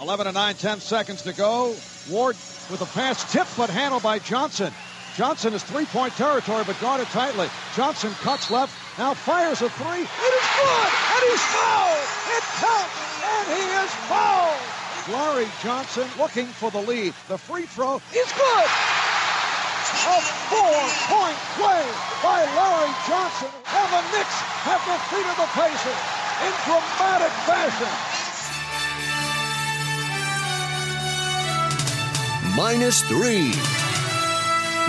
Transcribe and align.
11 0.00 0.26
and 0.26 0.34
9, 0.34 0.54
10 0.56 0.80
seconds 0.80 1.22
to 1.22 1.32
go. 1.32 1.74
Ward 2.08 2.36
with 2.70 2.82
a 2.82 2.86
pass 2.86 3.30
tipped 3.32 3.56
but 3.56 3.70
handled 3.70 4.02
by 4.02 4.18
Johnson. 4.18 4.72
Johnson 5.16 5.54
is 5.54 5.62
three-point 5.62 6.12
territory 6.14 6.64
but 6.66 6.78
guarded 6.80 7.06
tightly. 7.08 7.48
Johnson 7.74 8.10
cuts 8.20 8.50
left, 8.50 8.76
now 8.98 9.14
fires 9.14 9.62
a 9.62 9.70
three. 9.70 10.04
It 10.04 10.32
is 10.36 10.48
good, 10.60 10.90
and 11.16 11.22
he's 11.24 11.44
fouled. 11.48 12.08
It 12.36 12.44
counts, 12.60 12.96
and 13.24 13.46
he 13.56 13.64
is 13.80 13.92
fouled. 14.04 14.60
Larry 15.08 15.48
Johnson 15.62 16.08
looking 16.18 16.46
for 16.46 16.70
the 16.70 16.80
lead. 16.82 17.14
The 17.28 17.38
free 17.38 17.64
throw 17.64 17.96
is 18.12 18.28
good. 18.36 18.68
A 20.12 20.20
four-point 20.52 21.38
play 21.56 21.84
by 22.20 22.44
Larry 22.44 22.92
Johnson, 23.08 23.48
and 23.48 23.88
the 23.88 24.02
Knicks 24.12 24.38
have 24.68 24.82
defeated 24.84 25.36
the 25.40 25.48
Pacers 25.56 26.02
in 26.44 26.52
dramatic 26.68 27.32
fashion. 27.48 28.15
Minus 32.56 33.02
three 33.02 33.52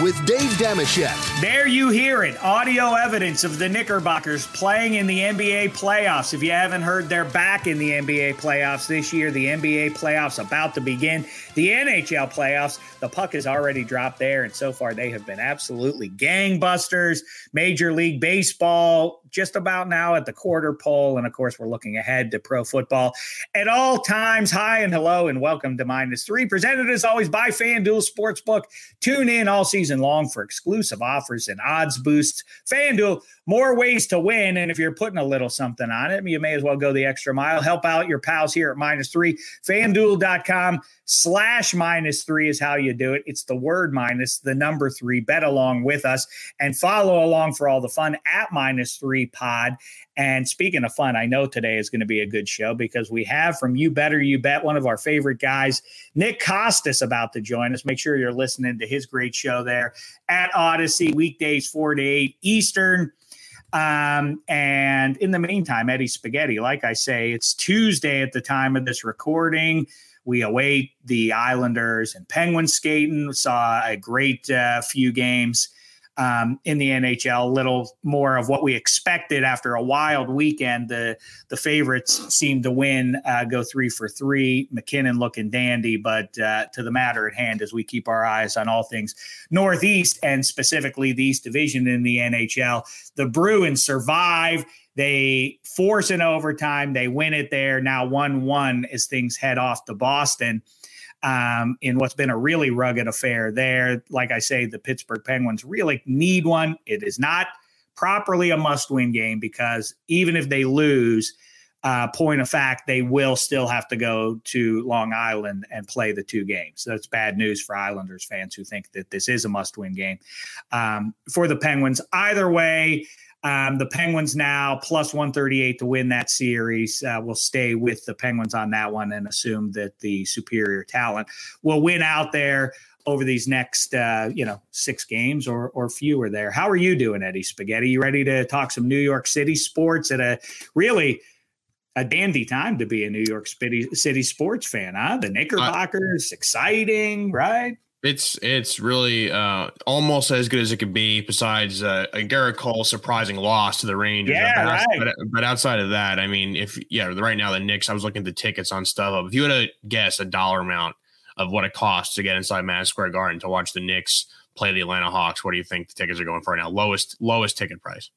with 0.02 0.16
Dave 0.26 0.52
Dameshek. 0.52 1.42
There 1.42 1.68
you 1.68 1.90
hear 1.90 2.24
it. 2.24 2.42
Audio 2.42 2.94
evidence 2.94 3.44
of 3.44 3.60
the 3.60 3.68
Knickerbockers 3.68 4.48
playing 4.48 4.94
in 4.94 5.06
the 5.06 5.20
NBA 5.20 5.72
playoffs. 5.72 6.34
If 6.34 6.42
you 6.42 6.52
haven't 6.52 6.84
heard, 6.84 7.10
they're 7.10 7.26
back 7.26 7.68
in 7.68 7.78
the 7.78 7.92
NBA 7.92 8.36
playoffs 8.36 8.88
this 8.88 9.12
year. 9.12 9.32
The 9.32 9.48
NBA 9.48 9.98
playoffs 9.98 10.40
about 10.42 10.76
to 10.76 10.82
begin. 10.82 11.26
The 11.58 11.70
NHL 11.70 12.32
playoffs, 12.32 12.78
the 13.00 13.10
puck 13.10 13.34
has 13.34 13.48
already 13.48 13.84
dropped 13.84 14.20
there, 14.20 14.44
and 14.44 14.54
so 14.54 14.72
far 14.72 14.94
they 14.94 15.10
have 15.10 15.26
been 15.26 15.40
absolutely 15.40 16.08
gangbusters. 16.08 17.22
Major 17.52 17.92
League 17.92 18.22
Baseball 18.22 19.24
just 19.32 19.56
about 19.56 19.90
now 19.90 20.14
at 20.14 20.28
the 20.28 20.34
quarter 20.34 20.72
pole. 20.72 21.18
And 21.18 21.26
of 21.26 21.34
course, 21.34 21.58
we're 21.58 21.68
looking 21.68 21.98
ahead 21.98 22.30
to 22.30 22.40
pro 22.40 22.64
football 22.64 23.16
at 23.56 23.68
all 23.68 23.98
times. 23.98 24.52
Hi 24.52 24.84
and 24.84 24.94
hello, 24.94 25.30
and 25.30 25.42
welcome 25.42 25.80
to 25.80 25.86
Minus 25.86 26.26
Three, 26.26 26.46
presented 26.46 26.92
as 26.92 27.04
always 27.04 27.28
by 27.28 27.50
FanDuel 27.50 28.08
Sportsbook. 28.08 28.66
Tune 29.00 29.28
in 29.28 29.48
all 29.48 29.66
season 29.66 29.98
long 29.98 30.30
for 30.30 30.44
exclusive 30.44 31.02
offers 31.02 31.48
and 31.48 31.59
odds 31.66 31.98
boosts. 31.98 32.44
FanDuel, 32.72 33.24
more 33.48 33.76
ways 33.76 34.06
to 34.08 34.20
win. 34.20 34.58
And 34.58 34.70
if 34.70 34.78
you're 34.78 34.94
putting 34.94 35.17
a 35.17 35.23
little 35.23 35.50
something 35.50 35.90
on 35.90 36.12
it, 36.12 36.28
you 36.28 36.40
may 36.40 36.53
as 36.53 36.62
well 36.62 36.78
go 36.78 36.94
the 36.94 37.06
extra 37.06 37.34
mile. 37.34 37.62
Help 37.62 37.86
out 37.86 38.08
your 38.08 38.20
pals 38.20 38.53
here 38.53 38.70
at 38.70 38.78
Minus 38.78 39.09
Three. 39.09 39.40
FanDuel.com 39.66 40.81
slash 41.08 41.73
minus 41.73 42.23
three 42.23 42.50
is 42.50 42.59
how 42.59 42.75
you 42.75 42.94
do 42.94 43.14
it. 43.14 43.23
It's 43.25 43.44
the 43.44 43.56
word 43.56 43.94
minus 43.94 44.40
the 44.40 44.53
number 44.53 44.90
three. 44.90 45.22
Bet 45.22 45.44
along 45.44 45.84
with 45.84 46.06
us 46.06 46.28
and 46.59 46.78
follow 46.78 47.23
along 47.23 47.53
for 47.53 47.68
all 47.68 47.81
the 47.81 47.90
fun 47.90 48.18
at 48.25 48.52
minus 48.52 48.98
three 48.98 49.25
pod. 49.25 49.78
And 50.18 50.48
speaking 50.48 50.84
of 50.84 50.94
fun, 50.94 51.16
I 51.16 51.25
know 51.25 51.48
today 51.48 51.78
is 51.78 51.90
going 51.90 52.02
to 52.02 52.06
be 52.06 52.20
a 52.20 52.25
good 52.25 52.50
show 52.50 52.73
because 52.73 53.09
we 53.09 53.23
have 53.23 53.58
from 53.58 53.75
You 53.75 53.90
Better 53.90 54.22
You 54.22 54.38
Bet 54.38 54.64
one 54.64 54.75
of 54.75 54.86
our 54.86 54.98
favorite 54.98 55.40
guys, 55.40 55.81
Nick 56.14 56.42
Costas, 56.44 57.02
about 57.02 57.34
to 57.34 57.42
join 57.42 57.73
us. 57.73 57.86
Make 57.86 58.00
sure 58.00 58.18
you're 58.18 58.34
listening 58.34 58.78
to 58.80 58.88
his 58.88 59.06
great 59.06 59.34
show 59.34 59.64
there 59.64 59.94
at 60.28 60.53
Odyssey, 60.53 61.14
weekdays 61.14 61.70
4 61.70 61.95
to 61.95 62.03
8 62.03 62.36
Eastern. 62.42 63.12
Um, 63.73 64.42
and 64.48 65.18
in 65.18 65.32
the 65.32 65.40
meantime, 65.40 65.90
Eddie 65.90 66.08
Spaghetti, 66.08 66.60
like 66.60 66.84
I 66.84 66.94
say, 66.94 67.32
it's 67.32 67.54
Tuesday 67.54 68.22
at 68.22 68.32
the 68.32 68.42
time 68.42 68.76
of 68.76 68.86
this 68.86 69.04
recording. 69.04 69.88
We 70.26 70.42
await 70.42 70.92
the 71.06 71.34
Islanders 71.34 72.16
and 72.16 72.28
Penguins 72.28 72.74
skating. 72.74 73.32
Saw 73.34 73.82
a 73.86 73.98
great 73.98 74.50
uh, 74.50 74.82
few 74.82 75.12
games 75.12 75.70
um, 76.18 76.60
in 76.66 76.78
the 76.78 76.90
NHL. 76.90 77.46
A 77.46 77.50
little 77.50 77.90
more 78.04 78.38
of 78.38 78.50
what 78.50 78.64
we 78.64 78.76
expected 78.76 79.44
after 79.44 79.76
a 79.76 79.84
wild 79.84 80.30
weekend. 80.30 80.90
The 80.90 81.18
the 81.50 81.58
favorites 81.58 82.34
seem 82.34 82.62
to 82.64 82.72
win, 82.72 83.22
uh, 83.26 83.46
go 83.46 83.64
three 83.64 83.90
for 83.90 84.08
three. 84.09 84.68
MacKinnon 84.72 85.20
looking 85.20 85.50
dandy, 85.50 85.98
but 85.98 86.38
uh, 86.40 86.66
to 86.74 86.84
the 86.84 86.92
matter 86.92 87.28
at 87.28 87.34
hand, 87.34 87.62
as 87.62 87.74
we 87.74 87.84
keep 87.84 88.08
our 88.08 88.26
eyes 88.26 88.58
on 88.58 88.68
all 88.68 88.84
things 88.84 89.16
Northeast 89.50 90.20
and 90.24 90.46
specifically 90.46 91.12
the 91.12 91.24
East 91.24 91.44
Division 91.44 91.88
in 91.88 92.04
the 92.04 92.18
NHL, 92.18 92.84
the 93.16 93.28
Bruins 93.28 93.84
survive 93.84 94.66
they 94.97 95.59
force 95.64 96.09
an 96.09 96.24
overtime. 96.24 96.94
They 96.94 97.08
win 97.08 97.36
it 97.36 97.52
there. 97.52 97.80
Now 97.80 98.08
1 98.08 98.41
1 98.41 98.86
as 98.91 99.06
things 99.06 99.38
head 99.38 99.59
off 99.59 99.86
to 99.86 99.94
Boston 99.94 100.64
um, 101.23 101.78
in 101.81 101.97
what's 101.97 102.13
been 102.13 102.29
a 102.29 102.38
really 102.38 102.69
rugged 102.69 103.07
affair 103.07 103.51
there. 103.51 104.03
Like 104.09 104.31
I 104.31 104.39
say, 104.39 104.66
the 104.66 104.79
Pittsburgh 104.79 105.23
Penguins 105.23 105.66
really 105.66 106.01
need 106.05 106.45
one. 106.45 106.78
It 106.85 107.03
is 107.03 107.19
not 107.19 107.47
properly 107.95 108.51
a 108.51 108.57
must 108.57 108.91
win 108.91 109.11
game 109.11 109.39
because 109.39 109.95
even 110.07 110.35
if 110.35 110.50
they 110.50 110.63
lose, 110.66 111.33
uh, 111.83 112.07
point 112.07 112.41
of 112.41 112.50
fact, 112.50 112.88
they 112.88 113.01
will 113.01 113.35
still 113.35 113.67
have 113.67 113.88
to 113.88 113.95
go 113.95 114.39
to 114.44 114.81
Long 114.83 115.13
Island 115.13 115.66
and 115.72 115.88
play 115.88 116.11
the 116.11 116.23
two 116.23 116.44
games. 116.44 116.81
So 116.81 116.91
that's 116.91 117.07
bad 117.07 117.38
news 117.38 117.61
for 117.61 117.75
Islanders 117.75 118.25
fans 118.25 118.55
who 118.55 118.63
think 118.63 118.91
that 118.91 119.09
this 119.09 119.29
is 119.29 119.45
a 119.45 119.49
must 119.49 119.78
win 119.78 119.94
game. 119.94 120.19
Um, 120.72 121.13
for 121.31 121.47
the 121.47 121.55
Penguins, 121.55 122.01
either 122.13 122.51
way, 122.51 123.07
um, 123.44 123.78
the 123.78 123.86
Penguins 123.86 124.36
now 124.36 124.80
plus 124.81 125.14
138 125.14 125.80
to 125.80 125.86
win 125.86 126.09
that 126.09 126.30
series. 126.30 127.03
Uh, 127.03 127.20
we'll 127.22 127.36
stay 127.36 127.75
with 127.75 128.06
the 128.06 128.14
Penguins 128.14 128.53
on 128.53 128.72
that 128.72 128.92
one 128.92 129.12
and 129.12 129.28
assume 129.28 129.72
that 129.74 130.00
the 130.00 130.25
superior 130.25 130.84
talent 130.84 131.28
will 131.62 131.81
win 131.81 132.02
out 132.02 132.31
there 132.31 132.74
over 133.06 133.24
these 133.24 133.47
next, 133.47 133.94
uh, 133.94 134.30
you 134.34 134.44
know, 134.44 134.62
six 134.72 135.06
games 135.06 135.47
or 135.47 135.70
or 135.70 135.90
fewer. 135.90 136.30
There. 136.30 136.52
How 136.52 136.70
are 136.70 136.76
you 136.76 136.96
doing, 136.96 137.24
Eddie 137.24 137.44
Spaghetti? 137.44 137.90
You 137.90 138.02
ready 138.02 138.24
to 138.24 138.46
talk 138.46 138.72
some 138.72 138.88
New 138.88 138.97
York 138.97 139.28
City 139.28 139.56
sports 139.56 140.12
at 140.12 140.20
a 140.20 140.40
really 140.76 141.22
a 141.96 142.03
dandy 142.03 142.46
time 142.46 142.78
to 142.78 142.86
be 142.86 143.06
a 143.06 143.09
New 143.09 143.24
York 143.28 143.47
City, 143.47 143.88
City 143.94 144.22
sports 144.22 144.68
fan, 144.68 144.94
huh? 144.96 145.18
The 145.18 145.30
Knickerbockers, 145.30 146.31
uh, 146.31 146.36
exciting, 146.36 147.31
right? 147.31 147.78
It's 148.07 148.40
it's 148.41 148.79
really 148.79 149.29
uh, 149.29 149.69
almost 149.85 150.31
as 150.31 150.47
good 150.47 150.62
as 150.62 150.72
it 150.72 150.78
could 150.78 150.94
be. 150.94 151.19
Besides 151.19 151.84
uh, 151.84 152.06
a 152.13 152.19
Gerrit 152.19 152.56
Cole 152.56 152.85
surprising 152.85 153.35
loss 153.35 153.81
to 153.81 153.85
the 153.85 153.97
Rangers, 153.97 154.38
yeah, 154.38 154.63
but, 154.63 154.72
right. 154.72 155.00
but, 155.00 155.31
but, 155.31 155.44
outside 155.44 155.79
of 155.79 155.90
that, 155.90 156.17
I 156.17 156.25
mean, 156.25 156.56
if 156.56 156.79
yeah, 156.90 157.07
right 157.07 157.38
now 157.38 157.51
the 157.51 157.59
Knicks. 157.59 157.90
I 157.90 157.94
was 157.94 158.06
looking 158.06 158.22
at 158.22 158.25
the 158.25 158.31
tickets 158.31 158.72
on 158.72 158.85
StubHub. 158.85 159.28
If 159.28 159.34
you 159.34 159.44
had 159.44 159.50
to 159.50 159.67
guess 159.90 160.22
a 160.22 160.25
dollar 160.25 160.62
amount 160.62 160.96
of 161.35 161.51
what 161.51 161.66
it 161.66 161.73
costs 161.73 162.16
to 162.16 162.23
get 162.23 162.38
inside 162.38 162.62
Madison 162.62 162.91
Square 162.91 163.09
Garden 163.09 163.41
to 163.41 163.50
watch 163.50 163.73
the 163.73 163.81
Knicks 163.81 164.28
play 164.56 164.72
the 164.72 164.81
Atlanta 164.81 165.12
Hawks, 165.12 165.44
what 165.44 165.51
do 165.51 165.57
you 165.57 165.63
think 165.66 165.90
the 165.90 165.94
tickets 165.94 166.19
are 166.19 166.25
going 166.25 166.41
for 166.44 166.56
now? 166.56 166.69
Lowest 166.69 167.17
lowest 167.19 167.57
ticket 167.57 167.81
price. 167.81 168.09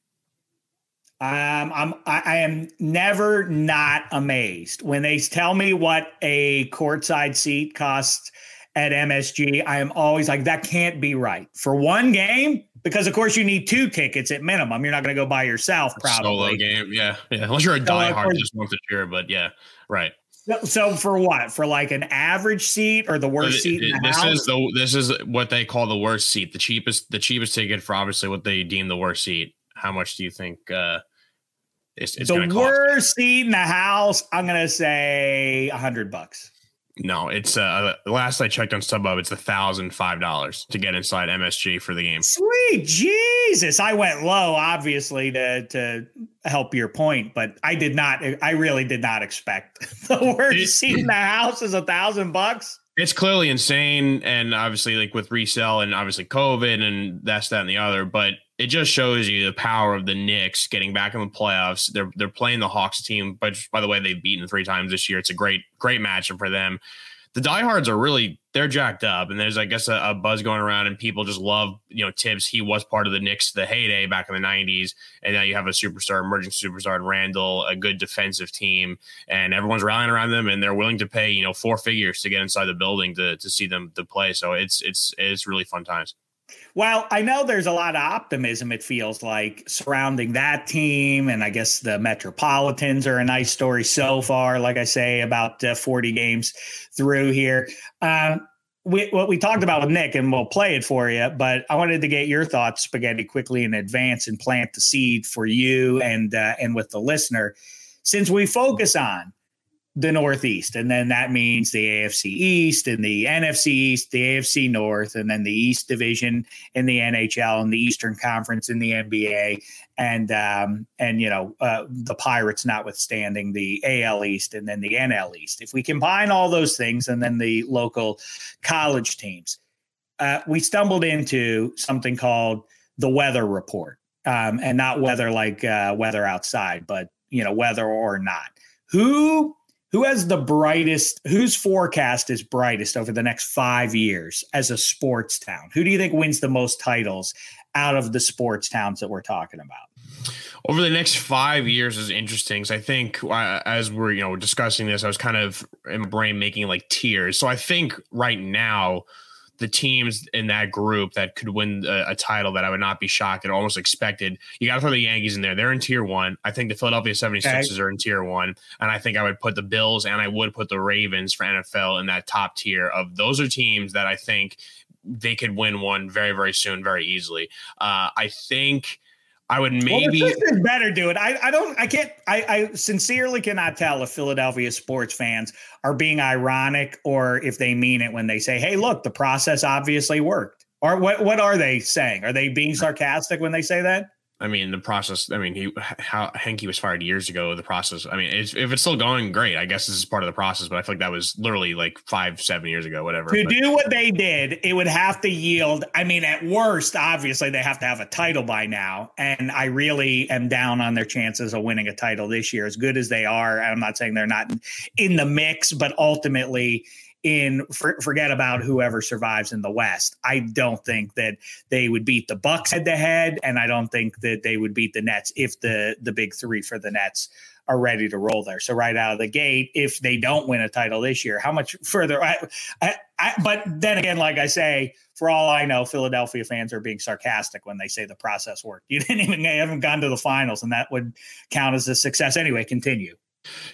Um, 1.21 1.73
I'm 1.75 1.95
I 2.07 2.37
am 2.39 2.69
never 2.79 3.47
not 3.49 4.05
amazed 4.13 4.83
when 4.83 5.03
they 5.03 5.19
tell 5.19 5.53
me 5.55 5.75
what 5.75 6.13
a 6.23 6.71
courtside 6.71 7.35
seat 7.35 7.75
costs 7.75 8.31
at 8.77 8.93
MSG, 8.93 9.63
I 9.67 9.79
am 9.81 9.93
always 9.93 10.29
like, 10.29 10.45
that 10.45 10.63
can't 10.63 11.01
be 11.01 11.15
right 11.15 11.49
for 11.55 11.75
one 11.75 12.13
game. 12.13 12.65
Because 12.83 13.07
of 13.07 13.13
course 13.13 13.37
you 13.37 13.45
need 13.45 13.67
two 13.67 13.91
tickets 13.91 14.31
at 14.31 14.43
minimum. 14.43 14.83
You're 14.83 14.93
not 14.93 15.05
going 15.05 15.15
to 15.15 15.21
go 15.21 15.27
by 15.27 15.43
yourself. 15.43 15.93
Probably 16.01 16.25
solo 16.25 16.57
game, 16.57 16.91
yeah, 16.91 17.17
yeah. 17.31 17.45
Unless 17.45 17.63
you're 17.63 17.75
a 17.75 17.81
diehard, 17.81 18.35
just 18.39 18.55
want 18.55 18.71
to 18.71 18.79
cheer. 18.89 19.05
But 19.05 19.29
yeah, 19.29 19.51
right. 19.91 20.13
So, 20.31 20.61
so, 20.65 20.97
for 20.97 21.19
what? 21.19 21.53
For 21.53 21.67
like 21.67 21.91
an 21.91 22.05
average 22.05 22.67
seat 22.67 23.05
or 23.07 23.19
the 23.19 23.29
worst 23.29 23.59
it, 23.59 23.61
seat? 23.61 23.83
It, 23.83 24.01
this 24.03 24.17
house? 24.17 24.41
is 24.41 24.47
the 24.47 24.73
this 24.75 24.95
is 24.95 25.13
what 25.27 25.51
they 25.51 25.67
call 25.67 25.87
the 25.87 25.97
worst 25.99 26.31
seat. 26.31 26.55
The 26.55 26.59
cheapest 26.59 27.11
the 27.11 27.19
cheapest 27.19 27.55
ticket 27.55 27.83
for 27.83 27.95
obviously 27.95 28.31
what 28.31 28.45
they 28.45 28.65
deem 28.65 28.89
the 28.89 28.97
worst 28.97 29.25
seat. 29.25 29.55
How 29.75 29.93
much 29.93 30.17
do 30.17 30.25
you 30.25 30.31
think? 30.31 30.71
uh 30.71 31.01
it's, 31.97 32.17
it's 32.17 32.31
the 32.31 32.51
worst 32.55 33.15
seat 33.15 33.45
in 33.45 33.51
the 33.51 33.59
house. 33.59 34.23
I'm 34.33 34.47
gonna 34.47 34.69
say 34.69 35.69
a 35.71 35.77
hundred 35.77 36.11
bucks. 36.11 36.51
No, 36.99 37.29
it's 37.29 37.57
uh 37.57 37.95
last 38.07 38.41
I 38.41 38.49
checked 38.49 38.75
on 38.75 38.81
StubHub, 38.81 39.19
it's 39.19 39.31
a 39.31 39.37
thousand 39.37 39.95
five 39.95 40.21
dollars 40.21 40.67
to 40.71 40.79
get 40.79 40.95
inside 40.95 41.29
MSG 41.29 41.81
for 41.81 41.95
the 41.95 42.03
game. 42.03 42.23
Sweet 42.23 42.85
Jesus. 42.85 43.81
I 43.81 43.93
went 43.93 44.23
low, 44.23 44.55
obviously, 44.55 45.31
to 45.33 45.67
to 45.69 46.07
help 46.45 46.75
your 46.75 46.89
point, 46.89 47.35
but 47.35 47.59
I 47.63 47.75
did 47.75 47.95
not 47.95 48.23
I 48.43 48.51
really 48.51 48.85
did 48.85 49.03
not 49.03 49.23
expect 49.23 49.81
the 50.09 50.35
worst 50.37 50.79
seat 50.79 50.99
in 50.99 51.07
the 51.07 51.13
house 51.13 51.63
is 51.63 51.75
a 51.75 51.83
thousand 51.83 52.33
bucks. 52.33 52.79
It's 52.97 53.13
clearly 53.15 53.49
insane, 53.49 54.23
and 54.25 54.55
obviously, 54.55 54.97
like 54.97 55.15
with 55.15 55.31
resell 55.31 55.81
and 55.81 55.95
obviously 55.95 56.25
COVID 56.27 56.83
and 56.83 57.21
that's 57.23 57.49
that 57.49 57.61
and 57.61 57.71
the 57.71 57.79
other, 57.79 58.05
but 58.05 58.35
it 58.61 58.67
just 58.67 58.93
shows 58.93 59.27
you 59.27 59.47
the 59.47 59.55
power 59.55 59.95
of 59.95 60.05
the 60.05 60.15
Knicks 60.15 60.69
getting 60.69 60.93
back 60.93 61.15
in 61.15 61.21
the 61.21 61.27
playoffs. 61.27 61.91
They're 61.91 62.11
they're 62.15 62.29
playing 62.29 62.61
the 62.61 62.69
Hawks 62.69 63.03
team, 63.03 63.39
but 63.41 63.57
by 63.73 63.81
the 63.81 63.89
way, 63.89 64.01
they've 64.01 64.23
beaten 64.23 64.47
three 64.47 64.65
times 64.65 64.91
this 64.91 65.09
year. 65.09 65.19
It's 65.19 65.31
a 65.31 65.35
great 65.35 65.63
great 65.79 66.03
matchup 66.03 66.37
for 66.37 66.51
them. 66.51 66.79
The 67.33 67.41
diehards 67.41 67.89
are 67.89 67.97
really 67.97 68.39
they're 68.53 68.69
jacked 68.69 69.03
up, 69.03 69.31
and 69.31 69.41
there's 69.41 69.57
I 69.57 69.65
guess 69.65 69.89
a, 69.89 69.95
a, 69.95 70.15
buzz 70.15 70.43
going 70.43 70.61
around, 70.61 70.89
and 70.89 70.99
people 70.99 71.25
just 71.25 71.41
love 71.41 71.81
you 71.89 72.05
know 72.05 72.13
Thibs. 72.15 72.47
He 72.47 72.61
was 72.61 72.85
part 72.85 73.07
of 73.07 73.15
the 73.15 73.19
Knicks 73.19 73.51
the 73.51 73.65
heyday 73.65 74.05
back 74.05 74.29
in 74.29 74.35
the 74.35 74.47
'90s, 74.47 74.95
and 75.23 75.33
now 75.33 75.41
you 75.41 75.55
have 75.55 75.67
a 75.67 75.71
superstar, 75.71 76.23
emerging 76.23 76.51
superstar 76.51 76.97
in 76.97 77.05
Randle, 77.07 77.65
a 77.65 77.75
good 77.75 77.97
defensive 77.97 78.53
team, 78.53 78.99
and 79.27 79.55
everyone's 79.55 79.83
rallying 79.83 80.11
around 80.11 80.33
them, 80.33 80.49
and 80.49 80.63
they're 80.63 80.75
willing 80.75 80.99
to 80.99 81.07
pay 81.07 81.31
you 81.31 81.43
know 81.43 81.55
four 81.55 81.79
figures 81.79 82.21
to 82.21 82.29
get 82.29 82.43
inside 82.43 82.67
the 82.67 82.75
building 82.75 83.15
to 83.15 83.39
to 83.39 83.49
see 83.49 83.67
them 83.67 83.91
to 83.95 84.05
play. 84.05 84.35
So 84.35 84.53
it's 84.53 84.83
it's 84.83 85.15
it's 85.17 85.47
really 85.47 85.65
fun 85.65 85.83
times. 85.83 86.15
Well, 86.75 87.07
I 87.11 87.23
know 87.23 87.45
there's 87.45 87.67
a 87.67 87.73
lot 87.73 87.97
of 87.97 88.03
optimism, 88.03 88.73
it 88.73 88.83
feels 88.83 89.23
like, 89.23 89.65
surrounding 89.67 90.33
that 90.33 90.67
team. 90.67 91.29
And 91.29 91.43
I 91.43 91.51
guess 91.51 91.81
the 91.81 91.99
Metropolitans 91.99 93.07
are 93.07 93.19
a 93.19 93.25
nice 93.25 93.51
story 93.51 93.85
so 93.85 94.23
far, 94.23 94.59
like 94.59 94.77
I 94.77 94.85
say, 94.85 95.21
about 95.21 95.63
uh, 95.65 95.75
40 95.75 96.13
games 96.13 96.53
through 96.97 97.33
here. 97.33 97.69
Uh, 98.01 98.39
we, 98.85 99.09
what 99.11 99.29
we 99.29 99.37
talked 99.37 99.63
about 99.63 99.83
with 99.83 99.91
Nick, 99.91 100.15
and 100.15 100.33
we'll 100.33 100.47
play 100.47 100.75
it 100.75 100.85
for 100.85 101.11
you, 101.11 101.29
but 101.37 101.65
I 101.69 101.77
wanted 101.77 102.01
to 102.01 102.09
get 102.09 102.29
your 102.29 102.45
thoughts, 102.45 102.83
Spaghetti, 102.83 103.25
quickly 103.25 103.65
in 103.65 103.75
advance 103.75 104.27
and 104.27 104.39
plant 104.39 104.73
the 104.73 104.81
seed 104.81 105.27
for 105.27 105.45
you 105.45 106.01
and 106.01 106.35
uh, 106.35 106.55
and 106.59 106.75
with 106.75 106.89
the 106.91 107.01
listener. 107.01 107.55
Since 108.03 108.31
we 108.31 108.47
focus 108.47 108.97
on 108.97 109.35
the 109.97 110.13
Northeast. 110.13 110.77
And 110.77 110.91
then 110.91 111.09
that 111.09 111.33
means 111.33 111.73
the 111.73 111.85
AFC 111.85 112.27
East 112.27 112.87
and 112.87 113.05
the 113.05 113.25
NFC 113.25 113.67
East, 113.67 114.13
the 114.13 114.23
AFC 114.23 114.71
North, 114.71 115.17
and 115.17 115.29
then 115.29 115.43
the 115.43 115.53
East 115.53 115.89
Division 115.89 116.47
in 116.75 116.87
the 116.87 116.99
NHL 116.99 117.61
and 117.61 117.73
the 117.73 117.79
Eastern 117.79 118.15
Conference 118.15 118.69
in 118.69 118.79
the 118.79 118.93
NBA. 118.93 119.63
And, 119.99 120.31
um, 120.31 120.87
and 121.01 121.21
you 121.21 121.29
know, 121.29 121.57
uh, 121.61 121.87
the 121.89 122.15
Pirates 122.15 122.65
notwithstanding 122.65 123.53
the 123.53 123.83
AL 123.85 124.25
East 124.25 124.55
and 124.55 124.67
then 124.69 124.81
the 124.81 124.95
NL 124.95 125.37
East. 125.37 125.61
If 125.61 125.75
we 125.75 125.83
combine 125.83 126.31
all 126.31 126.49
those 126.49 126.77
things 126.77 127.09
and 127.09 127.21
then 127.21 127.39
the 127.39 127.65
local 127.65 128.21
college 128.63 129.17
teams, 129.17 129.59
uh, 130.21 130.41
we 130.47 130.61
stumbled 130.61 131.03
into 131.03 131.73
something 131.77 132.17
called 132.17 132.63
the 132.99 133.09
weather 133.09 133.47
report. 133.47 133.97
Um, 134.27 134.61
and 134.63 134.77
not 134.77 135.01
weather 135.01 135.31
like 135.31 135.65
uh, 135.65 135.95
weather 135.99 136.27
outside, 136.27 136.87
but, 136.87 137.09
you 137.31 137.43
know, 137.43 137.55
weather 137.55 137.87
or 137.87 138.19
not. 138.19 138.51
Who 138.91 139.57
who 139.93 140.05
has 140.05 140.29
the 140.29 140.37
brightest 140.37 141.21
whose 141.27 141.57
forecast 141.57 142.31
is 142.31 142.43
brightest 142.43 142.97
over 142.97 143.13
the 143.13 143.23
next 143.23 143.53
five 143.53 143.95
years 143.95 144.45
as 144.53 144.71
a 144.71 144.79
sports 144.79 145.39
town? 145.39 145.71
Who 145.75 145.85
do 145.85 145.91
you 145.91 145.99
think 145.99 146.13
wins 146.13 146.41
the 146.41 146.49
most 146.49 146.81
titles 146.81 147.35
out 147.75 147.97
of 147.97 148.13
the 148.13 148.21
sports 148.21 148.69
towns 148.69 149.01
that 149.01 149.09
we're 149.09 149.23
talking 149.23 149.61
about? 149.61 150.33
Over 150.69 150.83
the 150.83 150.91
next 150.91 151.17
five 151.17 151.67
years 151.67 151.97
is 151.97 152.11
interesting. 152.11 152.65
So 152.65 152.75
i 152.75 152.81
think 152.81 153.23
uh, 153.25 153.63
as 153.67 153.91
we're 153.91 154.13
you 154.13 154.21
know 154.21 154.37
discussing 154.37 154.87
this 154.87 155.05
i 155.05 155.07
was 155.07 155.17
kind 155.17 155.37
of 155.37 155.67
in 155.91 156.03
my 156.03 156.09
brain 156.09 156.39
making 156.39 156.69
like 156.69 156.89
tiers. 156.89 157.39
So 157.39 157.47
i 157.47 157.57
think 157.57 157.95
right 158.11 158.39
now 158.39 159.05
the 159.61 159.69
teams 159.69 160.27
in 160.33 160.49
that 160.49 160.71
group 160.71 161.13
that 161.13 161.37
could 161.37 161.51
win 161.51 161.85
a, 161.87 162.07
a 162.09 162.15
title 162.17 162.53
that 162.55 162.65
I 162.65 162.71
would 162.71 162.81
not 162.81 162.99
be 162.99 163.07
shocked 163.07 163.45
and 163.45 163.53
almost 163.53 163.77
expected. 163.77 164.39
You 164.59 164.67
got 164.67 164.77
to 164.77 164.81
throw 164.81 164.91
the 164.91 164.99
Yankees 164.99 165.37
in 165.37 165.43
there. 165.43 165.55
They're 165.55 165.71
in 165.71 165.79
tier 165.79 166.03
one. 166.03 166.39
I 166.45 166.51
think 166.51 166.71
the 166.71 166.75
Philadelphia 166.75 167.13
76ers 167.13 167.73
okay. 167.73 167.81
are 167.81 167.91
in 167.91 167.99
tier 167.99 168.25
one. 168.25 168.55
And 168.81 168.91
I 168.91 168.99
think 168.99 169.17
I 169.17 169.23
would 169.23 169.39
put 169.39 169.55
the 169.55 169.63
Bills 169.63 170.07
and 170.07 170.21
I 170.21 170.29
would 170.29 170.55
put 170.55 170.71
the 170.71 170.81
Ravens 170.81 171.35
for 171.35 171.45
NFL 171.45 172.01
in 172.01 172.07
that 172.07 172.27
top 172.27 172.57
tier 172.57 172.89
of 172.89 173.17
those 173.17 173.39
are 173.39 173.49
teams 173.49 173.93
that 173.93 174.07
I 174.07 174.17
think 174.17 174.57
they 175.05 175.37
could 175.37 175.57
win 175.57 175.81
one 175.81 176.11
very, 176.11 176.33
very 176.33 176.55
soon, 176.55 176.83
very 176.83 177.05
easily. 177.05 177.51
Uh, 177.79 178.09
I 178.17 178.29
think 178.29 178.99
I 179.51 179.59
would 179.59 179.73
maybe 179.73 180.23
well, 180.23 180.63
better 180.63 180.93
do 180.93 181.11
it. 181.11 181.17
I, 181.17 181.37
I 181.43 181.51
don't 181.51 181.79
I 181.79 181.89
can't 181.89 182.11
I, 182.29 182.45
I 182.49 182.75
sincerely 182.75 183.41
cannot 183.41 183.77
tell 183.77 184.01
if 184.05 184.11
Philadelphia 184.11 184.71
sports 184.71 185.13
fans 185.13 185.53
are 185.83 185.93
being 185.93 186.21
ironic 186.21 187.01
or 187.05 187.45
if 187.45 187.59
they 187.59 187.75
mean 187.75 188.01
it 188.01 188.13
when 188.13 188.29
they 188.29 188.39
say, 188.39 188.61
Hey, 188.61 188.77
look, 188.77 189.03
the 189.03 189.11
process 189.11 189.65
obviously 189.65 190.21
worked. 190.21 190.65
Or 190.83 190.97
what 190.97 191.25
what 191.25 191.41
are 191.41 191.59
they 191.59 191.81
saying? 191.81 192.25
Are 192.25 192.33
they 192.33 192.49
being 192.49 192.77
sarcastic 192.77 193.41
when 193.41 193.51
they 193.51 193.61
say 193.61 193.83
that? 193.83 194.07
I 194.43 194.49
mean, 194.49 194.71
the 194.71 194.79
process. 194.79 195.31
I 195.31 195.37
mean, 195.37 195.55
he 195.55 195.71
how 195.79 196.31
Hinkie 196.35 196.67
was 196.67 196.79
fired 196.79 197.03
years 197.03 197.29
ago. 197.29 197.55
The 197.55 197.63
process. 197.63 198.07
I 198.11 198.17
mean, 198.17 198.33
if 198.33 198.55
it's 198.57 198.81
still 198.81 198.97
going, 198.97 199.33
great. 199.33 199.57
I 199.57 199.67
guess 199.67 199.87
this 199.87 199.97
is 199.97 200.05
part 200.07 200.23
of 200.23 200.29
the 200.29 200.33
process. 200.33 200.69
But 200.69 200.79
I 200.79 200.83
feel 200.83 200.95
like 200.95 201.01
that 201.01 201.11
was 201.13 201.39
literally 201.39 201.75
like 201.75 201.99
five, 202.07 202.41
seven 202.41 202.69
years 202.71 202.87
ago, 202.87 203.05
whatever. 203.05 203.31
To 203.31 203.45
but, 203.45 203.53
do 203.53 203.73
what 203.73 203.91
they 203.91 204.11
did, 204.11 204.59
it 204.63 204.73
would 204.73 204.87
have 204.87 205.21
to 205.21 205.29
yield. 205.29 205.85
I 205.95 206.05
mean, 206.05 206.25
at 206.25 206.43
worst, 206.43 206.97
obviously, 206.97 207.51
they 207.51 207.63
have 207.63 207.79
to 207.81 207.85
have 207.85 208.01
a 208.01 208.07
title 208.07 208.43
by 208.43 208.65
now. 208.65 209.13
And 209.19 209.51
I 209.51 209.67
really 209.67 210.29
am 210.31 210.49
down 210.49 210.81
on 210.81 210.95
their 210.95 211.05
chances 211.05 211.53
of 211.53 211.63
winning 211.63 211.89
a 211.89 211.95
title 211.95 212.27
this 212.27 212.53
year. 212.53 212.65
As 212.65 212.77
good 212.77 212.97
as 212.97 213.11
they 213.11 213.27
are, 213.27 213.61
I'm 213.61 213.81
not 213.81 213.99
saying 213.99 214.15
they're 214.15 214.27
not 214.27 214.51
in 214.97 215.17
the 215.17 215.27
mix, 215.27 215.73
but 215.73 215.95
ultimately 215.99 216.87
in 217.23 217.67
for, 217.73 218.01
forget 218.01 218.31
about 218.31 218.63
whoever 218.63 219.01
survives 219.01 219.53
in 219.53 219.63
the 219.63 219.71
West. 219.71 220.17
I 220.25 220.41
don't 220.41 220.83
think 220.85 221.15
that 221.15 221.37
they 221.69 221.89
would 221.89 222.05
beat 222.05 222.29
the 222.29 222.37
Bucks 222.37 222.73
head 222.73 222.85
to 222.87 222.97
head, 222.97 223.39
and 223.43 223.59
I 223.59 223.67
don't 223.67 223.89
think 223.89 224.21
that 224.21 224.43
they 224.43 224.57
would 224.57 224.75
beat 224.75 224.93
the 224.93 225.03
Nets 225.03 225.33
if 225.37 225.61
the 225.61 225.97
the 226.01 226.13
big 226.13 226.35
three 226.35 226.63
for 226.63 226.79
the 226.79 226.91
Nets 226.91 227.29
are 227.71 227.79
ready 227.79 228.09
to 228.09 228.19
roll 228.19 228.43
there. 228.43 228.59
So 228.59 228.75
right 228.75 228.97
out 228.97 229.13
of 229.13 229.19
the 229.19 229.29
gate, 229.29 229.71
if 229.75 230.01
they 230.01 230.17
don't 230.17 230.49
win 230.49 230.61
a 230.61 230.69
title 230.69 231.01
this 231.01 231.25
year, 231.25 231.39
how 231.39 231.53
much 231.53 231.77
further? 231.85 232.23
I, 232.23 232.37
I, 232.83 232.97
I, 233.17 233.35
but 233.45 233.63
then 233.65 233.97
again, 233.97 234.17
like 234.17 234.39
I 234.39 234.47
say, 234.47 234.95
for 235.15 235.31
all 235.31 235.49
I 235.49 235.67
know, 235.67 235.85
Philadelphia 235.85 236.43
fans 236.43 236.73
are 236.73 236.81
being 236.81 236.99
sarcastic 236.99 237.67
when 237.67 237.79
they 237.79 237.87
say 237.87 238.07
the 238.07 238.17
process 238.17 238.65
worked. 238.65 238.87
You 238.91 238.99
didn't 238.99 239.21
even 239.21 239.45
haven't 239.45 239.81
gone 239.81 240.01
to 240.01 240.09
the 240.09 240.17
finals, 240.17 240.65
and 240.65 240.73
that 240.73 240.91
would 240.91 241.13
count 241.51 241.77
as 241.77 241.87
a 241.87 241.95
success. 241.95 242.37
Anyway, 242.37 242.65
continue. 242.65 243.15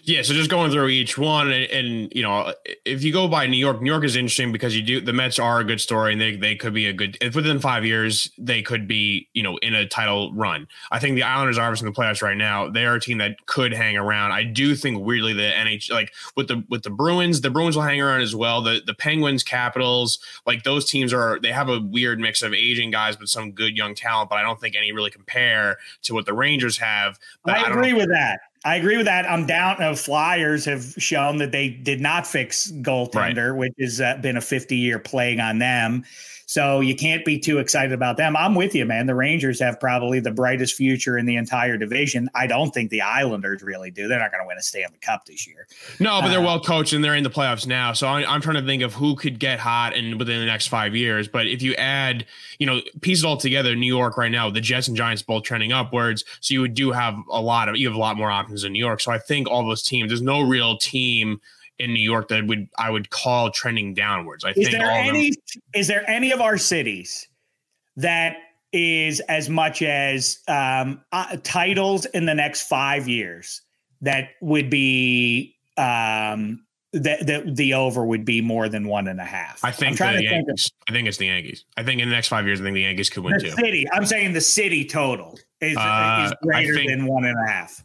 Yeah, 0.04 0.22
so 0.22 0.32
just 0.32 0.48
going 0.48 0.70
through 0.70 0.88
each 0.88 1.18
one, 1.18 1.50
and, 1.50 1.64
and, 1.70 2.12
you 2.14 2.22
know, 2.22 2.54
if 2.84 3.02
you 3.02 3.12
go 3.12 3.26
by 3.26 3.46
New 3.48 3.56
York, 3.56 3.82
New 3.82 3.90
York 3.90 4.04
is 4.04 4.14
interesting 4.14 4.52
because 4.52 4.76
you 4.76 4.82
do 4.82 5.00
the 5.00 5.12
Mets 5.12 5.40
are 5.40 5.58
a 5.58 5.64
good 5.64 5.80
story, 5.80 6.12
and 6.12 6.20
they 6.20 6.36
they 6.36 6.54
could 6.54 6.72
be 6.72 6.86
a 6.86 6.92
good 6.92 7.18
if 7.20 7.34
within 7.34 7.58
five 7.58 7.84
years 7.84 8.30
they 8.38 8.62
could 8.62 8.86
be 8.86 9.28
you 9.34 9.42
know 9.42 9.56
in 9.58 9.74
a 9.74 9.86
title 9.86 10.32
run. 10.34 10.68
I 10.92 11.00
think 11.00 11.16
the 11.16 11.24
Islanders 11.24 11.58
are 11.58 11.66
obviously 11.66 11.88
in 11.88 11.92
the 11.92 12.00
playoffs 12.00 12.22
right 12.22 12.36
now. 12.36 12.70
They 12.70 12.86
are 12.86 12.94
a 12.94 13.00
team 13.00 13.18
that 13.18 13.44
could 13.46 13.72
hang 13.72 13.96
around. 13.96 14.30
I 14.30 14.44
do 14.44 14.76
think 14.76 15.04
weirdly 15.04 15.32
the 15.32 15.50
NH 15.50 15.90
like 15.90 16.12
with 16.36 16.46
the 16.46 16.62
with 16.68 16.84
the 16.84 16.90
Bruins, 16.90 17.40
the 17.40 17.50
Bruins 17.50 17.74
will 17.74 17.82
hang 17.82 18.00
around 18.00 18.20
as 18.20 18.36
well. 18.36 18.62
The 18.62 18.80
the 18.86 18.94
Penguins, 18.94 19.42
Capitals, 19.42 20.20
like 20.46 20.62
those 20.62 20.88
teams 20.88 21.12
are 21.12 21.40
they 21.40 21.50
have 21.50 21.68
a 21.68 21.80
weird 21.80 22.20
mix 22.20 22.42
of 22.42 22.54
aging 22.54 22.92
guys 22.92 23.16
but 23.16 23.28
some 23.28 23.50
good 23.50 23.76
young 23.76 23.96
talent, 23.96 24.30
but 24.30 24.36
I 24.36 24.42
don't 24.42 24.60
think 24.60 24.76
any 24.76 24.92
really 24.92 25.10
compare 25.10 25.78
to 26.02 26.14
what 26.14 26.24
the 26.24 26.34
Rangers 26.34 26.78
have. 26.78 27.18
I, 27.44 27.64
I 27.64 27.70
agree 27.70 27.92
with 27.92 28.08
that. 28.10 28.38
I 28.66 28.74
agree 28.74 28.96
with 28.96 29.06
that. 29.06 29.30
I'm 29.30 29.46
down. 29.46 29.80
Uh, 29.80 29.94
Flyers 29.94 30.64
have 30.64 30.92
shown 30.98 31.36
that 31.36 31.52
they 31.52 31.68
did 31.68 32.00
not 32.00 32.26
fix 32.26 32.72
goaltender, 32.72 33.50
right. 33.52 33.56
which 33.56 33.74
has 33.78 34.00
uh, 34.00 34.18
been 34.20 34.36
a 34.36 34.40
50 34.40 34.76
year 34.76 34.98
plague 34.98 35.38
on 35.38 35.60
them. 35.60 36.04
So 36.46 36.78
you 36.78 36.94
can't 36.94 37.24
be 37.24 37.40
too 37.40 37.58
excited 37.58 37.92
about 37.92 38.16
them. 38.16 38.36
I'm 38.36 38.54
with 38.54 38.72
you, 38.72 38.86
man. 38.86 39.06
The 39.06 39.16
Rangers 39.16 39.58
have 39.58 39.80
probably 39.80 40.20
the 40.20 40.30
brightest 40.30 40.76
future 40.76 41.18
in 41.18 41.26
the 41.26 41.34
entire 41.34 41.76
division. 41.76 42.30
I 42.36 42.46
don't 42.46 42.72
think 42.72 42.90
the 42.90 43.00
Islanders 43.00 43.62
really 43.62 43.90
do. 43.90 44.06
They're 44.06 44.20
not 44.20 44.30
going 44.30 44.44
to 44.44 44.46
win 44.46 44.56
a 44.56 44.62
Stanley 44.62 44.98
Cup 45.00 45.26
this 45.26 45.48
year. 45.48 45.66
No, 45.98 46.20
but 46.22 46.28
they're 46.28 46.38
uh, 46.38 46.44
well 46.44 46.60
coached 46.60 46.92
and 46.92 47.02
they're 47.02 47.16
in 47.16 47.24
the 47.24 47.30
playoffs 47.30 47.66
now. 47.66 47.92
So 47.92 48.06
I, 48.06 48.32
am 48.32 48.40
trying 48.40 48.56
to 48.56 48.64
think 48.64 48.84
of 48.84 48.94
who 48.94 49.16
could 49.16 49.40
get 49.40 49.58
hot 49.58 49.94
and 49.94 50.20
within 50.20 50.38
the 50.38 50.46
next 50.46 50.68
five 50.68 50.94
years. 50.94 51.26
But 51.26 51.48
if 51.48 51.62
you 51.62 51.74
add, 51.74 52.24
you 52.60 52.66
know, 52.66 52.80
piece 53.00 53.24
it 53.24 53.26
all 53.26 53.36
together, 53.36 53.74
New 53.74 53.92
York 53.92 54.16
right 54.16 54.30
now, 54.30 54.48
the 54.48 54.60
Jets 54.60 54.86
and 54.86 54.96
Giants 54.96 55.22
both 55.22 55.42
trending 55.42 55.72
upwards. 55.72 56.24
So 56.40 56.54
you 56.54 56.68
do 56.68 56.92
have 56.92 57.16
a 57.28 57.40
lot 57.40 57.68
of 57.68 57.76
you 57.76 57.88
have 57.88 57.96
a 57.96 58.00
lot 58.00 58.16
more 58.16 58.30
options 58.30 58.62
in 58.62 58.72
New 58.72 58.78
York. 58.78 59.00
So 59.00 59.10
I 59.10 59.18
think 59.18 59.48
all 59.48 59.66
those 59.66 59.82
teams, 59.82 60.10
there's 60.10 60.22
no 60.22 60.42
real 60.42 60.78
team 60.78 61.40
in 61.78 61.92
New 61.92 62.00
York 62.00 62.28
that 62.28 62.46
would 62.46 62.68
I 62.78 62.90
would 62.90 63.10
call 63.10 63.50
trending 63.50 63.94
downwards. 63.94 64.44
I 64.44 64.50
is 64.50 64.54
think 64.54 64.70
there 64.72 64.90
any 64.90 65.32
is 65.74 65.88
there 65.88 66.08
any 66.08 66.32
of 66.32 66.40
our 66.40 66.58
cities 66.58 67.28
that 67.96 68.36
is 68.72 69.20
as 69.20 69.48
much 69.48 69.82
as 69.82 70.38
um, 70.48 71.00
uh, 71.12 71.36
titles 71.42 72.04
in 72.06 72.26
the 72.26 72.34
next 72.34 72.68
five 72.68 73.08
years 73.08 73.62
that 74.02 74.30
would 74.40 74.68
be 74.68 75.56
um, 75.76 76.62
that 76.92 77.26
the, 77.26 77.50
the 77.50 77.74
over 77.74 78.04
would 78.04 78.24
be 78.24 78.40
more 78.40 78.68
than 78.68 78.88
one 78.88 79.08
and 79.08 79.20
a 79.20 79.24
half. 79.24 79.64
I 79.64 79.70
think 79.70 79.98
the 79.98 80.04
Yankees. 80.04 80.30
Think 80.30 80.48
of, 80.48 80.72
I 80.88 80.92
think 80.92 81.08
it's 81.08 81.18
the 81.18 81.26
Yankees. 81.26 81.64
I 81.76 81.82
think 81.82 82.00
in 82.00 82.08
the 82.08 82.14
next 82.14 82.28
five 82.28 82.46
years, 82.46 82.60
I 82.60 82.64
think 82.64 82.74
the 82.74 82.82
Yankees 82.82 83.10
could 83.10 83.24
win 83.24 83.34
the 83.34 83.44
too. 83.44 83.50
City. 83.50 83.86
I'm 83.92 84.06
saying 84.06 84.32
the 84.32 84.40
city 84.40 84.84
total 84.84 85.38
is, 85.60 85.76
uh, 85.76 86.26
is 86.26 86.34
greater 86.42 86.74
think, 86.74 86.90
than 86.90 87.06
one 87.06 87.24
and 87.24 87.36
a 87.38 87.50
half. 87.50 87.82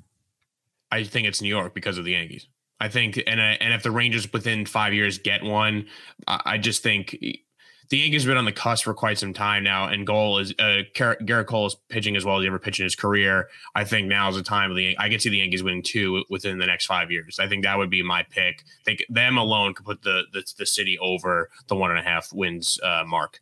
I 0.92 1.04
think 1.04 1.28
it's 1.28 1.42
New 1.42 1.50
York 1.50 1.74
because 1.74 1.98
of 1.98 2.06
the 2.06 2.12
Yankees. 2.12 2.48
I 2.82 2.88
think, 2.88 3.22
and 3.28 3.40
uh, 3.40 3.44
and 3.62 3.76
if 3.76 3.84
the 3.84 3.92
Rangers 3.92 4.34
within 4.34 4.66
five 4.66 4.92
years 4.92 5.20
get 5.20 5.44
one, 5.44 5.86
I, 6.26 6.42
I 6.46 6.58
just 6.58 6.82
think 6.82 7.12
the 7.12 7.98
Yankees 7.98 8.24
have 8.24 8.30
been 8.30 8.38
on 8.38 8.46
the 8.46 8.52
cusp 8.52 8.86
for 8.86 8.96
quite 8.96 9.20
some 9.20 9.34
time 9.34 9.64
now, 9.64 9.88
and 9.88 10.08
goal 10.08 10.40
is 10.40 10.52
uh, 10.58 10.82
Gerrit 10.96 11.46
Cole 11.46 11.68
is 11.68 11.76
pitching 11.90 12.16
as 12.16 12.26
well 12.26 12.38
as 12.38 12.42
he 12.42 12.48
ever 12.48 12.58
pitched 12.58 12.80
in 12.80 12.86
his 12.86 12.96
career. 12.96 13.50
I 13.76 13.84
think 13.84 14.08
now 14.08 14.30
is 14.30 14.36
the 14.36 14.42
time 14.42 14.72
of 14.72 14.78
the 14.78 14.98
I 14.98 15.10
could 15.10 15.22
see 15.22 15.30
the 15.30 15.38
Yankees 15.38 15.62
winning 15.62 15.84
two 15.84 16.24
within 16.32 16.58
the 16.58 16.66
next 16.66 16.88
five 16.88 17.12
years. 17.12 17.38
I 17.38 17.48
think 17.48 17.64
that 17.66 17.78
would 17.78 17.92
be 17.92 18.02
my 18.02 18.24
pick. 18.24 18.64
I 18.66 18.84
think 18.84 19.06
them 19.10 19.38
alone 19.38 19.76
could 19.76 19.86
put 19.86 20.02
the 20.02 20.24
the, 20.34 20.44
the 20.58 20.66
city 20.66 20.98
over 20.98 21.52
the 21.68 21.76
one 21.76 21.92
and 21.92 22.00
a 22.00 22.04
half 22.04 22.34
wins 22.34 22.80
uh, 22.82 23.04
mark. 23.06 23.42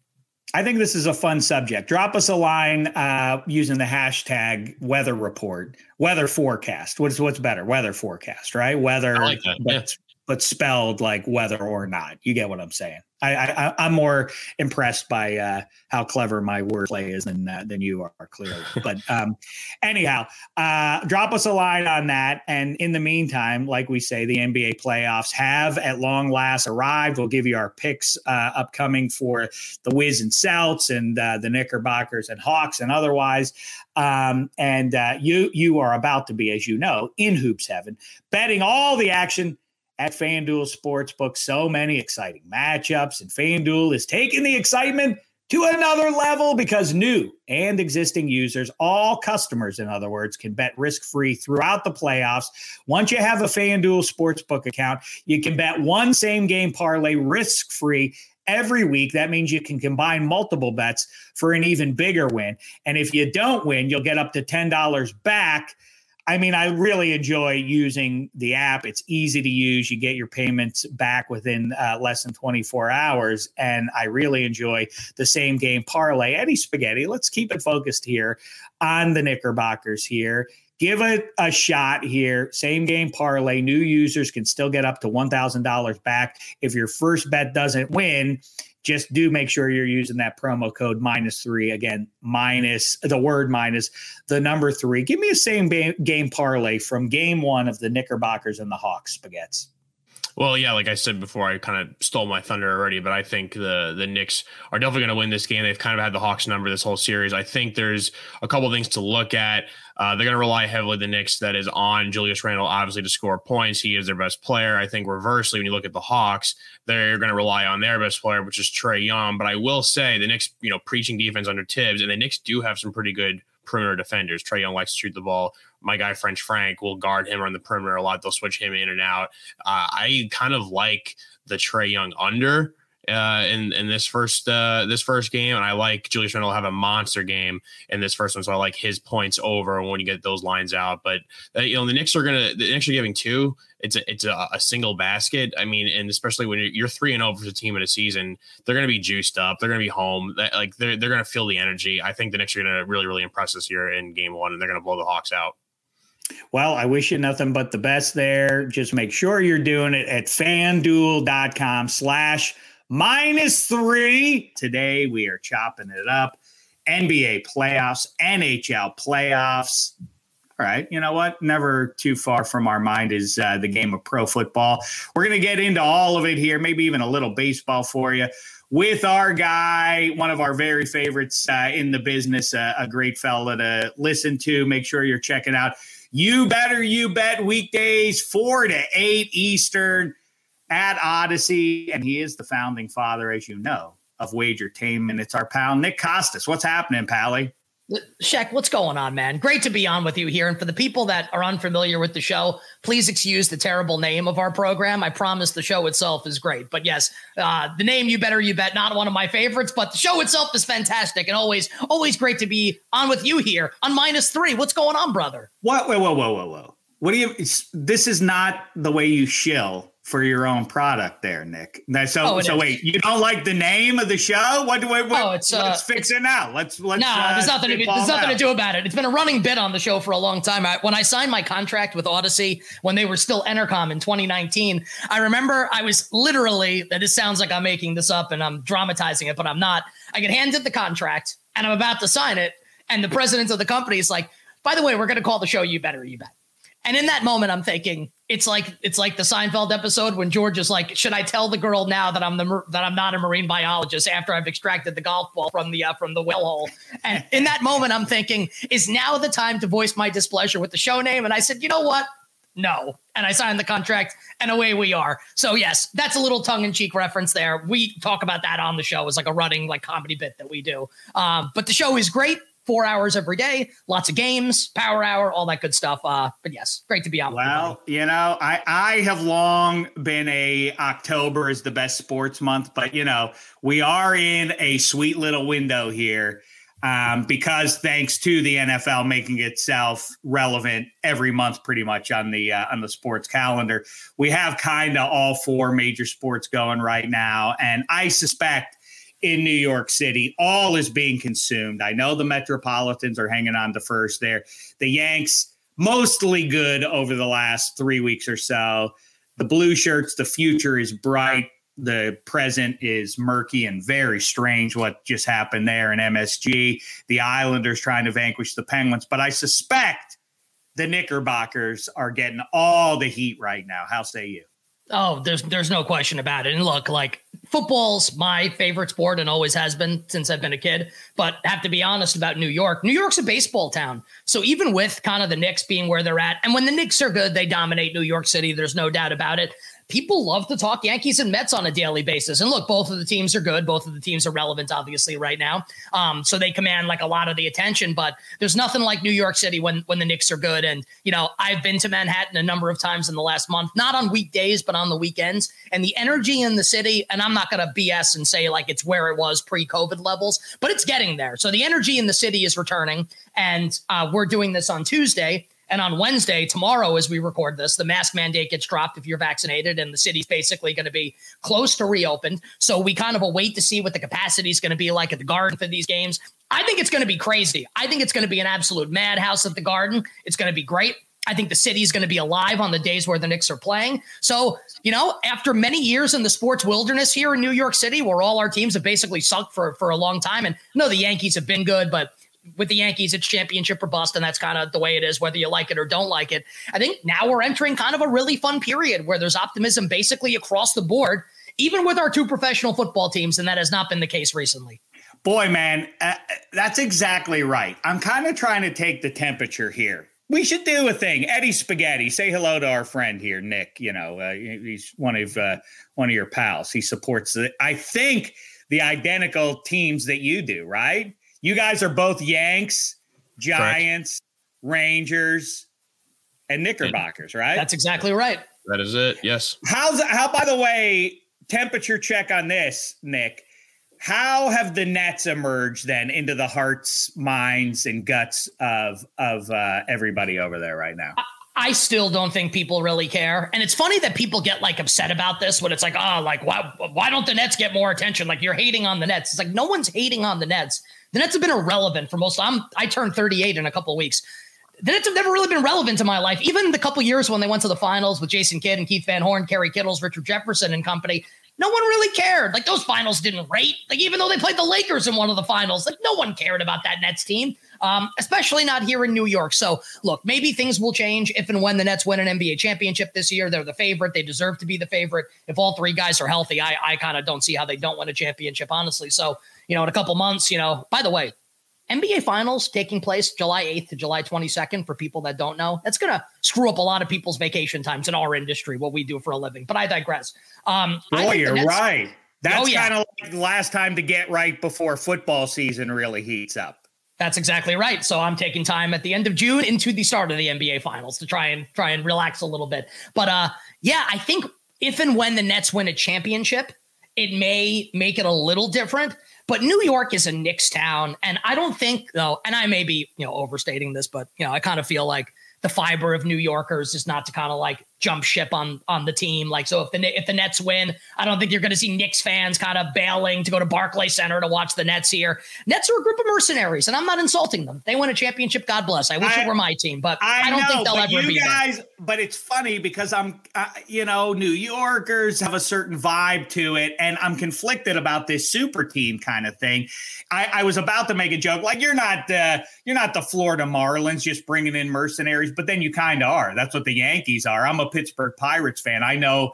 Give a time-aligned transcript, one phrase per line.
[0.53, 1.88] I think this is a fun subject.
[1.88, 7.00] Drop us a line uh, using the hashtag weather report, weather forecast.
[7.00, 7.63] What's what's better?
[7.63, 8.79] Weather forecast, right?
[8.79, 9.15] Weather.
[9.18, 9.58] I like that.
[9.60, 9.82] Yeah.
[10.29, 12.19] But spelled like whether or not.
[12.21, 13.01] You get what I'm saying?
[13.19, 17.81] I, I am more impressed by uh, how clever my wordplay is than uh, than
[17.81, 18.63] you are clearly.
[18.83, 19.36] But um,
[19.81, 22.43] anyhow, uh, drop us a line on that.
[22.48, 27.17] And in the meantime, like we say, the NBA playoffs have at long last arrived.
[27.17, 29.50] We'll give you our picks uh, upcoming for
[29.83, 33.51] the Wiz and Celts and uh, the Knickerbockers and Hawks and otherwise.
[33.95, 37.98] Um, and uh, you you are about to be, as you know, in hoops heaven,
[38.29, 39.57] betting all the action
[40.00, 41.38] at FanDuel Sportsbook.
[41.38, 47.32] So many exciting matchups, and FanDuel is taking the excitement to another level because new
[47.48, 52.46] and existing users, all customers, in other words, can bet risk free throughout the playoffs.
[52.88, 57.72] Once you have a FanDuel Sportsbook account, you can bet one same game parlay risk
[57.72, 58.15] free
[58.48, 59.12] every week.
[59.13, 62.56] That means you can combine multiple bets for an even bigger win.
[62.86, 65.75] And if you don't win, you'll get up to $10 back
[66.29, 68.86] I mean, I really enjoy using the app.
[68.86, 69.89] It's easy to use.
[69.89, 73.50] You get your payments back within uh, less than 24 hours.
[73.57, 76.36] And I really enjoy the same game parlay.
[76.36, 78.38] Eddie Spaghetti, let's keep it focused here
[78.79, 80.48] on the Knickerbockers here.
[80.77, 82.50] Give it a shot here.
[82.51, 83.59] Same game parlay.
[83.59, 86.39] New users can still get up to $1,000 back.
[86.62, 88.39] If your first bet doesn't win,
[88.89, 93.51] just do make sure you're using that promo code minus three again minus the word
[93.51, 93.91] minus
[94.27, 95.69] the number three give me a same
[96.03, 99.67] game parlay from game one of the knickerbockers and the hawks spaghettis
[100.36, 103.24] well, yeah, like I said before, I kind of stole my thunder already, but I
[103.24, 105.63] think the the Knicks are definitely going to win this game.
[105.63, 107.34] They've kind of had the Hawks number this whole series.
[107.34, 109.65] I think there's a couple things to look at.
[110.00, 113.10] Uh, they're going to rely heavily the Knicks that is on Julius Randle, obviously to
[113.10, 113.82] score points.
[113.82, 114.77] He is their best player.
[114.77, 118.00] I think reversely, when you look at the Hawks, they're going to rely on their
[118.00, 119.38] best player, which is Trae Young.
[119.38, 122.38] But I will say the Knicks, you know, preaching defense under Thibs, and the Knicks
[122.38, 124.41] do have some pretty good perimeter defenders.
[124.41, 125.53] Trae Young likes to shoot the ball.
[125.82, 128.22] My guy French Frank will guard him on the perimeter a lot.
[128.22, 129.29] They'll switch him in and out.
[129.65, 132.74] Uh, I kind of like the Trae Young under
[133.08, 136.65] uh, in in this first uh, this first game, and I like Julius Randle have
[136.65, 140.06] a monster game in this first one, so I like his points over when you
[140.06, 141.01] get those lines out.
[141.03, 141.22] But
[141.56, 143.56] uh, you know the Knicks are gonna the Knicks are giving two.
[143.79, 145.53] It's a it's a, a single basket.
[145.58, 148.75] I mean, and especially when you're, three and over the team in a season, they're
[148.75, 149.58] gonna be juiced up.
[149.60, 150.34] They're gonna be home.
[150.38, 152.01] That, like they're they're gonna feel the energy.
[152.01, 154.62] I think the Knicks are gonna really really impress us here in game one, and
[154.62, 155.56] they're gonna blow the Hawks out.
[156.51, 158.68] Well, I wish you nothing but the best there.
[158.68, 162.56] Just make sure you're doing it at fanduel.com slash
[162.89, 164.51] minus three.
[164.55, 166.38] Today we are chopping it up.
[166.88, 169.93] NBA playoffs, NHL playoffs.
[170.60, 171.41] All right, you know what?
[171.41, 174.84] Never too far from our mind is uh, the game of pro football.
[175.15, 178.13] We're going to get into all of it here, maybe even a little baseball for
[178.13, 178.27] you
[178.72, 183.17] with our guy, one of our very favorites uh, in the business, uh, a great
[183.17, 184.65] fella to listen to.
[184.65, 185.74] Make sure you're checking out.
[186.12, 190.13] You better, you bet weekdays, four to eight Eastern
[190.69, 195.19] at Odyssey, and he is the founding father, as you know, of Wagertainment.
[195.19, 196.47] It's our pal Nick Costas.
[196.47, 197.53] What's happening, Pally?
[198.21, 199.39] Sheck, what's going on, man?
[199.39, 200.47] Great to be on with you here.
[200.47, 204.27] And for the people that are unfamiliar with the show, please excuse the terrible name
[204.27, 205.03] of our program.
[205.03, 206.69] I promise the show itself is great.
[206.69, 209.91] But yes, uh, the name You Better You Bet, not one of my favorites, but
[209.91, 213.73] the show itself is fantastic and always, always great to be on with you here
[213.81, 214.53] on minus three.
[214.53, 215.49] What's going on, brother?
[215.61, 215.89] What?
[215.89, 216.75] Whoa, whoa, whoa, whoa, whoa.
[216.99, 217.33] What do you,
[217.73, 221.83] this is not the way you shill for your own product there, Nick.
[222.07, 222.59] So, oh, so is.
[222.59, 224.63] wait, you don't like the name of the show?
[224.65, 225.03] What do we?
[225.03, 226.51] What, oh, it's, uh, let's fix it now.
[226.51, 226.99] Let's let's.
[226.99, 227.69] No, uh, there's nothing.
[227.69, 228.87] To, there's nothing to do about it.
[228.87, 230.65] It's been a running bit on the show for a long time.
[230.65, 234.83] I, when I signed my contract with Odyssey when they were still Entercom in 2019,
[235.11, 236.83] I remember I was literally.
[236.89, 239.83] This sounds like I'm making this up and I'm dramatizing it, but I'm not.
[240.15, 242.53] I get handed the contract and I'm about to sign it,
[242.89, 244.31] and the president of the company is like,
[244.63, 246.29] "By the way, we're going to call the show You Better You Bet."
[246.86, 250.57] And in that moment, I'm thinking it's like it's like the Seinfeld episode when George
[250.57, 253.19] is like, "Should I tell the girl now that I'm the that I'm not a
[253.19, 256.69] marine biologist after I've extracted the golf ball from the uh, from the well hole?"
[257.03, 260.71] And in that moment, I'm thinking, "Is now the time to voice my displeasure with
[260.71, 262.05] the show name?" And I said, "You know what?
[262.55, 265.19] No." And I signed the contract, and away we are.
[265.36, 267.65] So yes, that's a little tongue in cheek reference there.
[267.67, 270.50] We talk about that on the show as like a running like comedy bit that
[270.50, 270.88] we do.
[271.15, 275.33] Um, but the show is great four hours every day, lots of games, power hour,
[275.33, 275.99] all that good stuff.
[276.03, 277.33] Uh, but yes, great to be out.
[277.33, 282.75] Well, you know, I I have long been a October is the best sports month,
[282.75, 283.33] but you know,
[283.63, 286.43] we are in a sweet little window here.
[286.81, 292.53] Um, because thanks to the NFL making itself relevant every month, pretty much on the
[292.53, 293.83] uh, on the sports calendar,
[294.17, 298.77] we have kind of all four major sports going right now, and I suspect
[299.21, 300.35] in New York City.
[300.39, 301.81] All is being consumed.
[301.81, 304.43] I know the Metropolitans are hanging on to first there.
[304.79, 308.91] The Yanks, mostly good over the last three weeks or so.
[309.38, 311.49] the blue shirts, the future is bright.
[311.77, 316.81] The present is murky and very strange what just happened there in MSG.
[317.07, 320.17] The Islanders trying to vanquish the Penguins, but I suspect
[320.75, 323.85] the Knickerbockers are getting all the heat right now.
[323.89, 324.43] How say you?
[324.91, 326.55] Oh, there's there's no question about it.
[326.55, 330.58] And look, like football's my favorite sport and always has been since I've been a
[330.58, 330.91] kid.
[331.15, 332.84] But have to be honest about New York.
[332.84, 334.03] New York's a baseball town.
[334.25, 337.01] So even with kind of the Knicks being where they're at, and when the Knicks
[337.01, 338.53] are good, they dominate New York City.
[338.53, 339.53] There's no doubt about it
[339.89, 342.39] people love to talk Yankees and Mets on a daily basis.
[342.39, 343.65] And look, both of the teams are good.
[343.65, 345.65] Both of the teams are relevant, obviously, right now.
[345.93, 347.93] Um, so they command like a lot of the attention.
[347.93, 350.63] But there's nothing like New York City when when the Knicks are good.
[350.63, 353.72] And you know, I've been to Manhattan a number of times in the last month,
[353.75, 355.51] not on weekdays, but on the weekends.
[355.72, 358.69] And the energy in the city, and I'm not going to BS and say like
[358.69, 361.36] it's where it was pre-COVID levels, but it's getting there.
[361.36, 365.48] So the energy in the city is returning, and uh, we're doing this on Tuesday.
[365.69, 369.17] And on Wednesday, tomorrow, as we record this, the mask mandate gets dropped if you're
[369.17, 372.41] vaccinated, and the city's basically going to be close to reopened.
[372.59, 375.13] So we kind of await to see what the capacity is going to be like
[375.13, 376.19] at the Garden for these games.
[376.51, 377.67] I think it's going to be crazy.
[377.75, 380.03] I think it's going to be an absolute madhouse at the Garden.
[380.25, 380.95] It's going to be great.
[381.27, 383.51] I think the city is going to be alive on the days where the Knicks
[383.51, 384.01] are playing.
[384.19, 388.01] So, you know, after many years in the sports wilderness here in New York City,
[388.01, 390.95] where all our teams have basically sunk for, for a long time, and no, the
[390.95, 392.13] Yankees have been good, but
[392.58, 395.20] with the Yankees, it's championship or bust, and that's kind of the way it is,
[395.20, 396.46] whether you like it or don't like it.
[396.74, 400.36] I think now we're entering kind of a really fun period where there's optimism basically
[400.36, 401.24] across the board,
[401.58, 404.82] even with our two professional football teams, and that has not been the case recently.
[405.24, 406.15] Boy, man, uh,
[406.53, 407.75] that's exactly right.
[407.84, 410.08] I'm kind of trying to take the temperature here.
[410.29, 411.27] We should do a thing.
[411.27, 413.77] Eddie Spaghetti, say hello to our friend here, Nick.
[413.79, 415.58] You know, uh, he's one of uh,
[415.96, 416.72] one of your pals.
[416.72, 418.36] He supports the, I think
[418.70, 421.15] the identical teams that you do, right?
[421.41, 422.98] You guys are both Yanks,
[423.38, 424.74] Giants, Correct.
[424.74, 425.67] Rangers,
[426.50, 427.55] and Knickerbockers, right?
[427.55, 428.39] That's exactly right.
[428.65, 429.19] That is it.
[429.24, 429.58] Yes.
[429.65, 430.31] How's how?
[430.31, 433.43] By the way, temperature check on this, Nick.
[434.00, 439.81] How have the Nets emerged then into the hearts, minds, and guts of of uh,
[439.88, 441.13] everybody over there right now?
[441.55, 443.50] I still don't think people really care.
[443.51, 446.46] And it's funny that people get like upset about this when it's like, oh, like
[446.46, 448.27] why why don't the Nets get more attention?
[448.27, 449.31] Like you're hating on the Nets.
[449.31, 450.81] It's like no one's hating on the Nets.
[451.11, 452.39] The Nets have been irrelevant for most.
[452.39, 454.21] I'm I turned 38 in a couple weeks.
[454.81, 456.41] The Nets have never really been relevant to my life.
[456.41, 459.05] Even the couple years when they went to the finals with Jason Kidd and Keith
[459.05, 461.25] Van Horn, Kerry Kittles, Richard Jefferson, and company,
[461.59, 462.53] no one really cared.
[462.53, 463.75] Like those finals didn't rate.
[463.89, 466.33] Like even though they played the Lakers in one of the finals, like no one
[466.33, 469.51] cared about that Nets team, um, especially not here in New York.
[469.51, 473.13] So look, maybe things will change if and when the Nets win an NBA championship
[473.13, 473.50] this year.
[473.50, 474.13] They're the favorite.
[474.13, 475.25] They deserve to be the favorite.
[475.48, 478.00] If all three guys are healthy, I, I kind of don't see how they don't
[478.00, 479.09] win a championship, honestly.
[479.09, 479.37] So
[479.70, 481.32] you know, in a couple months, you know, by the way,
[481.90, 485.79] NBA Finals taking place July 8th to July 22nd for people that don't know.
[485.84, 488.94] That's going to screw up a lot of people's vacation times in our industry, what
[488.94, 489.66] we do for a living.
[489.66, 490.34] But I digress.
[490.66, 492.10] Um, Boy, you're Nets- right.
[492.42, 492.88] That's oh, yeah.
[492.88, 496.88] kind of like the last time to get right before football season really heats up.
[497.18, 498.03] That's exactly right.
[498.03, 500.82] So I'm taking time at the end of June into the start of the NBA
[500.82, 502.88] Finals to try and try and relax a little bit.
[503.14, 503.50] But uh,
[503.82, 504.46] yeah, I think
[504.79, 506.72] if and when the Nets win a championship,
[507.18, 509.18] it may make it a little different.
[509.50, 512.83] But New York is a Knicks town, and I don't think though, and I may
[512.83, 516.14] be you know overstating this, but you know I kind of feel like the fiber
[516.14, 519.50] of New Yorkers is not to kind of like jump ship on on the team.
[519.50, 521.96] Like so, if the if the Nets win, I don't think you're going to see
[521.96, 525.42] Knicks fans kind of bailing to go to Barclay Center to watch the Nets here.
[525.68, 527.81] Nets are a group of mercenaries, and I'm not insulting them.
[527.85, 529.12] they win a championship, God bless.
[529.12, 531.27] I wish I, it were my team, but I, I don't know, think they'll ever
[531.27, 531.85] be guys, there.
[532.00, 536.75] But it's funny because I'm, uh, you know, New Yorkers have a certain vibe to
[536.75, 539.88] it, and I'm conflicted about this super team kind of thing.
[540.31, 543.22] I, I was about to make a joke like you're not uh, you're not the
[543.22, 546.53] Florida Marlins just bringing in mercenaries, but then you kind of are.
[546.55, 547.66] That's what the Yankees are.
[547.66, 549.03] I'm a Pittsburgh Pirates fan.
[549.03, 549.53] I know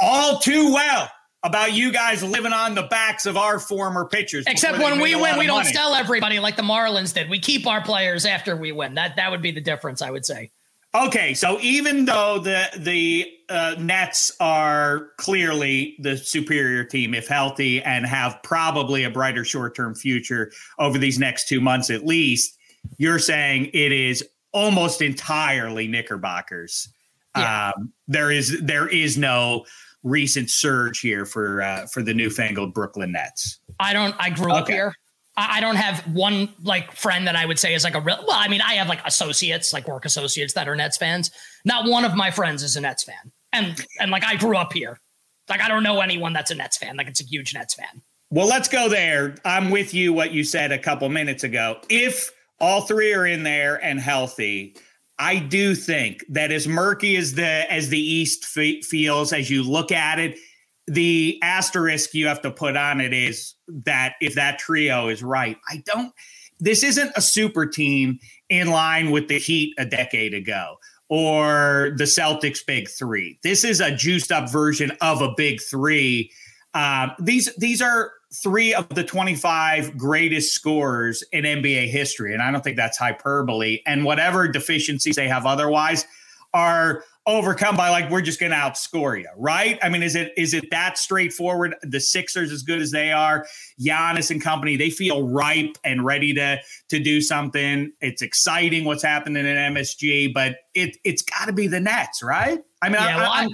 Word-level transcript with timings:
all 0.00 0.38
too 0.38 0.72
well 0.72 1.10
about 1.42 1.72
you 1.72 1.92
guys 1.92 2.22
living 2.22 2.52
on 2.52 2.74
the 2.74 2.82
backs 2.82 3.26
of 3.26 3.36
our 3.36 3.58
former 3.58 4.04
pitchers. 4.06 4.44
Except 4.46 4.78
when 4.78 5.00
we 5.00 5.14
win, 5.14 5.38
we 5.38 5.46
don't 5.46 5.58
money. 5.58 5.72
sell 5.72 5.94
everybody 5.94 6.40
like 6.40 6.56
the 6.56 6.62
Marlins 6.62 7.14
did. 7.14 7.30
We 7.30 7.38
keep 7.38 7.66
our 7.66 7.80
players 7.80 8.26
after 8.26 8.56
we 8.56 8.72
win. 8.72 8.94
That 8.94 9.16
that 9.16 9.30
would 9.30 9.42
be 9.42 9.52
the 9.52 9.60
difference, 9.60 10.02
I 10.02 10.10
would 10.10 10.26
say. 10.26 10.50
Okay, 10.94 11.34
so 11.34 11.58
even 11.60 12.06
though 12.06 12.38
the 12.38 12.66
the 12.76 13.30
uh, 13.48 13.76
Nets 13.78 14.32
are 14.40 15.10
clearly 15.18 15.96
the 16.00 16.16
superior 16.16 16.82
team, 16.82 17.14
if 17.14 17.28
healthy, 17.28 17.82
and 17.82 18.06
have 18.06 18.42
probably 18.42 19.04
a 19.04 19.10
brighter 19.10 19.44
short 19.44 19.76
term 19.76 19.94
future 19.94 20.50
over 20.78 20.98
these 20.98 21.18
next 21.18 21.46
two 21.46 21.60
months 21.60 21.90
at 21.90 22.06
least, 22.06 22.56
you're 22.96 23.18
saying 23.18 23.66
it 23.74 23.92
is 23.92 24.26
almost 24.52 25.02
entirely 25.02 25.86
Knickerbockers 25.86 26.88
yeah. 27.38 27.72
Um, 27.76 27.92
there 28.06 28.30
is 28.30 28.60
there 28.62 28.88
is 28.88 29.18
no 29.18 29.64
recent 30.02 30.50
surge 30.50 31.00
here 31.00 31.26
for 31.26 31.62
uh, 31.62 31.86
for 31.86 32.02
the 32.02 32.14
newfangled 32.14 32.74
Brooklyn 32.74 33.12
Nets. 33.12 33.60
I 33.80 33.92
don't. 33.92 34.14
I 34.18 34.30
grew 34.30 34.52
okay. 34.52 34.60
up 34.60 34.68
here. 34.68 34.94
I 35.40 35.60
don't 35.60 35.76
have 35.76 36.00
one 36.14 36.48
like 36.64 36.90
friend 36.92 37.24
that 37.28 37.36
I 37.36 37.46
would 37.46 37.60
say 37.60 37.72
is 37.72 37.84
like 37.84 37.94
a 37.94 38.00
real. 38.00 38.18
Well, 38.26 38.36
I 38.36 38.48
mean, 38.48 38.60
I 38.60 38.74
have 38.74 38.88
like 38.88 39.06
associates, 39.06 39.72
like 39.72 39.86
work 39.86 40.04
associates 40.04 40.52
that 40.54 40.68
are 40.68 40.74
Nets 40.74 40.96
fans. 40.96 41.30
Not 41.64 41.88
one 41.88 42.04
of 42.04 42.16
my 42.16 42.30
friends 42.32 42.64
is 42.64 42.74
a 42.74 42.80
Nets 42.80 43.04
fan, 43.04 43.32
and 43.52 43.86
and 44.00 44.10
like 44.10 44.24
I 44.24 44.34
grew 44.34 44.56
up 44.56 44.72
here. 44.72 44.98
Like 45.48 45.60
I 45.60 45.68
don't 45.68 45.84
know 45.84 46.00
anyone 46.00 46.32
that's 46.32 46.50
a 46.50 46.56
Nets 46.56 46.76
fan. 46.76 46.96
Like 46.96 47.06
it's 47.06 47.20
a 47.20 47.24
huge 47.24 47.54
Nets 47.54 47.74
fan. 47.74 48.02
Well, 48.30 48.48
let's 48.48 48.68
go 48.68 48.88
there. 48.88 49.36
I'm 49.44 49.70
with 49.70 49.94
you. 49.94 50.12
What 50.12 50.32
you 50.32 50.42
said 50.42 50.72
a 50.72 50.78
couple 50.78 51.08
minutes 51.08 51.44
ago. 51.44 51.80
If 51.88 52.30
all 52.60 52.82
three 52.82 53.14
are 53.14 53.26
in 53.26 53.44
there 53.44 53.82
and 53.82 54.00
healthy, 54.00 54.76
I 55.18 55.38
do 55.38 55.74
think 55.74 56.24
that 56.28 56.52
as 56.52 56.68
murky 56.68 57.16
as 57.16 57.34
the 57.34 57.70
as 57.72 57.88
the 57.88 58.00
East 58.00 58.44
fe- 58.44 58.82
feels 58.82 59.32
as 59.32 59.50
you 59.50 59.62
look 59.62 59.90
at 59.90 60.18
it, 60.18 60.38
the 60.86 61.38
asterisk 61.42 62.14
you 62.14 62.26
have 62.28 62.42
to 62.42 62.50
put 62.50 62.76
on 62.76 63.00
it 63.00 63.12
is 63.12 63.54
that 63.68 64.14
if 64.20 64.34
that 64.34 64.58
trio 64.58 65.08
is 65.08 65.22
right, 65.22 65.56
I 65.68 65.82
don't. 65.84 66.12
This 66.60 66.82
isn't 66.82 67.12
a 67.14 67.20
super 67.20 67.66
team 67.66 68.18
in 68.48 68.68
line 68.68 69.10
with 69.10 69.28
the 69.28 69.38
Heat 69.38 69.74
a 69.78 69.84
decade 69.84 70.34
ago 70.34 70.76
or 71.08 71.92
the 71.96 72.04
Celtics 72.04 72.64
big 72.66 72.88
three. 72.88 73.38
This 73.42 73.64
is 73.64 73.80
a 73.80 73.94
juiced 73.94 74.32
up 74.32 74.50
version 74.50 74.92
of 75.00 75.22
a 75.22 75.32
big 75.36 75.60
three. 75.60 76.30
Uh, 76.74 77.08
these 77.18 77.54
these 77.56 77.80
are 77.80 78.12
three 78.34 78.74
of 78.74 78.88
the 78.90 79.04
25 79.04 79.96
greatest 79.96 80.54
scorers 80.54 81.22
in 81.32 81.44
NBA 81.44 81.88
history. 81.88 82.34
And 82.34 82.42
I 82.42 82.50
don't 82.50 82.62
think 82.62 82.76
that's 82.76 82.98
hyperbole. 82.98 83.80
And 83.86 84.04
whatever 84.04 84.46
deficiencies 84.48 85.16
they 85.16 85.28
have 85.28 85.46
otherwise 85.46 86.06
are 86.54 87.04
overcome 87.26 87.76
by 87.76 87.90
like 87.90 88.10
we're 88.10 88.22
just 88.22 88.40
going 88.40 88.50
to 88.52 88.56
outscore 88.56 89.18
you, 89.18 89.28
right? 89.36 89.78
I 89.82 89.90
mean, 89.90 90.02
is 90.02 90.14
it 90.14 90.32
is 90.36 90.54
it 90.54 90.70
that 90.70 90.96
straightforward? 90.96 91.74
The 91.82 92.00
Sixers, 92.00 92.50
as 92.50 92.62
good 92.62 92.80
as 92.80 92.90
they 92.90 93.12
are, 93.12 93.46
Giannis 93.80 94.30
and 94.30 94.42
company, 94.42 94.76
they 94.76 94.90
feel 94.90 95.28
ripe 95.28 95.76
and 95.84 96.04
ready 96.04 96.32
to 96.34 96.58
to 96.88 96.98
do 96.98 97.20
something. 97.20 97.92
It's 98.00 98.22
exciting 98.22 98.84
what's 98.84 99.02
happening 99.02 99.46
in 99.46 99.56
MSG, 99.74 100.32
but 100.32 100.56
it 100.74 100.96
it's 101.04 101.22
got 101.22 101.46
to 101.46 101.52
be 101.52 101.66
the 101.66 101.80
Nets, 101.80 102.22
right? 102.22 102.60
I 102.80 102.88
mean, 102.88 103.00
yeah, 103.00 103.28
I, 103.30 103.46
well, 103.46 103.50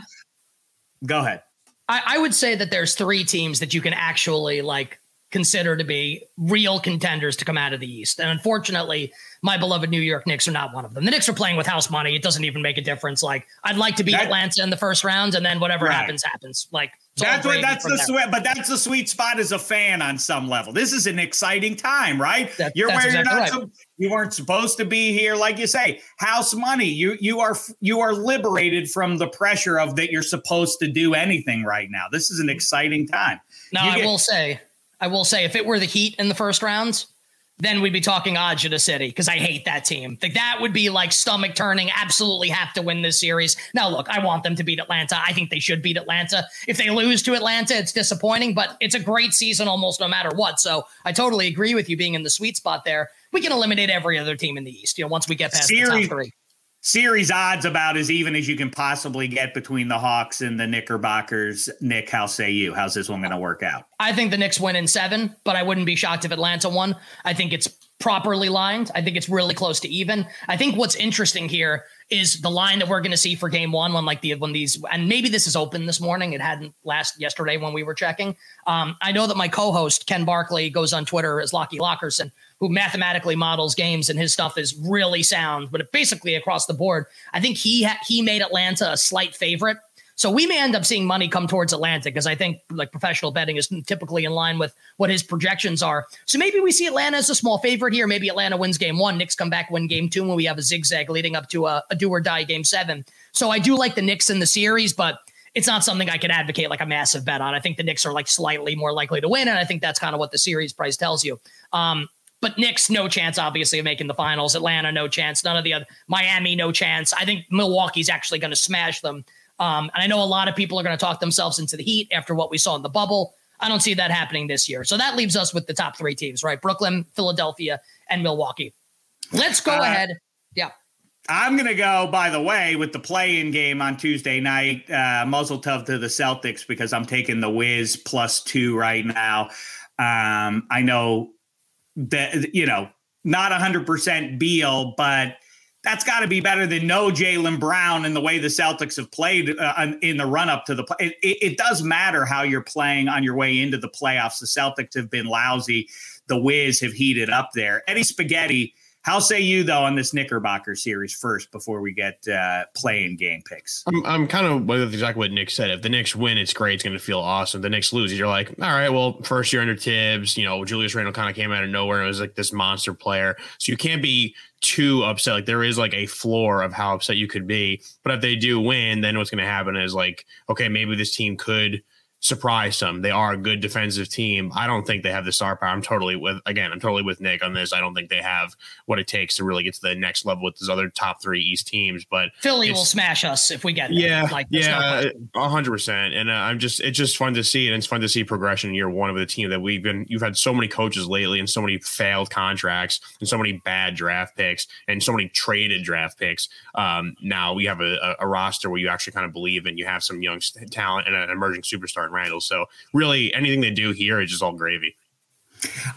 go 1.06 1.18
ahead. 1.18 1.42
I, 1.88 2.02
I 2.06 2.18
would 2.18 2.34
say 2.34 2.54
that 2.54 2.70
there's 2.70 2.94
three 2.94 3.24
teams 3.24 3.60
that 3.60 3.74
you 3.74 3.80
can 3.80 3.92
actually 3.92 4.62
like 4.62 4.98
consider 5.30 5.76
to 5.76 5.84
be 5.84 6.24
real 6.38 6.78
contenders 6.78 7.36
to 7.36 7.44
come 7.44 7.58
out 7.58 7.72
of 7.72 7.80
the 7.80 7.92
East. 7.92 8.20
And 8.20 8.30
unfortunately, 8.30 9.12
my 9.42 9.58
beloved 9.58 9.90
New 9.90 10.00
York 10.00 10.26
Knicks 10.26 10.46
are 10.46 10.52
not 10.52 10.72
one 10.72 10.84
of 10.84 10.94
them. 10.94 11.04
The 11.04 11.10
Knicks 11.10 11.28
are 11.28 11.34
playing 11.34 11.56
with 11.56 11.66
house 11.66 11.90
money. 11.90 12.14
It 12.14 12.22
doesn't 12.22 12.44
even 12.44 12.62
make 12.62 12.78
a 12.78 12.82
difference. 12.82 13.22
Like 13.22 13.46
I'd 13.64 13.76
like 13.76 13.96
to 13.96 14.04
beat 14.04 14.12
that, 14.12 14.24
Atlanta 14.24 14.62
in 14.62 14.70
the 14.70 14.76
first 14.76 15.02
round, 15.02 15.34
and 15.34 15.44
then 15.44 15.58
whatever 15.60 15.86
right. 15.86 15.94
happens, 15.94 16.22
happens. 16.22 16.68
Like 16.70 16.92
that's 17.16 17.46
what 17.46 17.60
that's 17.60 17.84
the 17.84 17.96
sweet, 17.98 18.26
but 18.30 18.42
that's 18.42 18.68
the 18.68 18.76
sweet 18.76 19.08
spot 19.08 19.38
as 19.38 19.52
a 19.52 19.58
fan 19.58 20.02
on 20.02 20.18
some 20.18 20.48
level. 20.48 20.72
This 20.72 20.92
is 20.92 21.06
an 21.06 21.18
exciting 21.18 21.76
time, 21.76 22.20
right? 22.20 22.54
That, 22.56 22.72
you're 22.74 22.88
where 22.88 23.06
exactly 23.06 23.14
you're 23.14 23.24
not. 23.24 23.50
Right. 23.50 23.50
So, 23.50 23.70
you 23.98 24.10
weren't 24.10 24.34
supposed 24.34 24.78
to 24.78 24.84
be 24.84 25.12
here, 25.12 25.36
like 25.36 25.58
you 25.58 25.68
say. 25.68 26.00
House 26.18 26.54
money. 26.54 26.86
You 26.86 27.16
you 27.20 27.40
are 27.40 27.56
you 27.80 28.00
are 28.00 28.12
liberated 28.12 28.90
from 28.90 29.18
the 29.18 29.28
pressure 29.28 29.78
of 29.78 29.94
that. 29.96 30.10
You're 30.10 30.22
supposed 30.22 30.80
to 30.80 30.88
do 30.88 31.14
anything 31.14 31.62
right 31.62 31.88
now. 31.90 32.06
This 32.10 32.30
is 32.30 32.40
an 32.40 32.50
exciting 32.50 33.06
time. 33.06 33.40
Now 33.72 33.90
I 33.90 33.98
will 33.98 34.18
say 34.18 34.60
I 35.00 35.06
will 35.06 35.24
say, 35.24 35.44
if 35.44 35.54
it 35.54 35.66
were 35.66 35.78
the 35.78 35.86
Heat 35.86 36.14
in 36.18 36.28
the 36.28 36.34
first 36.34 36.62
rounds, 36.62 37.08
then 37.58 37.80
we'd 37.80 37.92
be 37.92 38.00
talking 38.00 38.36
odds 38.36 38.64
of 38.64 38.72
Ajita 38.72 38.80
City 38.80 39.08
because 39.08 39.28
I 39.28 39.36
hate 39.36 39.64
that 39.64 39.84
team. 39.84 40.18
Like 40.22 40.34
that 40.34 40.58
would 40.60 40.72
be 40.72 40.90
like 40.90 41.12
stomach 41.12 41.54
turning. 41.54 41.88
Absolutely 41.94 42.48
have 42.48 42.72
to 42.74 42.82
win 42.82 43.02
this 43.02 43.20
series. 43.20 43.56
Now, 43.74 43.88
look, 43.88 44.08
I 44.08 44.24
want 44.24 44.42
them 44.42 44.56
to 44.56 44.64
beat 44.64 44.80
Atlanta. 44.80 45.20
I 45.24 45.32
think 45.32 45.50
they 45.50 45.60
should 45.60 45.80
beat 45.80 45.96
Atlanta. 45.96 46.44
If 46.66 46.78
they 46.78 46.90
lose 46.90 47.22
to 47.24 47.34
Atlanta, 47.34 47.76
it's 47.76 47.92
disappointing, 47.92 48.54
but 48.54 48.76
it's 48.80 48.94
a 48.94 49.00
great 49.00 49.32
season 49.32 49.68
almost 49.68 50.00
no 50.00 50.08
matter 50.08 50.30
what. 50.34 50.58
So 50.58 50.84
I 51.04 51.12
totally 51.12 51.46
agree 51.46 51.74
with 51.74 51.88
you 51.88 51.96
being 51.96 52.14
in 52.14 52.24
the 52.24 52.30
sweet 52.30 52.56
spot 52.56 52.84
there. 52.84 53.08
We 53.32 53.40
can 53.40 53.52
eliminate 53.52 53.90
every 53.90 54.18
other 54.18 54.36
team 54.36 54.56
in 54.56 54.64
the 54.64 54.72
East. 54.72 54.98
You 54.98 55.04
know, 55.04 55.08
once 55.08 55.28
we 55.28 55.36
get 55.36 55.52
past 55.52 55.68
series, 55.68 55.88
the 55.88 56.00
top 56.00 56.08
three 56.08 56.32
series 56.84 57.30
odds 57.30 57.64
about 57.64 57.96
as 57.96 58.10
even 58.10 58.36
as 58.36 58.46
you 58.46 58.56
can 58.56 58.70
possibly 58.70 59.26
get 59.26 59.54
between 59.54 59.88
the 59.88 59.98
Hawks 59.98 60.42
and 60.42 60.60
the 60.60 60.66
Knickerbockers. 60.66 61.70
Nick, 61.80 62.10
how 62.10 62.26
say 62.26 62.50
you? 62.50 62.74
How's 62.74 62.92
this 62.92 63.08
one 63.08 63.22
going 63.22 63.30
to 63.30 63.38
work 63.38 63.62
out? 63.62 63.88
I 63.98 64.12
think 64.12 64.30
the 64.30 64.36
Knicks 64.36 64.60
win 64.60 64.76
in 64.76 64.86
seven, 64.86 65.34
but 65.44 65.56
I 65.56 65.62
wouldn't 65.62 65.86
be 65.86 65.96
shocked 65.96 66.26
if 66.26 66.30
Atlanta 66.30 66.68
won. 66.68 66.94
I 67.24 67.32
think 67.32 67.54
it's 67.54 67.68
properly 68.00 68.50
lined. 68.50 68.90
I 68.94 69.00
think 69.00 69.16
it's 69.16 69.30
really 69.30 69.54
close 69.54 69.80
to 69.80 69.88
even. 69.88 70.26
I 70.46 70.58
think 70.58 70.76
what's 70.76 70.94
interesting 70.94 71.48
here 71.48 71.84
is 72.10 72.42
the 72.42 72.50
line 72.50 72.80
that 72.80 72.88
we're 72.88 73.00
going 73.00 73.12
to 73.12 73.16
see 73.16 73.34
for 73.34 73.48
game 73.48 73.72
one 73.72 73.94
when 73.94 74.04
like 74.04 74.20
the 74.20 74.34
when 74.34 74.52
these 74.52 74.82
and 74.92 75.08
maybe 75.08 75.30
this 75.30 75.46
is 75.46 75.56
open 75.56 75.86
this 75.86 76.02
morning. 76.02 76.34
It 76.34 76.42
hadn't 76.42 76.74
last 76.84 77.18
yesterday 77.18 77.56
when 77.56 77.72
we 77.72 77.82
were 77.82 77.94
checking. 77.94 78.36
Um, 78.66 78.96
I 79.00 79.12
know 79.12 79.26
that 79.26 79.38
my 79.38 79.48
co-host 79.48 80.06
Ken 80.06 80.26
Barkley 80.26 80.68
goes 80.68 80.92
on 80.92 81.06
Twitter 81.06 81.40
as 81.40 81.54
Lockie 81.54 81.78
Lockerson 81.78 82.30
who 82.60 82.68
mathematically 82.68 83.36
models 83.36 83.74
games 83.74 84.08
and 84.08 84.18
his 84.18 84.32
stuff 84.32 84.56
is 84.56 84.76
really 84.76 85.22
sound, 85.22 85.70
but 85.70 85.90
basically 85.92 86.34
across 86.34 86.66
the 86.66 86.74
board, 86.74 87.06
I 87.32 87.40
think 87.40 87.56
he 87.56 87.84
ha- 87.84 87.98
he 88.06 88.22
made 88.22 88.42
Atlanta 88.42 88.92
a 88.92 88.96
slight 88.96 89.34
favorite. 89.34 89.76
So 90.16 90.30
we 90.30 90.46
may 90.46 90.60
end 90.60 90.76
up 90.76 90.84
seeing 90.84 91.06
money 91.06 91.28
come 91.28 91.48
towards 91.48 91.72
Atlanta 91.72 92.04
because 92.04 92.26
I 92.26 92.36
think 92.36 92.58
like 92.70 92.92
professional 92.92 93.32
betting 93.32 93.56
is 93.56 93.68
typically 93.86 94.24
in 94.24 94.32
line 94.32 94.58
with 94.58 94.72
what 94.96 95.10
his 95.10 95.24
projections 95.24 95.82
are. 95.82 96.06
So 96.24 96.38
maybe 96.38 96.60
we 96.60 96.70
see 96.70 96.86
Atlanta 96.86 97.16
as 97.16 97.28
a 97.30 97.34
small 97.34 97.58
favorite 97.58 97.92
here. 97.92 98.06
Maybe 98.06 98.28
Atlanta 98.28 98.56
wins 98.56 98.78
game 98.78 98.98
one, 98.98 99.18
Knicks 99.18 99.34
come 99.34 99.50
back 99.50 99.70
win 99.70 99.88
game 99.88 100.08
two 100.08 100.22
when 100.22 100.36
we 100.36 100.44
have 100.44 100.56
a 100.56 100.62
zigzag 100.62 101.10
leading 101.10 101.34
up 101.34 101.48
to 101.48 101.66
a, 101.66 101.82
a 101.90 101.96
do 101.96 102.08
or 102.08 102.20
die 102.20 102.44
game 102.44 102.62
seven. 102.62 103.04
So 103.32 103.50
I 103.50 103.58
do 103.58 103.76
like 103.76 103.96
the 103.96 104.02
Knicks 104.02 104.30
in 104.30 104.38
the 104.38 104.46
series, 104.46 104.92
but 104.92 105.18
it's 105.54 105.66
not 105.66 105.84
something 105.84 106.08
I 106.10 106.18
could 106.18 106.30
advocate 106.30 106.70
like 106.70 106.80
a 106.80 106.86
massive 106.86 107.24
bet 107.24 107.40
on. 107.40 107.54
I 107.54 107.60
think 107.60 107.76
the 107.76 107.82
Knicks 107.82 108.06
are 108.06 108.12
like 108.12 108.28
slightly 108.28 108.76
more 108.76 108.92
likely 108.92 109.20
to 109.20 109.28
win, 109.28 109.48
and 109.48 109.58
I 109.58 109.64
think 109.64 109.82
that's 109.82 109.98
kind 109.98 110.14
of 110.14 110.18
what 110.18 110.30
the 110.30 110.38
series 110.38 110.72
price 110.72 110.96
tells 110.96 111.24
you. 111.24 111.40
Um, 111.72 112.08
but 112.44 112.58
Knicks, 112.58 112.90
no 112.90 113.08
chance, 113.08 113.38
obviously, 113.38 113.78
of 113.78 113.86
making 113.86 114.06
the 114.06 114.12
finals. 114.12 114.54
Atlanta, 114.54 114.92
no 114.92 115.08
chance. 115.08 115.42
None 115.42 115.56
of 115.56 115.64
the 115.64 115.72
other. 115.72 115.86
Miami, 116.08 116.54
no 116.54 116.72
chance. 116.72 117.14
I 117.14 117.24
think 117.24 117.46
Milwaukee's 117.50 118.10
actually 118.10 118.38
going 118.38 118.50
to 118.50 118.56
smash 118.56 119.00
them. 119.00 119.24
Um, 119.58 119.90
and 119.94 120.02
I 120.02 120.06
know 120.06 120.22
a 120.22 120.26
lot 120.26 120.46
of 120.46 120.54
people 120.54 120.78
are 120.78 120.82
going 120.82 120.94
to 120.94 121.02
talk 121.02 121.20
themselves 121.20 121.58
into 121.58 121.74
the 121.74 121.82
Heat 121.82 122.06
after 122.12 122.34
what 122.34 122.50
we 122.50 122.58
saw 122.58 122.76
in 122.76 122.82
the 122.82 122.90
bubble. 122.90 123.32
I 123.60 123.68
don't 123.70 123.80
see 123.80 123.94
that 123.94 124.10
happening 124.10 124.46
this 124.46 124.68
year. 124.68 124.84
So 124.84 124.98
that 124.98 125.16
leaves 125.16 125.36
us 125.36 125.54
with 125.54 125.66
the 125.66 125.72
top 125.72 125.96
three 125.96 126.14
teams, 126.14 126.44
right? 126.44 126.60
Brooklyn, 126.60 127.06
Philadelphia, 127.14 127.80
and 128.10 128.22
Milwaukee. 128.22 128.74
Let's 129.32 129.62
go 129.62 129.78
uh, 129.78 129.80
ahead. 129.80 130.10
Yeah. 130.54 130.72
I'm 131.30 131.56
going 131.56 131.68
to 131.68 131.74
go, 131.74 132.08
by 132.12 132.28
the 132.28 132.42
way, 132.42 132.76
with 132.76 132.92
the 132.92 132.98
play 132.98 133.40
in 133.40 133.52
game 133.52 133.80
on 133.80 133.96
Tuesday 133.96 134.38
night, 134.38 134.90
uh, 134.90 135.24
mazel 135.26 135.62
tov 135.62 135.86
to 135.86 135.96
the 135.96 136.08
Celtics 136.08 136.66
because 136.66 136.92
I'm 136.92 137.06
taking 137.06 137.40
the 137.40 137.48
Wiz 137.48 137.96
plus 137.96 138.42
two 138.42 138.76
right 138.76 139.06
now. 139.06 139.48
Um, 139.98 140.66
I 140.70 140.82
know 140.82 141.30
that 141.96 142.54
you 142.54 142.66
know 142.66 142.88
not 143.24 143.52
100% 143.52 144.38
Beal, 144.38 144.94
but 144.96 145.36
that's 145.82 146.04
got 146.04 146.20
to 146.20 146.26
be 146.26 146.40
better 146.40 146.66
than 146.66 146.86
no 146.86 147.10
Jaylen 147.10 147.60
Brown 147.60 148.04
and 148.04 148.16
the 148.16 148.20
way 148.20 148.38
the 148.38 148.48
Celtics 148.48 148.96
have 148.96 149.10
played 149.10 149.56
uh, 149.58 149.92
in 150.00 150.16
the 150.16 150.26
run 150.26 150.48
up 150.48 150.64
to 150.66 150.74
the 150.74 150.84
play. 150.84 150.96
It, 151.22 151.38
it, 151.42 151.58
does 151.58 151.82
matter 151.82 152.24
how 152.24 152.42
you're 152.42 152.62
playing 152.62 153.08
on 153.08 153.22
your 153.22 153.34
way 153.34 153.60
into 153.60 153.76
the 153.76 153.88
playoffs. 153.88 154.38
The 154.40 154.46
Celtics 154.46 154.94
have 154.94 155.10
been 155.10 155.26
lousy. 155.26 155.88
The 156.26 156.38
Wiz 156.38 156.80
have 156.80 156.92
heated 156.92 157.28
up 157.28 157.50
there. 157.54 157.82
Eddie 157.86 158.02
Spaghetti 158.02 158.74
how 159.04 159.18
say 159.18 159.38
you 159.38 159.62
though 159.64 159.84
on 159.84 159.94
this 159.94 160.14
Knickerbocker 160.14 160.74
series 160.74 161.14
first 161.14 161.52
before 161.52 161.82
we 161.82 161.92
get 161.92 162.26
uh, 162.26 162.64
playing 162.74 163.16
game 163.16 163.42
picks? 163.46 163.84
I'm, 163.86 164.04
I'm 164.06 164.26
kind 164.26 164.46
of 164.46 164.64
with 164.64 164.94
exactly 164.94 165.18
what 165.18 165.30
Nick 165.30 165.50
said. 165.50 165.70
If 165.70 165.82
the 165.82 165.90
Knicks 165.90 166.16
win, 166.16 166.38
it's 166.38 166.54
great. 166.54 166.74
It's 166.74 166.82
going 166.82 166.96
to 166.96 167.02
feel 167.02 167.20
awesome. 167.20 167.60
The 167.60 167.68
Knicks 167.68 167.92
lose, 167.92 168.18
you're 168.18 168.26
like, 168.26 168.48
all 168.62 168.72
right, 168.72 168.88
well, 168.88 169.20
first 169.22 169.52
year 169.52 169.60
under 169.60 169.76
Thibs, 169.76 170.38
you 170.38 170.44
know, 170.44 170.64
Julius 170.64 170.94
Randle 170.94 171.12
kind 171.12 171.28
of 171.28 171.36
came 171.36 171.52
out 171.52 171.62
of 171.62 171.68
nowhere 171.68 171.98
and 171.98 172.08
was 172.08 172.18
like 172.18 172.34
this 172.34 172.50
monster 172.50 172.94
player. 172.94 173.36
So 173.58 173.70
you 173.70 173.76
can't 173.76 174.00
be 174.00 174.34
too 174.62 175.04
upset. 175.04 175.34
Like 175.34 175.46
there 175.46 175.62
is 175.62 175.76
like 175.76 175.92
a 175.92 176.06
floor 176.06 176.62
of 176.62 176.72
how 176.72 176.94
upset 176.94 177.18
you 177.18 177.28
could 177.28 177.46
be. 177.46 177.82
But 178.04 178.14
if 178.14 178.20
they 178.22 178.36
do 178.36 178.58
win, 178.58 179.02
then 179.02 179.18
what's 179.18 179.28
going 179.28 179.44
to 179.44 179.50
happen 179.50 179.76
is 179.76 179.94
like, 179.94 180.24
okay, 180.48 180.70
maybe 180.70 180.96
this 180.96 181.14
team 181.14 181.36
could 181.36 181.82
surprise 182.24 182.78
some. 182.78 183.02
They 183.02 183.10
are 183.10 183.34
a 183.34 183.36
good 183.36 183.60
defensive 183.60 184.08
team. 184.08 184.50
I 184.54 184.66
don't 184.66 184.86
think 184.86 185.02
they 185.02 185.12
have 185.12 185.26
the 185.26 185.32
star 185.32 185.56
power. 185.56 185.68
I'm 185.68 185.82
totally 185.82 186.16
with 186.16 186.38
again, 186.46 186.72
I'm 186.72 186.80
totally 186.80 187.02
with 187.02 187.20
Nick 187.20 187.44
on 187.44 187.52
this. 187.52 187.72
I 187.72 187.80
don't 187.80 187.94
think 187.94 188.08
they 188.08 188.22
have 188.22 188.56
what 188.86 188.98
it 188.98 189.06
takes 189.06 189.36
to 189.36 189.44
really 189.44 189.62
get 189.62 189.74
to 189.74 189.80
the 189.82 189.94
next 189.94 190.24
level 190.24 190.42
with 190.42 190.56
those 190.58 190.70
other 190.70 190.88
top 190.88 191.22
three 191.22 191.42
East 191.42 191.68
teams. 191.68 192.04
But 192.04 192.30
Philly 192.40 192.70
will 192.72 192.84
smash 192.84 193.24
us 193.24 193.50
if 193.50 193.62
we 193.62 193.74
get 193.74 193.90
there. 193.90 193.98
Yeah, 193.98 194.28
like 194.32 194.46
yeah, 194.50 195.10
hundred 195.36 195.70
percent. 195.70 196.14
And 196.14 196.30
uh, 196.30 196.32
I'm 196.32 196.58
just 196.58 196.80
it's 196.80 196.96
just 196.96 197.16
fun 197.18 197.34
to 197.34 197.44
see, 197.44 197.68
and 197.68 197.76
it's 197.76 197.86
fun 197.86 198.00
to 198.00 198.08
see 198.08 198.24
progression 198.24 198.70
in 198.70 198.74
year 198.74 198.88
one 198.88 199.10
of 199.10 199.16
the 199.16 199.26
team 199.26 199.50
that 199.50 199.60
we've 199.60 199.82
been. 199.82 200.06
You've 200.08 200.22
had 200.22 200.36
so 200.36 200.54
many 200.54 200.66
coaches 200.66 201.06
lately, 201.06 201.38
and 201.38 201.48
so 201.48 201.60
many 201.60 201.78
failed 201.78 202.30
contracts, 202.30 203.00
and 203.20 203.28
so 203.28 203.36
many 203.36 203.60
bad 203.64 203.96
draft 203.96 204.34
picks, 204.34 204.66
and 204.88 205.02
so 205.02 205.12
many 205.12 205.28
traded 205.28 205.84
draft 205.84 206.18
picks. 206.18 206.48
Um, 206.74 207.16
now 207.20 207.52
we 207.52 207.66
have 207.66 207.80
a, 207.80 208.16
a, 208.18 208.26
roster 208.26 208.70
where 208.70 208.80
you 208.80 208.88
actually 208.88 209.12
kind 209.12 209.26
of 209.26 209.32
believe 209.32 209.66
and 209.66 209.78
You 209.78 209.86
have 209.86 210.02
some 210.02 210.22
young 210.22 210.40
talent 210.70 211.06
and 211.06 211.14
an 211.14 211.30
emerging 211.30 211.62
superstar 211.62 212.10
Randle. 212.14 212.40
So 212.40 212.66
really, 212.92 213.34
anything 213.34 213.60
they 213.60 213.70
do 213.70 213.92
here 213.92 214.20
is 214.20 214.30
just 214.30 214.42
all 214.42 214.52
gravy. 214.52 214.96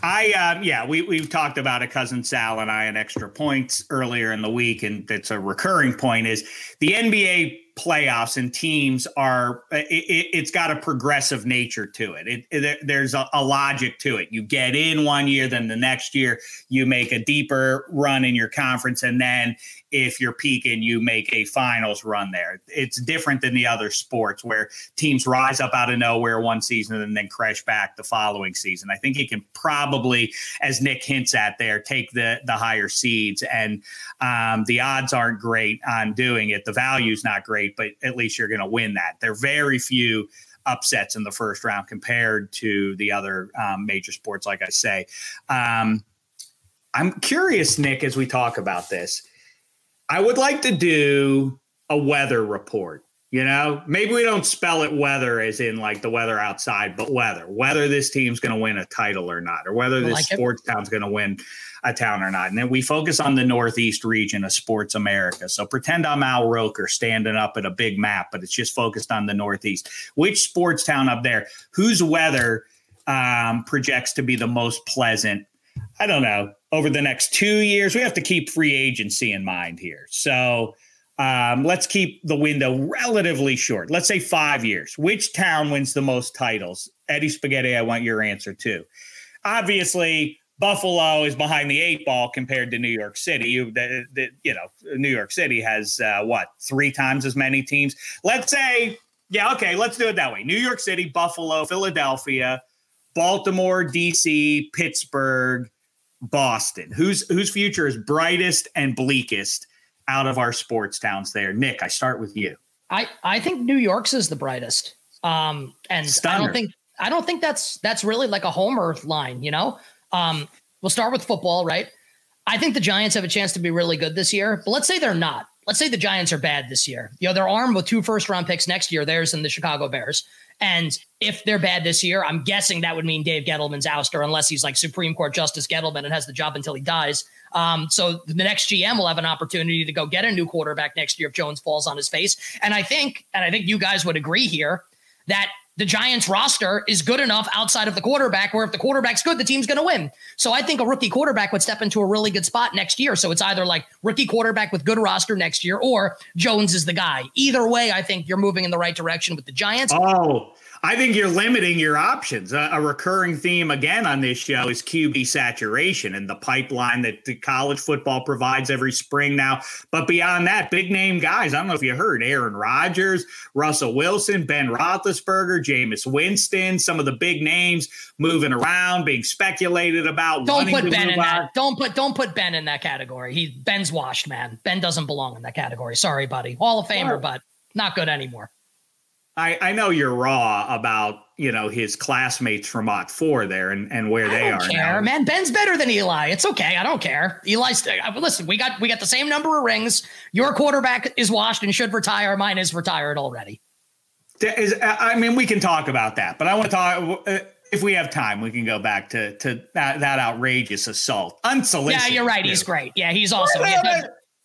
I 0.04 0.32
um, 0.32 0.64
yeah, 0.64 0.86
we 0.86 1.02
we've 1.02 1.30
talked 1.30 1.58
about 1.58 1.82
a 1.82 1.88
cousin 1.88 2.24
Sal 2.24 2.60
and 2.60 2.72
I 2.72 2.86
and 2.86 2.98
extra 2.98 3.30
points 3.30 3.84
earlier 3.90 4.32
in 4.32 4.42
the 4.42 4.50
week, 4.50 4.84
and 4.84 5.08
that's 5.08 5.32
a 5.32 5.40
recurring 5.40 5.94
point 5.94 6.28
is 6.28 6.48
the 6.80 6.90
NBA 6.90 7.60
playoffs 7.78 8.38
and 8.38 8.54
teams 8.54 9.08
are 9.18 9.64
it, 9.72 10.36
has 10.36 10.52
got 10.52 10.72
a 10.72 10.76
progressive 10.78 11.46
nature 11.46 11.86
to 11.86 12.14
it, 12.14 12.28
it, 12.28 12.46
it 12.52 12.80
there's 12.82 13.14
a, 13.14 13.30
a, 13.34 13.44
logic 13.44 14.00
to 14.00 14.18
it 14.18 14.28
you 14.32 14.42
get 14.42 14.76
in 14.76 15.06
one 15.06 15.28
year 15.28 15.48
then 15.48 15.68
the 15.68 15.76
next 15.76 16.16
year 16.16 16.40
you 16.70 16.88
make 16.88 17.12
a 17.12 17.24
deeper 17.24 17.86
run 17.92 18.26
in 18.26 18.34
your 18.34 18.50
conference 18.50 19.04
and 19.04 19.22
then 19.22 19.56
if 19.92 20.20
you're 20.20 20.34
peaking 20.34 20.84
you 20.84 21.02
make 21.02 21.32
a 21.34 21.46
finals 21.46 22.04
run 22.04 22.32
there 22.32 22.62
it's 22.68 23.02
different 23.02 23.42
than 23.42 23.54
the 23.54 23.66
other 23.66 23.90
sports 23.90 24.44
where 24.44 24.70
teams 24.96 25.26
rise 25.26 25.60
up 25.60 25.74
out 25.74 25.92
of 25.92 25.98
nowhere 25.98 26.40
one 26.40 26.62
season 26.62 27.02
and 27.02 27.16
then 27.16 27.28
crash 27.28 27.64
back 27.66 27.96
the 27.96 28.04
following 28.04 28.54
season 28.54 28.90
i 28.92 28.98
think 28.98 29.16
he 29.16 29.28
can 29.28 29.44
probably 29.54 30.34
as 30.62 30.82
nick 30.82 31.04
hints 31.04 31.34
at 31.34 31.58
there 31.58 31.80
take 31.80 32.12
the 32.12 32.40
the 32.46 32.54
higher 32.54 32.90
seeds 32.90 33.44
and 33.44 33.84
um, 34.20 34.64
the 34.66 34.80
odds 34.80 35.14
aren't 35.14 35.40
great 35.40 35.80
on 35.88 36.14
doing 36.14 36.50
it 36.50 36.66
the 36.66 36.74
value's 36.74 37.24
not 37.24 37.44
great 37.44 37.76
but 37.76 37.92
at 38.04 38.16
least 38.16 38.38
you're 38.38 38.48
going 38.48 38.60
to 38.60 38.68
win 38.68 38.96
that. 38.96 39.16
There 39.22 39.32
are 39.32 39.36
very 39.36 39.80
few 39.80 40.28
upsets 40.66 41.16
in 41.16 41.24
the 41.24 41.32
first 41.32 41.64
round 41.64 41.88
compared 41.88 42.52
to 42.52 42.96
the 42.98 43.12
other 43.12 43.50
um, 43.58 43.86
major 43.86 44.12
sports, 44.12 44.46
like 44.46 44.62
I 44.62 44.70
say. 44.70 45.06
Um, 45.48 46.04
I'm 46.94 47.14
curious, 47.22 47.78
Nick, 47.78 48.04
as 48.04 48.18
we 48.18 48.26
talk 48.26 48.58
about 48.58 48.90
this. 48.90 49.24
I 50.10 50.22
would 50.22 50.38
like 50.38 50.62
to 50.64 50.72
do 50.72 51.60
a 51.90 51.98
weather 51.98 52.46
report. 52.46 53.04
You 53.30 53.44
know, 53.44 53.84
maybe 53.86 54.14
we 54.14 54.24
don't 54.24 54.46
spell 54.46 54.84
it 54.84 54.96
weather 54.96 55.42
as 55.42 55.60
in 55.60 55.76
like 55.76 56.02
the 56.02 56.10
weather 56.10 56.40
outside, 56.40 56.96
but 56.96 57.12
weather, 57.12 57.44
whether 57.46 57.90
this 57.90 58.10
team's 58.10 58.40
going 58.40 58.56
to 58.56 58.58
win 58.58 58.78
a 58.78 58.86
title 58.86 59.30
or 59.30 59.42
not, 59.42 59.68
or 59.68 59.74
whether 59.74 60.00
this 60.00 60.14
like 60.14 60.26
sports 60.26 60.64
it. 60.66 60.72
town's 60.72 60.88
going 60.88 61.02
to 61.02 61.10
win 61.10 61.38
a 61.84 61.94
town 61.94 62.24
or 62.24 62.32
not. 62.32 62.48
And 62.48 62.58
then 62.58 62.70
we 62.70 62.82
focus 62.82 63.20
on 63.20 63.36
the 63.36 63.44
Northeast 63.44 64.06
region 64.06 64.46
of 64.46 64.54
Sports 64.54 64.96
America. 64.96 65.50
So 65.50 65.66
pretend 65.66 66.06
I'm 66.06 66.24
Al 66.24 66.48
Roker 66.48 66.88
standing 66.88 67.36
up 67.36 67.58
at 67.58 67.66
a 67.66 67.70
big 67.70 68.00
map, 68.00 68.30
but 68.32 68.44
it's 68.44 68.52
just 68.52 68.74
focused 68.74 69.12
on 69.12 69.26
the 69.26 69.34
Northeast. 69.34 69.90
Which 70.16 70.42
sports 70.42 70.86
town 70.86 71.10
up 71.10 71.24
there, 71.24 71.48
whose 71.72 72.02
weather 72.02 72.64
um, 73.08 73.66
projects 73.66 74.14
to 74.14 74.22
be 74.22 74.38
the 74.38 74.48
most 74.48 74.86
pleasant? 74.86 75.46
I 76.00 76.08
don't 76.08 76.22
know. 76.22 76.54
Over 76.72 76.90
the 76.90 77.02
next 77.02 77.34
two 77.34 77.60
years, 77.60 77.96
we 77.96 78.02
have 78.02 78.14
to 78.14 78.22
keep 78.22 78.50
free 78.50 78.74
agency 78.74 79.32
in 79.32 79.44
mind 79.44 79.80
here. 79.80 80.06
So 80.10 80.76
um, 81.20 81.64
let's 81.64 81.88
keep 81.88 82.22
the 82.24 82.36
window 82.36 82.78
relatively 82.78 83.56
short. 83.56 83.90
Let's 83.90 84.08
say 84.08 84.20
five 84.20 84.64
years. 84.64 84.98
Which 84.98 85.34
town 85.34 85.72
wins 85.72 85.94
the 85.94 86.02
most 86.02 86.36
titles? 86.36 86.90
Eddie 87.10 87.30
Spaghetti, 87.30 87.76
I 87.76 87.82
want 87.82 88.04
your 88.04 88.22
answer 88.22 88.54
too. 88.54 88.84
Obviously, 89.44 90.40
Buffalo 90.60 91.24
is 91.24 91.36
behind 91.36 91.72
the 91.72 91.80
eight 91.80 92.06
ball 92.06 92.30
compared 92.30 92.72
to 92.72 92.80
New 92.80 92.90
York 92.90 93.18
City. 93.18 93.50
You, 93.50 93.72
the, 93.72 94.06
the, 94.14 94.30
you 94.44 94.54
know, 94.54 94.68
New 94.96 95.10
York 95.10 95.32
City 95.32 95.62
has 95.62 96.00
uh, 96.00 96.22
what 96.24 96.50
three 96.60 96.92
times 96.92 97.26
as 97.26 97.36
many 97.36 97.64
teams. 97.64 97.96
Let's 98.24 98.52
say, 98.52 98.98
yeah, 99.30 99.54
okay, 99.54 99.76
let's 99.76 99.98
do 99.98 100.08
it 100.08 100.16
that 100.16 100.34
way. 100.34 100.44
New 100.44 100.58
York 100.58 100.80
City, 100.80 101.10
Buffalo, 101.10 101.66
Philadelphia, 101.66 102.62
Baltimore, 103.14 103.84
DC, 103.84 104.72
Pittsburgh, 104.74 105.70
Boston. 106.22 106.92
Whose 106.92 107.28
whose 107.30 107.52
future 107.52 107.88
is 107.88 107.98
brightest 107.98 108.68
and 108.76 108.96
bleakest 108.96 109.68
out 110.08 110.28
of 110.28 110.38
our 110.38 110.54
sports 110.54 111.00
towns? 111.00 111.34
There, 111.34 111.54
Nick. 111.54 111.84
I 111.84 111.88
start 111.88 112.20
with 112.20 112.36
you. 112.36 112.56
I 112.90 113.08
I 113.24 113.40
think 113.40 113.62
New 113.62 113.78
York's 113.78 114.14
is 114.14 114.30
the 114.30 114.36
brightest. 114.36 114.96
Um, 115.24 115.74
and 115.90 116.08
Stunner. 116.08 116.36
I 116.36 116.38
don't 116.40 116.54
think 116.54 116.72
I 117.00 117.10
don't 117.10 117.26
think 117.26 117.42
that's 117.42 117.78
that's 117.80 118.04
really 118.04 118.28
like 118.28 118.44
a 118.44 118.52
homer 118.52 118.96
line. 119.04 119.44
You 119.44 119.52
know, 119.52 119.80
um, 120.12 120.48
we'll 120.82 120.90
start 120.90 121.12
with 121.12 121.24
football, 121.24 121.66
right? 121.66 121.90
I 122.48 122.58
think 122.58 122.74
the 122.74 122.80
Giants 122.80 123.16
have 123.16 123.26
a 123.26 123.30
chance 123.30 123.52
to 123.54 123.60
be 123.60 123.72
really 123.72 123.98
good 123.98 124.16
this 124.16 124.32
year, 124.32 124.62
but 124.64 124.72
let's 124.72 124.88
say 124.88 125.00
they're 125.00 125.14
not. 125.14 125.48
Let's 125.66 125.80
say 125.80 125.90
the 125.90 125.98
Giants 125.98 126.32
are 126.32 126.38
bad 126.38 126.70
this 126.70 126.88
year. 126.88 127.12
You 127.20 127.28
know, 127.28 127.34
they're 127.34 127.50
armed 127.50 127.76
with 127.76 127.86
two 127.86 128.02
first 128.02 128.30
round 128.30 128.48
picks 128.48 128.70
next 128.70 128.90
year, 128.90 129.04
theirs 129.04 129.34
and 129.34 129.44
the 129.44 129.50
Chicago 129.50 129.90
Bears. 129.90 130.26
And 130.60 130.98
if 131.20 131.44
they're 131.44 131.60
bad 131.60 131.84
this 131.84 132.04
year, 132.04 132.24
I'm 132.24 132.44
guessing 132.44 132.82
that 132.82 132.96
would 132.96 133.06
mean 133.06 133.24
Dave 133.24 133.46
Gettleman's 133.46 133.86
ouster, 133.86 134.24
unless 134.24 134.50
he's 134.50 134.64
like 134.64 134.76
Supreme 134.76 135.14
Court 135.14 135.34
Justice 135.34 135.68
Gettleman 135.68 136.04
and 136.04 136.14
has 136.14 136.26
the 136.26 136.34
job 136.34 136.56
until 136.56 136.74
he 136.74 136.82
dies. 136.82 137.26
Um, 137.54 137.88
so 137.90 138.22
the 138.26 138.34
next 138.34 138.70
GM 138.70 138.98
will 138.98 139.08
have 139.08 139.18
an 139.18 139.26
opportunity 139.26 139.86
to 139.86 139.92
go 139.92 140.06
get 140.06 140.26
a 140.26 140.32
new 140.32 140.46
quarterback 140.46 140.96
next 140.96 141.20
year 141.20 141.30
if 141.30 141.36
Jones 141.36 141.60
falls 141.60 141.88
on 141.88 141.96
his 141.96 142.10
face. 142.10 142.36
And 142.62 142.74
I 142.74 142.82
think, 142.84 143.26
and 143.34 143.44
I 143.46 143.52
think 143.52 143.68
you 143.68 143.78
guys 143.78 144.06
would 144.06 144.16
agree 144.16 144.48
here 144.48 144.84
that 145.28 145.52
the 145.78 145.86
Giants 145.86 146.28
roster 146.28 146.84
is 146.88 147.02
good 147.02 147.20
enough 147.20 147.48
outside 147.54 147.88
of 147.88 147.96
the 147.96 148.02
quarterback 148.02 148.54
where 148.54 148.66
if 148.66 148.72
the 148.72 148.78
quarterback's 148.78 149.22
good, 149.22 149.38
the 149.38 149.44
team's 149.44 149.68
going 149.68 149.78
to 149.78 149.84
win. 149.84 150.12
So 150.36 150.52
I 150.52 150.62
think 150.62 150.82
a 150.82 150.86
rookie 150.86 151.10
quarterback 151.10 151.52
would 151.54 151.62
step 151.62 151.82
into 151.82 152.02
a 152.02 152.06
really 152.06 152.32
good 152.32 152.46
spot 152.46 152.74
next 152.76 153.00
year. 153.00 153.16
So 153.16 153.32
it's 153.32 153.42
either 153.42 153.66
like 153.66 153.86
rookie 154.04 154.26
quarterback 154.26 154.72
with 154.72 154.84
good 154.84 154.98
roster 154.98 155.36
next 155.36 155.64
year 155.64 155.78
or 155.78 156.18
Jones 156.36 156.74
is 156.74 156.86
the 156.86 156.94
guy. 156.94 157.24
Either 157.36 157.68
way, 157.68 157.92
I 157.92 158.02
think 158.02 158.28
you're 158.28 158.38
moving 158.38 158.66
in 158.66 158.72
the 158.72 158.78
right 158.78 158.96
direction 158.96 159.36
with 159.36 159.46
the 159.46 159.52
Giants. 159.52 159.94
Oh, 159.94 160.54
I 160.88 160.96
think 160.96 161.18
you're 161.18 161.28
limiting 161.28 161.78
your 161.78 161.98
options. 161.98 162.54
A, 162.54 162.70
a, 162.72 162.80
recurring 162.80 163.36
theme 163.36 163.72
again 163.72 164.06
on 164.06 164.22
this 164.22 164.38
show 164.38 164.70
is 164.70 164.82
QB 164.82 165.28
saturation 165.28 166.16
and 166.16 166.30
the 166.30 166.36
pipeline 166.36 167.02
that 167.02 167.26
the 167.26 167.36
college 167.36 167.78
football 167.78 168.24
provides 168.24 168.70
every 168.70 168.94
spring 168.94 169.36
now. 169.36 169.60
But 169.92 170.08
beyond 170.08 170.48
that, 170.48 170.72
big 170.72 170.90
name 170.90 171.20
guys. 171.20 171.54
I 171.54 171.58
don't 171.58 171.68
know 171.68 171.74
if 171.74 171.84
you 171.84 171.94
heard 171.94 172.24
Aaron 172.24 172.56
Rodgers, 172.56 173.26
Russell 173.54 173.96
Wilson, 173.96 174.46
Ben 174.46 174.68
Roethlisberger, 174.68 175.62
Jameis 175.62 176.10
Winston, 176.10 176.80
some 176.80 177.02
of 177.02 177.06
the 177.06 177.12
big 177.12 177.42
names 177.42 177.90
moving 178.18 178.54
around, 178.54 179.04
being 179.04 179.24
speculated 179.24 180.08
about. 180.08 180.46
Don't 180.46 180.70
put 180.70 180.90
Ben 180.90 181.10
in 181.10 181.20
that. 181.20 181.54
Don't 181.54 181.78
put 181.78 181.96
don't 181.96 182.16
put 182.16 182.34
Ben 182.34 182.56
in 182.56 182.64
that 182.64 182.80
category. 182.80 183.34
He 183.34 183.50
Ben's 183.50 183.92
washed, 183.92 184.30
man. 184.30 184.58
Ben 184.64 184.80
doesn't 184.80 185.06
belong 185.06 185.36
in 185.36 185.42
that 185.42 185.54
category. 185.54 185.98
Sorry, 185.98 186.28
buddy. 186.28 186.54
Hall 186.54 186.80
of 186.80 186.88
Famer, 186.88 187.22
but 187.22 187.42
not 187.76 187.94
good 187.94 188.08
anymore. 188.08 188.52
I, 189.38 189.58
I 189.62 189.72
know 189.72 189.92
you're 189.92 190.14
raw 190.14 190.66
about 190.68 191.20
you 191.38 191.52
know 191.52 191.70
his 191.70 191.96
classmates 191.96 192.68
from 192.68 192.86
Mach 192.86 193.10
Four 193.10 193.46
there 193.46 193.70
and, 193.70 193.92
and 193.94 194.10
where 194.10 194.26
I 194.26 194.30
they 194.30 194.52
are. 194.52 194.60
Care, 194.60 194.96
now. 194.96 195.02
man. 195.02 195.26
Ben's 195.26 195.52
better 195.52 195.78
than 195.78 195.92
Eli. 195.92 196.30
It's 196.30 196.46
okay. 196.46 196.76
I 196.76 196.84
don't 196.84 197.00
care. 197.00 197.42
Eli's 197.46 197.86
uh, 197.88 197.92
uh, 198.04 198.20
listen. 198.20 198.48
We 198.48 198.58
got 198.58 198.82
we 198.82 198.88
got 198.88 199.00
the 199.00 199.06
same 199.06 199.30
number 199.30 199.56
of 199.58 199.64
rings. 199.64 200.02
Your 200.32 200.54
quarterback 200.54 201.14
is 201.18 201.30
washed 201.30 201.62
and 201.62 201.74
should 201.74 201.94
retire. 201.94 202.36
Mine 202.36 202.58
is 202.58 202.74
retired 202.74 203.20
already. 203.20 203.62
Is, 204.42 204.74
uh, 204.74 204.98
I 205.00 205.16
mean, 205.18 205.36
we 205.36 205.46
can 205.46 205.60
talk 205.60 205.88
about 205.88 206.16
that, 206.16 206.38
but 206.40 206.48
I 206.48 206.56
want 206.56 206.66
to 206.66 206.72
talk. 206.72 207.28
Uh, 207.28 207.40
if 207.72 207.84
we 207.84 207.94
have 207.94 208.10
time, 208.10 208.42
we 208.42 208.50
can 208.50 208.66
go 208.66 208.80
back 208.80 209.10
to 209.10 209.38
to 209.38 209.64
that, 209.76 210.00
that 210.00 210.18
outrageous 210.18 210.88
assault, 210.88 211.40
unsolicited. 211.44 212.10
Yeah, 212.10 212.16
you're 212.16 212.26
right. 212.26 212.44
He's 212.44 212.64
great. 212.64 212.92
Yeah, 212.96 213.12
he's 213.12 213.32
awesome. 213.32 213.62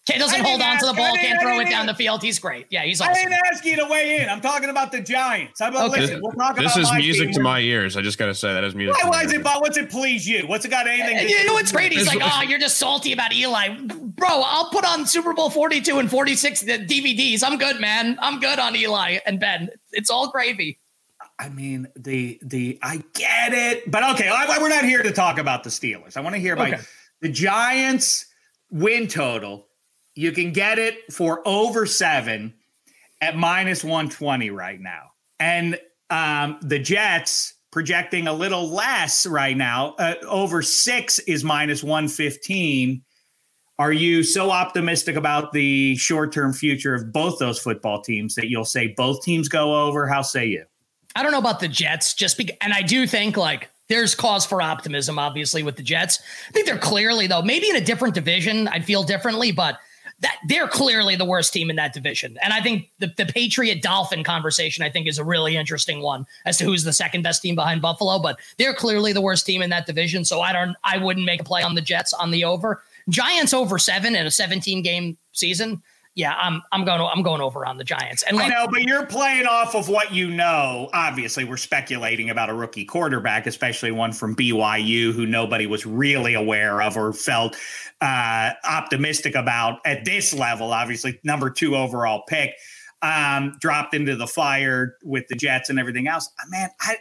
Kid 0.05 0.19
doesn't 0.19 0.41
hold 0.41 0.61
on 0.61 0.79
to 0.79 0.87
the 0.87 0.95
ball, 0.95 1.15
can't 1.15 1.41
throw 1.41 1.61
it 1.61 1.71
down 1.71 1.87
the 1.87 1.95
field. 1.95 2.23
He's 2.23 2.41
great. 2.41 2.67
Yeah, 2.71 2.83
he's 2.83 3.01
awesome. 3.01 3.13
I 3.13 3.23
didn't 3.23 3.39
ask 3.53 3.65
you 3.65 3.77
to 3.77 3.87
weigh 3.89 4.21
in. 4.21 4.29
I'm 4.29 4.41
talking 4.41 4.69
about 4.69 4.91
the 4.91 5.01
Giants. 5.01 5.61
I'm 5.61 5.77
okay. 5.77 6.01
listen, 6.01 6.21
we'll 6.21 6.33
talk 6.33 6.57
this 6.57 6.77
is 6.77 6.93
music 6.95 7.29
team. 7.29 7.35
to 7.35 7.41
my 7.41 7.61
ears. 7.61 7.97
I 7.97 8.03
just 8.03 8.19
got 8.19 8.27
to 8.27 8.35
say 8.35 8.53
that 8.53 8.65
is 8.65 8.75
music. 8.75 9.01
Why, 9.05 9.11
why 9.11 9.23
is 9.23 9.33
it? 9.33 9.45
What's 9.45 9.77
it 9.77 9.91
please 9.91 10.27
you? 10.27 10.45
What's 10.49 10.65
it 10.65 10.71
got 10.71 10.89
anything? 10.89 11.19
To 11.19 11.31
you 11.31 11.47
know 11.47 11.53
what's 11.53 11.71
great? 11.71 11.93
He's 11.93 12.09
like, 12.09 12.19
oh, 12.21 12.43
you're 12.43 12.59
just 12.59 12.79
salty 12.79 13.13
about 13.13 13.33
Eli, 13.33 13.77
bro. 13.87 14.29
I'll 14.29 14.71
put 14.71 14.85
on 14.85 15.07
Super 15.07 15.35
Bowl 15.35 15.51
42 15.51 16.01
and 16.01 16.11
46 16.11 16.63
the 16.63 16.79
DVDs. 16.79 17.45
I'm 17.45 17.57
good, 17.57 17.81
man. 17.81 18.19
I'm 18.21 18.41
good 18.41 18.59
on 18.59 18.75
Eli 18.75 19.19
and 19.25 19.39
Ben. 19.39 19.71
It's 19.93 20.11
all 20.11 20.31
gravy. 20.31 20.81
I 21.39 21.49
mean, 21.49 21.87
the 21.95 22.41
the 22.43 22.79
I 22.83 23.05
get 23.15 23.53
it, 23.53 23.89
but 23.89 24.03
okay, 24.15 24.29
I, 24.29 24.59
we're 24.61 24.69
not 24.69 24.85
here 24.85 25.03
to 25.05 25.13
talk 25.13 25.39
about 25.39 25.63
the 25.63 25.71
Steelers. 25.71 26.17
I 26.17 26.21
want 26.21 26.35
to 26.35 26.41
hear 26.41 26.55
about 26.55 26.73
okay. 26.73 26.83
the 27.21 27.29
Giants 27.29 28.27
win 28.71 29.07
total 29.07 29.69
you 30.15 30.33
can 30.33 30.53
get 30.53 30.79
it 30.79 31.13
for 31.13 31.47
over 31.47 31.87
seven 31.87 32.55
at 33.21 33.37
minus 33.37 33.83
120 33.85 34.51
right 34.51 34.81
now. 34.81 35.13
And 35.39 35.79
um, 36.11 36.59
the 36.63 36.79
Jets 36.79 37.55
projecting 37.73 38.29
a 38.29 38.33
little 38.33 38.69
less 38.71 39.27
right 39.27 39.57
now. 39.57 39.95
Uh, 39.99 40.15
over 40.29 40.63
six 40.63 41.19
is 41.21 41.43
minus 41.43 41.83
115. 41.83 43.03
Are 43.79 43.93
you 43.93 44.23
so 44.23 44.51
optimistic 44.51 45.17
about 45.17 45.53
the 45.53 45.97
short 45.97 46.31
term 46.31 46.53
future 46.53 46.95
of 46.95 47.13
both 47.13 47.39
those 47.39 47.59
football 47.59 48.03
teams 48.03 48.35
that 48.37 48.49
you'll 48.49 48.67
say 48.67 48.89
both 48.89 49.23
teams 49.23 49.49
go 49.49 49.87
over? 49.87 50.07
How 50.07 50.23
say 50.23 50.47
you? 50.47 50.65
I 51.17 51.23
don't 51.23 51.33
know 51.33 51.39
about 51.39 51.61
the 51.61 51.69
Jets, 51.69 52.15
just 52.15 52.37
because, 52.37 52.57
and 52.61 52.73
I 52.73 52.83
do 52.83 53.07
think 53.07 53.37
like 53.37 53.71
there's 53.89 54.15
cause 54.15 54.47
for 54.47 54.63
optimism, 54.63 55.19
obviously, 55.19 55.63
with 55.63 55.77
the 55.77 55.83
Jets. 55.83 56.21
I 56.49 56.53
think 56.53 56.67
they're 56.67 56.79
clearly, 56.79 57.27
though, 57.27 57.43
maybe 57.43 57.69
in 57.69 57.77
a 57.77 57.81
different 57.81 58.15
division, 58.15 58.69
I'd 58.69 58.85
feel 58.85 59.03
differently, 59.03 59.51
but 59.51 59.79
that 60.23 60.39
they're 60.47 60.69
clearly 60.69 61.17
the 61.17 61.25
worst 61.25 61.53
team 61.53 61.69
in 61.69 61.77
that 61.77 61.93
division. 61.93 62.39
And 62.43 62.53
I 62.53 62.61
think 62.61 62.91
the, 63.01 63.13
the 63.17 63.27
Patriot 63.27 63.83
Dolphin 63.83 64.23
conversation, 64.25 64.85
I 64.85 64.89
think, 64.89 65.09
is 65.09 65.19
a 65.19 65.25
really 65.25 65.57
interesting 65.57 66.01
one 66.01 66.27
as 66.47 66.59
to 66.59 66.65
who's 66.65 66.85
the 66.85 66.93
second 66.93 67.23
best 67.23 67.43
team 67.43 67.55
behind 67.55 67.83
Buffalo, 67.83 68.21
but 68.21 68.39
they're 68.57 68.75
clearly 68.75 69.13
the 69.13 69.21
worst 69.21 69.45
team 69.45 69.63
in 69.63 69.71
that 69.71 69.85
division. 69.85 70.25
So 70.25 70.41
I 70.41 70.53
don't 70.53 70.77
I 70.85 70.99
wouldn't 70.99 71.27
make 71.27 71.41
a 71.41 71.45
play 71.45 71.63
on 71.63 71.75
the 71.75 71.81
Jets 71.81 72.13
on 72.13 72.31
the 72.31 72.45
over. 72.45 72.83
Giants 73.09 73.53
over 73.53 73.79
seven 73.79 74.15
in 74.15 74.27
a 74.27 74.31
17 74.31 74.83
game 74.83 75.19
season 75.33 75.83
yeah, 76.15 76.35
I'm 76.35 76.63
I'm 76.73 76.85
going 76.85 77.01
I'm 77.01 77.23
going 77.23 77.41
over 77.41 77.65
on 77.65 77.79
the 77.79 77.85
Giants. 77.85 78.23
And 78.23 78.39
I 78.39 78.49
know, 78.49 78.69
but 78.71 78.83
you're 78.83 79.07
playing 79.07 79.47
off 79.47 79.75
of 79.75 79.89
what 79.89 80.13
you 80.13 80.31
know. 80.31 80.91
Obviously, 80.93 81.45
we're 81.45 81.57
speculating 81.57 82.31
about 82.31 82.51
a 82.51 82.55
rookie 82.55 82.85
quarterback, 82.85 83.47
especially 83.47 83.93
one 83.93 84.13
from 84.13 84.37
BYU 84.37 85.13
who 85.13 85.27
nobody 85.27 85.67
was 85.67 85.87
really 85.87 86.35
aware 86.35 86.83
of 86.83 86.97
or 86.97 87.13
felt 87.13 87.57
uh, 88.01 88.51
optimistic 88.65 89.35
about 89.35 89.81
at 89.87 90.05
this 90.05 90.35
level. 90.35 90.73
Obviously, 90.73 91.19
number 91.25 91.49
two 91.51 91.77
overall 91.77 92.23
pick. 92.29 92.53
um, 93.03 93.57
dropped 93.61 93.95
into 93.95 94.17
the 94.17 94.27
fire 94.27 94.97
with 95.03 95.27
the 95.29 95.35
Jets 95.35 95.69
and 95.69 95.79
everything 95.79 96.07
else. 96.07 96.31
Uh, 96.41 96.47
man, 96.51 96.71
I 96.81 96.97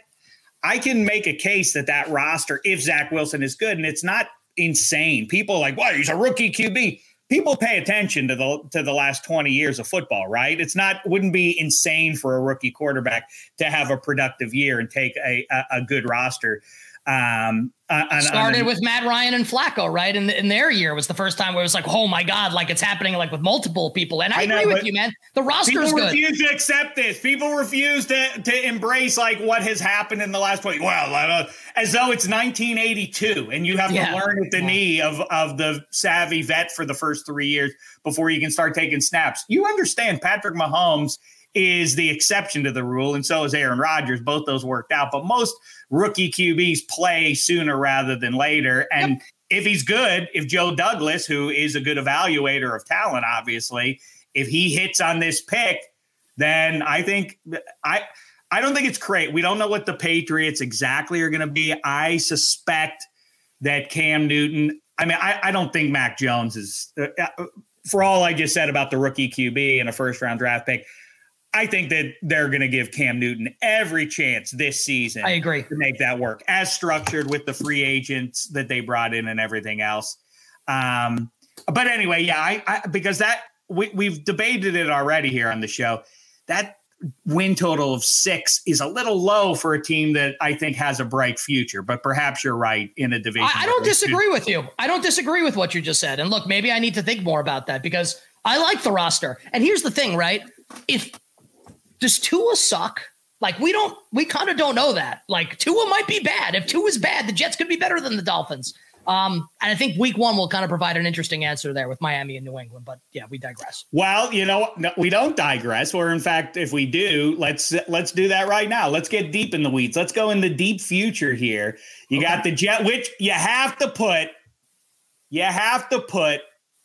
I 0.64 0.78
can 0.78 1.04
make 1.04 1.26
a 1.26 1.34
case 1.34 1.72
that 1.74 1.86
that 1.86 2.08
roster, 2.08 2.60
if 2.64 2.80
Zach 2.80 3.10
Wilson 3.10 3.42
is 3.42 3.54
good, 3.54 3.76
and 3.76 3.86
it's 3.86 4.04
not 4.04 4.26
insane. 4.56 5.26
People 5.28 5.56
are 5.56 5.60
like, 5.60 5.76
well, 5.76 5.94
he's 5.94 6.08
a 6.08 6.16
rookie 6.16 6.50
QB. 6.50 7.00
People 7.32 7.56
pay 7.56 7.78
attention 7.78 8.28
to 8.28 8.36
the 8.36 8.62
to 8.72 8.82
the 8.82 8.92
last 8.92 9.24
20 9.24 9.50
years 9.50 9.78
of 9.78 9.88
football, 9.88 10.28
right? 10.28 10.60
It's 10.60 10.76
not 10.76 10.96
wouldn't 11.06 11.32
be 11.32 11.58
insane 11.58 12.14
for 12.14 12.36
a 12.36 12.42
rookie 12.42 12.70
quarterback 12.70 13.30
to 13.56 13.64
have 13.70 13.90
a 13.90 13.96
productive 13.96 14.52
year 14.52 14.78
and 14.78 14.90
take 14.90 15.16
a, 15.16 15.46
a, 15.50 15.64
a 15.78 15.80
good 15.80 16.06
roster. 16.06 16.60
Um, 17.06 17.72
on, 17.90 18.22
started 18.22 18.60
on, 18.60 18.66
with 18.66 18.80
Matt 18.80 19.04
Ryan 19.04 19.34
and 19.34 19.44
Flacco, 19.44 19.92
right? 19.92 20.14
In, 20.14 20.30
in 20.30 20.48
their 20.48 20.70
year 20.70 20.94
was 20.94 21.08
the 21.08 21.14
first 21.14 21.36
time 21.36 21.52
where 21.52 21.62
it 21.62 21.64
was 21.64 21.74
like, 21.74 21.86
oh 21.88 22.06
my 22.06 22.22
god, 22.22 22.52
like 22.52 22.70
it's 22.70 22.80
happening 22.80 23.14
like 23.14 23.30
with 23.30 23.40
multiple 23.40 23.90
people. 23.90 24.22
And 24.22 24.32
I, 24.32 24.42
I 24.42 24.46
know, 24.46 24.58
agree 24.60 24.74
with 24.74 24.84
you, 24.84 24.92
man. 24.92 25.12
The 25.34 25.42
roster 25.42 25.82
is 25.82 25.92
good. 25.92 26.04
refuse 26.04 26.38
to 26.38 26.46
accept 26.46 26.96
this. 26.96 27.20
People 27.20 27.54
refuse 27.54 28.06
to 28.06 28.42
to 28.42 28.66
embrace 28.66 29.18
like 29.18 29.38
what 29.40 29.62
has 29.62 29.80
happened 29.80 30.22
in 30.22 30.32
the 30.32 30.38
last 30.38 30.62
twenty. 30.62 30.80
Well, 30.80 31.14
uh, 31.14 31.46
as 31.76 31.92
though 31.92 32.12
it's 32.12 32.28
1982, 32.28 33.50
and 33.52 33.66
you 33.66 33.76
have 33.76 33.90
yeah. 33.90 34.10
to 34.10 34.16
learn 34.16 34.44
at 34.44 34.50
the 34.50 34.60
yeah. 34.60 34.66
knee 34.66 35.00
of 35.00 35.20
of 35.30 35.58
the 35.58 35.84
savvy 35.90 36.42
vet 36.42 36.70
for 36.72 36.86
the 36.86 36.94
first 36.94 37.26
three 37.26 37.48
years 37.48 37.72
before 38.04 38.30
you 38.30 38.40
can 38.40 38.50
start 38.50 38.74
taking 38.74 39.00
snaps. 39.00 39.44
You 39.48 39.66
understand, 39.66 40.20
Patrick 40.20 40.54
Mahomes 40.54 41.18
is 41.54 41.96
the 41.96 42.10
exception 42.10 42.64
to 42.64 42.72
the 42.72 42.84
rule, 42.84 43.14
and 43.14 43.24
so 43.24 43.44
is 43.44 43.54
Aaron 43.54 43.78
Rodgers. 43.78 44.20
Both 44.20 44.46
those 44.46 44.64
worked 44.64 44.92
out, 44.92 45.10
but 45.12 45.24
most 45.24 45.54
rookie 45.90 46.30
QBs 46.30 46.88
play 46.88 47.34
sooner 47.34 47.76
rather 47.76 48.16
than 48.16 48.32
later. 48.32 48.86
And 48.92 49.12
yep. 49.12 49.22
if 49.50 49.64
he's 49.66 49.82
good, 49.82 50.28
if 50.32 50.46
Joe 50.46 50.74
Douglas, 50.74 51.26
who 51.26 51.50
is 51.50 51.74
a 51.74 51.80
good 51.80 51.98
evaluator 51.98 52.74
of 52.74 52.84
talent, 52.86 53.24
obviously, 53.26 54.00
if 54.34 54.48
he 54.48 54.74
hits 54.74 55.00
on 55.00 55.20
this 55.20 55.42
pick, 55.42 55.78
then 56.36 56.82
I 56.82 57.02
think 57.02 57.38
I 57.84 58.02
I 58.50 58.60
don't 58.60 58.74
think 58.74 58.88
it's 58.88 58.98
great. 58.98 59.32
We 59.32 59.42
don't 59.42 59.58
know 59.58 59.68
what 59.68 59.86
the 59.86 59.94
Patriots 59.94 60.60
exactly 60.60 61.20
are 61.22 61.30
going 61.30 61.40
to 61.40 61.46
be. 61.46 61.74
I 61.84 62.18
suspect 62.18 63.04
that 63.60 63.90
Cam 63.90 64.26
Newton. 64.26 64.80
I 64.98 65.06
mean, 65.06 65.18
I, 65.20 65.40
I 65.42 65.50
don't 65.52 65.72
think 65.72 65.90
Mac 65.90 66.18
Jones 66.18 66.56
is. 66.56 66.92
Uh, 66.98 67.06
uh 67.38 67.46
for 67.84 68.02
all 68.02 68.22
I 68.22 68.32
just 68.32 68.54
said 68.54 68.68
about 68.68 68.92
the 68.92 68.98
rookie 68.98 69.28
QB 69.28 69.80
and 69.80 69.88
a 69.88 69.92
first 69.92 70.22
round 70.22 70.38
draft 70.38 70.66
pick, 70.66 70.86
I 71.54 71.66
think 71.66 71.90
that 71.90 72.14
they're 72.22 72.48
going 72.48 72.62
to 72.62 72.68
give 72.68 72.92
Cam 72.92 73.20
Newton 73.20 73.54
every 73.60 74.06
chance 74.06 74.50
this 74.52 74.82
season. 74.84 75.24
I 75.24 75.32
agree 75.32 75.62
to 75.64 75.76
make 75.76 75.98
that 75.98 76.18
work 76.18 76.42
as 76.48 76.72
structured 76.72 77.30
with 77.30 77.44
the 77.44 77.52
free 77.52 77.82
agents 77.82 78.46
that 78.48 78.68
they 78.68 78.80
brought 78.80 79.12
in 79.12 79.28
and 79.28 79.38
everything 79.38 79.82
else. 79.82 80.16
Um, 80.66 81.30
but 81.66 81.86
anyway, 81.86 82.22
yeah, 82.22 82.38
I, 82.40 82.62
I 82.66 82.86
because 82.88 83.18
that 83.18 83.42
we, 83.68 83.90
we've 83.94 84.24
debated 84.24 84.76
it 84.76 84.88
already 84.90 85.28
here 85.28 85.50
on 85.50 85.60
the 85.60 85.66
show. 85.66 86.02
That 86.46 86.78
win 87.26 87.54
total 87.54 87.94
of 87.94 88.04
six 88.04 88.62
is 88.66 88.80
a 88.80 88.86
little 88.86 89.20
low 89.20 89.54
for 89.54 89.74
a 89.74 89.82
team 89.82 90.12
that 90.12 90.36
I 90.40 90.54
think 90.54 90.76
has 90.76 91.00
a 91.00 91.04
bright 91.04 91.38
future. 91.38 91.82
But 91.82 92.02
perhaps 92.02 92.44
you're 92.44 92.56
right 92.56 92.90
in 92.96 93.12
a 93.12 93.18
division. 93.18 93.48
I, 93.54 93.64
I 93.64 93.66
don't 93.66 93.84
disagree 93.84 94.28
with 94.28 94.48
you. 94.48 94.64
I 94.78 94.86
don't 94.86 95.02
disagree 95.02 95.42
with 95.42 95.56
what 95.56 95.74
you 95.74 95.82
just 95.82 96.00
said. 96.00 96.20
And 96.20 96.30
look, 96.30 96.46
maybe 96.46 96.70
I 96.70 96.78
need 96.78 96.94
to 96.94 97.02
think 97.02 97.22
more 97.22 97.40
about 97.40 97.66
that 97.66 97.82
because 97.82 98.20
I 98.44 98.58
like 98.58 98.82
the 98.82 98.92
roster. 98.92 99.38
And 99.52 99.62
here's 99.62 99.82
the 99.82 99.90
thing, 99.90 100.16
right? 100.16 100.42
If 100.88 101.12
does 102.02 102.18
Tua 102.18 102.54
suck? 102.56 103.00
Like 103.40 103.58
we 103.58 103.72
don't, 103.72 103.96
we 104.12 104.24
kind 104.26 104.50
of 104.50 104.58
don't 104.58 104.74
know 104.74 104.92
that. 104.92 105.22
Like 105.28 105.58
Tua 105.58 105.86
might 105.88 106.06
be 106.06 106.20
bad. 106.20 106.54
If 106.54 106.66
Tua 106.66 106.86
is 106.86 106.98
bad, 106.98 107.26
the 107.26 107.32
Jets 107.32 107.56
could 107.56 107.68
be 107.68 107.76
better 107.76 108.00
than 108.00 108.16
the 108.16 108.22
Dolphins. 108.22 108.74
Um, 109.06 109.48
and 109.60 109.72
I 109.72 109.74
think 109.74 109.98
week 109.98 110.16
one 110.16 110.36
will 110.36 110.48
kind 110.48 110.62
of 110.62 110.68
provide 110.68 110.96
an 110.96 111.06
interesting 111.06 111.44
answer 111.44 111.72
there 111.72 111.88
with 111.88 112.00
Miami 112.00 112.36
and 112.36 112.46
New 112.46 112.56
England. 112.58 112.84
But 112.84 113.00
yeah, 113.10 113.24
we 113.28 113.38
digress. 113.38 113.84
Well, 113.90 114.32
you 114.32 114.44
know, 114.44 114.70
no, 114.76 114.92
we 114.96 115.10
don't 115.10 115.36
digress. 115.36 115.92
Or 115.92 116.10
in 116.10 116.20
fact, 116.20 116.56
if 116.56 116.72
we 116.72 116.86
do, 116.86 117.34
let's 117.36 117.74
let's 117.88 118.12
do 118.12 118.28
that 118.28 118.46
right 118.46 118.68
now. 118.68 118.88
Let's 118.88 119.08
get 119.08 119.32
deep 119.32 119.54
in 119.54 119.64
the 119.64 119.70
weeds. 119.70 119.96
Let's 119.96 120.12
go 120.12 120.30
in 120.30 120.40
the 120.40 120.50
deep 120.50 120.80
future 120.80 121.34
here. 121.34 121.78
You 122.10 122.18
okay. 122.18 122.26
got 122.28 122.44
the 122.44 122.52
Jet, 122.52 122.84
which 122.84 123.10
you 123.18 123.32
have 123.32 123.76
to 123.78 123.88
put, 123.88 124.28
you 125.30 125.42
have 125.42 125.88
to 125.88 126.00
put 126.00 126.42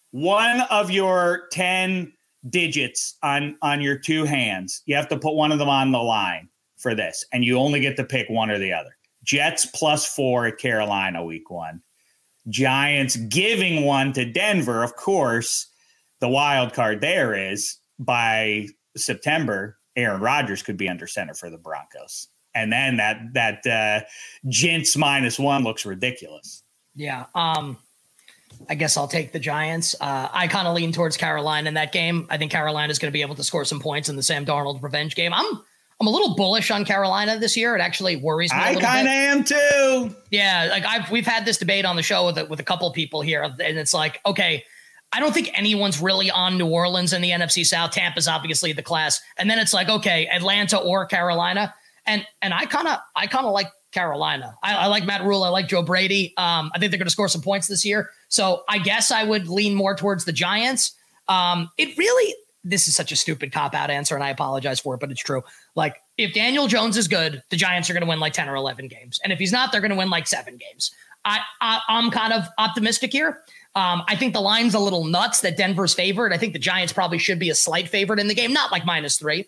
one 0.10 0.62
of 0.71 0.89
your 0.89 1.47
ten 1.51 2.13
digits 2.49 3.17
on 3.23 3.57
on 3.62 3.81
your 3.81 3.97
two 3.97 4.23
hands. 4.23 4.81
You 4.86 4.95
have 4.95 5.10
to 5.10 5.17
put 5.17 5.36
one 5.36 5.51
of 5.51 5.60
them 5.60 5.69
on 5.69 5.91
the 5.91 5.99
line 5.99 6.49
for 6.77 6.95
this, 6.95 7.25
and 7.33 7.43
you 7.43 7.57
only 7.57 7.79
get 7.79 7.95
to 7.97 8.03
pick 8.03 8.29
one 8.29 8.49
or 8.49 8.60
the 8.60 8.73
other. 8.73 8.95
Jets 9.23 9.65
plus 9.65 10.05
four 10.05 10.45
at 10.45 10.57
Carolina 10.57 11.23
week 11.23 11.49
one. 11.49 11.81
Giants 12.49 13.17
giving 13.17 13.83
one 13.83 14.13
to 14.13 14.25
Denver. 14.25 14.83
Of 14.83 14.95
course, 14.95 15.67
the 16.19 16.29
wild 16.29 16.73
card 16.73 17.01
there 17.01 17.33
is 17.33 17.77
by 17.99 18.67
September, 18.95 19.77
Aaron 19.95 20.21
Rodgers 20.21 20.63
could 20.63 20.77
be 20.77 20.88
under 20.88 21.07
center 21.07 21.33
for 21.33 21.49
the 21.49 21.57
Broncos. 21.57 22.27
And 22.55 22.71
then 22.71 22.97
that 22.97 23.21
that 23.33 23.67
uh 23.67 24.05
Gents 24.49 24.95
minus 24.95 25.38
one 25.38 25.63
looks 25.63 25.86
ridiculous. 25.86 26.63
Yeah. 26.95 27.25
Um 27.36 27.77
I 28.70 28.76
guess 28.76 28.98
I'll 28.98 29.08
take 29.08 29.32
the 29.32 29.39
Giants. 29.39 29.96
Uh, 30.00 30.30
I 30.32 30.48
kind 30.48 30.67
of 30.67 30.76
lean 30.76 30.91
towards 30.91 31.17
Carolina 31.17 31.67
in 31.67 31.74
that 31.76 31.91
game. 31.91 32.28
I 32.30 32.38
think 32.38 32.52
Carolina 32.52 32.91
is 32.91 33.00
going 33.00 33.12
to 33.12 33.13
be 33.13 33.22
able 33.22 33.36
to 33.36 33.43
score 33.43 33.65
some 33.65 33.80
points 33.80 34.10
in 34.10 34.15
the 34.15 34.24
Sam 34.24 34.46
Darnold 34.46 34.82
revenge 34.82 35.15
game. 35.15 35.34
I'm 35.34 35.62
I'm 36.00 36.06
a 36.06 36.12
little 36.12 36.36
bullish 36.36 36.70
on 36.70 36.86
Carolina 36.86 37.39
this 37.39 37.58
year. 37.58 37.76
It 37.76 37.82
actually 37.82 38.17
worries 38.17 38.54
me. 38.54 38.60
I 38.60 38.76
kind 38.76 39.08
of 39.08 39.12
am 39.12 39.43
too. 39.43 40.15
Yeah, 40.30 40.67
like 40.70 40.86
I've 40.86 41.10
we've 41.10 41.26
had 41.26 41.46
this 41.46 41.58
debate 41.58 41.86
on 41.86 41.96
the 41.96 42.04
show 42.04 42.28
with 42.28 42.38
a, 42.38 42.46
with 42.46 42.60
a 42.60 42.63
couple 42.63 42.91
people 42.91 43.22
here, 43.22 43.43
and 43.43 43.60
it's 43.60 43.93
like, 43.93 44.22
okay, 44.26 44.63
I 45.12 45.20
don't 45.20 45.34
think 45.34 45.50
anyone's 45.58 46.00
really 46.00 46.30
on 46.30 46.58
New 46.58 46.67
Orleans 46.67 47.13
in 47.13 47.22
the 47.22 47.32
NFC 47.32 47.65
South. 47.65 47.91
Tampa's 47.91 48.28
obviously 48.28 48.74
the 48.74 48.84
class, 48.84 49.20
and 49.38 49.50
then 49.50 49.58
it's 49.58 49.74
like, 49.74 49.89
okay, 49.89 50.28
Atlanta 50.28 50.78
or 50.78 51.08
Carolina, 51.08 51.74
and 52.06 52.26
and 52.43 52.54
I 52.54 52.65
kind 52.65 52.88
of 52.88 53.00
I 53.15 53.26
kind 53.26 53.48
of 53.48 53.54
like 53.54 53.72
Carolina. 53.91 54.56
I, 54.62 54.76
I, 54.76 54.86
like 54.88 55.06
Matt 55.06 55.24
Rhule. 55.24 55.43
I 55.43 55.50
like 55.50 55.67
Joe 55.67 55.82
Brady. 55.82 56.34
Um, 56.38 56.72
I 56.76 56.80
think 56.80 56.91
they're 56.91 57.00
going 57.00 57.08
to 57.08 57.12
score 57.12 57.28
some 57.30 57.41
points 57.41 57.67
this 57.67 57.84
year. 57.86 58.12
So 58.30 58.63
I 58.68 58.80
guess 58.80 59.12
I 59.12 59.24
would 59.24 59.48
lean 59.48 59.76
more 59.76 59.96
towards 59.96 60.26
the 60.26 60.32
Giants. 60.32 60.94
Um, 61.28 61.70
it 61.78 61.98
really, 61.98 62.36
this 62.63 62.88
is 62.88 62.96
such 62.96 63.12
a 63.12 63.16
stupid 63.16 63.52
cop 63.52 63.74
out 63.74 63.90
answer, 63.90 64.16
and 64.16 64.24
I 64.24 64.30
apologize 64.30 64.80
for 64.80 64.96
it, 64.96 65.00
but 65.00 65.12
it's 65.12 65.22
true. 65.22 65.44
Like, 65.76 65.96
if 66.18 66.34
Daniel 66.34 66.68
Jones 66.68 66.98
is 66.98 67.08
good, 67.08 67.42
the 67.50 67.58
Giants 67.58 67.90
are 67.90 67.94
going 67.94 68.02
to 68.02 68.10
win 68.10 68.20
like 68.20 68.34
10 68.34 68.50
or 68.50 68.56
11 68.56 68.88
games. 68.88 69.20
And 69.24 69.32
if 69.32 69.40
he's 69.40 69.52
not, 69.52 69.72
they're 69.72 69.82
going 69.82 69.92
to 69.92 69.98
win 69.98 70.10
like 70.10 70.28
seven 70.28 70.58
games. 70.58 70.92
I, 71.26 71.40
I, 71.62 71.82
am 71.90 72.10
kind 72.10 72.32
of 72.32 72.48
optimistic 72.58 73.12
here. 73.12 73.42
Um, 73.76 74.04
I 74.08 74.16
think 74.16 74.34
the 74.34 74.42
line's 74.42 74.74
a 74.74 74.80
little 74.80 75.04
nuts 75.04 75.42
that 75.42 75.58
Denver's 75.58 75.94
favored. 75.94 76.34
I 76.34 76.38
think 76.38 76.54
the 76.54 76.60
Giants 76.60 76.94
probably 76.94 77.18
should 77.18 77.38
be 77.38 77.50
a 77.50 77.56
slight 77.56 77.90
favorite 77.90 78.20
in 78.20 78.28
the 78.28 78.34
game, 78.34 78.54
not 78.54 78.72
like 78.72 78.86
minus 78.86 79.18
three. 79.18 79.46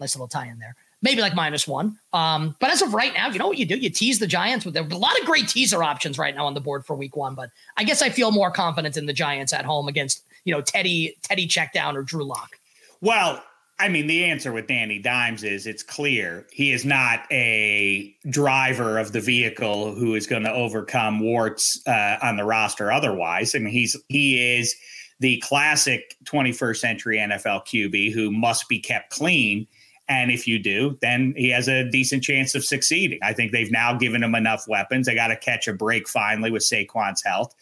Nice 0.00 0.16
little 0.16 0.28
tie 0.28 0.48
in 0.48 0.58
there 0.58 0.76
maybe 1.02 1.20
like 1.20 1.34
minus 1.34 1.68
one. 1.68 1.98
Um, 2.12 2.56
but 2.60 2.70
as 2.70 2.82
of 2.82 2.94
right 2.94 3.12
now, 3.14 3.28
you 3.28 3.38
know 3.38 3.48
what 3.48 3.58
you 3.58 3.66
do? 3.66 3.76
You 3.76 3.90
tease 3.90 4.18
the 4.18 4.26
Giants 4.26 4.64
with 4.64 4.76
a 4.76 4.82
lot 4.82 5.18
of 5.18 5.26
great 5.26 5.48
teaser 5.48 5.82
options 5.82 6.18
right 6.18 6.34
now 6.34 6.46
on 6.46 6.54
the 6.54 6.60
board 6.60 6.84
for 6.84 6.96
week 6.96 7.16
one. 7.16 7.34
But 7.34 7.50
I 7.76 7.84
guess 7.84 8.02
I 8.02 8.10
feel 8.10 8.30
more 8.30 8.50
confident 8.50 8.96
in 8.96 9.06
the 9.06 9.12
Giants 9.12 9.52
at 9.52 9.64
home 9.64 9.88
against, 9.88 10.24
you 10.44 10.52
know, 10.52 10.60
Teddy, 10.60 11.16
Teddy 11.22 11.46
Checkdown 11.46 11.94
or 11.94 12.02
Drew 12.02 12.24
Lock. 12.24 12.58
Well, 13.00 13.42
I 13.78 13.88
mean, 13.88 14.06
the 14.06 14.24
answer 14.24 14.52
with 14.52 14.68
Danny 14.68 14.98
Dimes 14.98 15.44
is 15.44 15.66
it's 15.66 15.82
clear 15.82 16.46
he 16.50 16.72
is 16.72 16.86
not 16.86 17.24
a 17.30 18.14
driver 18.30 18.98
of 18.98 19.12
the 19.12 19.20
vehicle 19.20 19.94
who 19.94 20.14
is 20.14 20.26
going 20.26 20.44
to 20.44 20.52
overcome 20.52 21.20
warts 21.20 21.86
uh, 21.86 22.16
on 22.22 22.38
the 22.38 22.44
roster 22.44 22.90
otherwise. 22.90 23.54
I 23.54 23.58
mean, 23.58 23.72
he's 23.72 23.94
he 24.08 24.56
is 24.56 24.74
the 25.20 25.38
classic 25.40 26.16
21st 26.24 26.76
century 26.76 27.18
NFL 27.18 27.66
QB 27.66 28.14
who 28.14 28.30
must 28.30 28.66
be 28.68 28.78
kept 28.78 29.10
clean 29.10 29.66
and 30.08 30.30
if 30.30 30.46
you 30.46 30.58
do, 30.58 30.96
then 31.00 31.34
he 31.36 31.50
has 31.50 31.68
a 31.68 31.88
decent 31.90 32.22
chance 32.22 32.54
of 32.54 32.64
succeeding. 32.64 33.18
I 33.22 33.32
think 33.32 33.52
they've 33.52 33.72
now 33.72 33.94
given 33.94 34.22
him 34.22 34.34
enough 34.34 34.66
weapons. 34.68 35.06
They 35.06 35.14
got 35.14 35.28
to 35.28 35.36
catch 35.36 35.66
a 35.66 35.72
break 35.72 36.08
finally 36.08 36.50
with 36.50 36.62
Saquon's 36.62 37.22
health. 37.24 37.54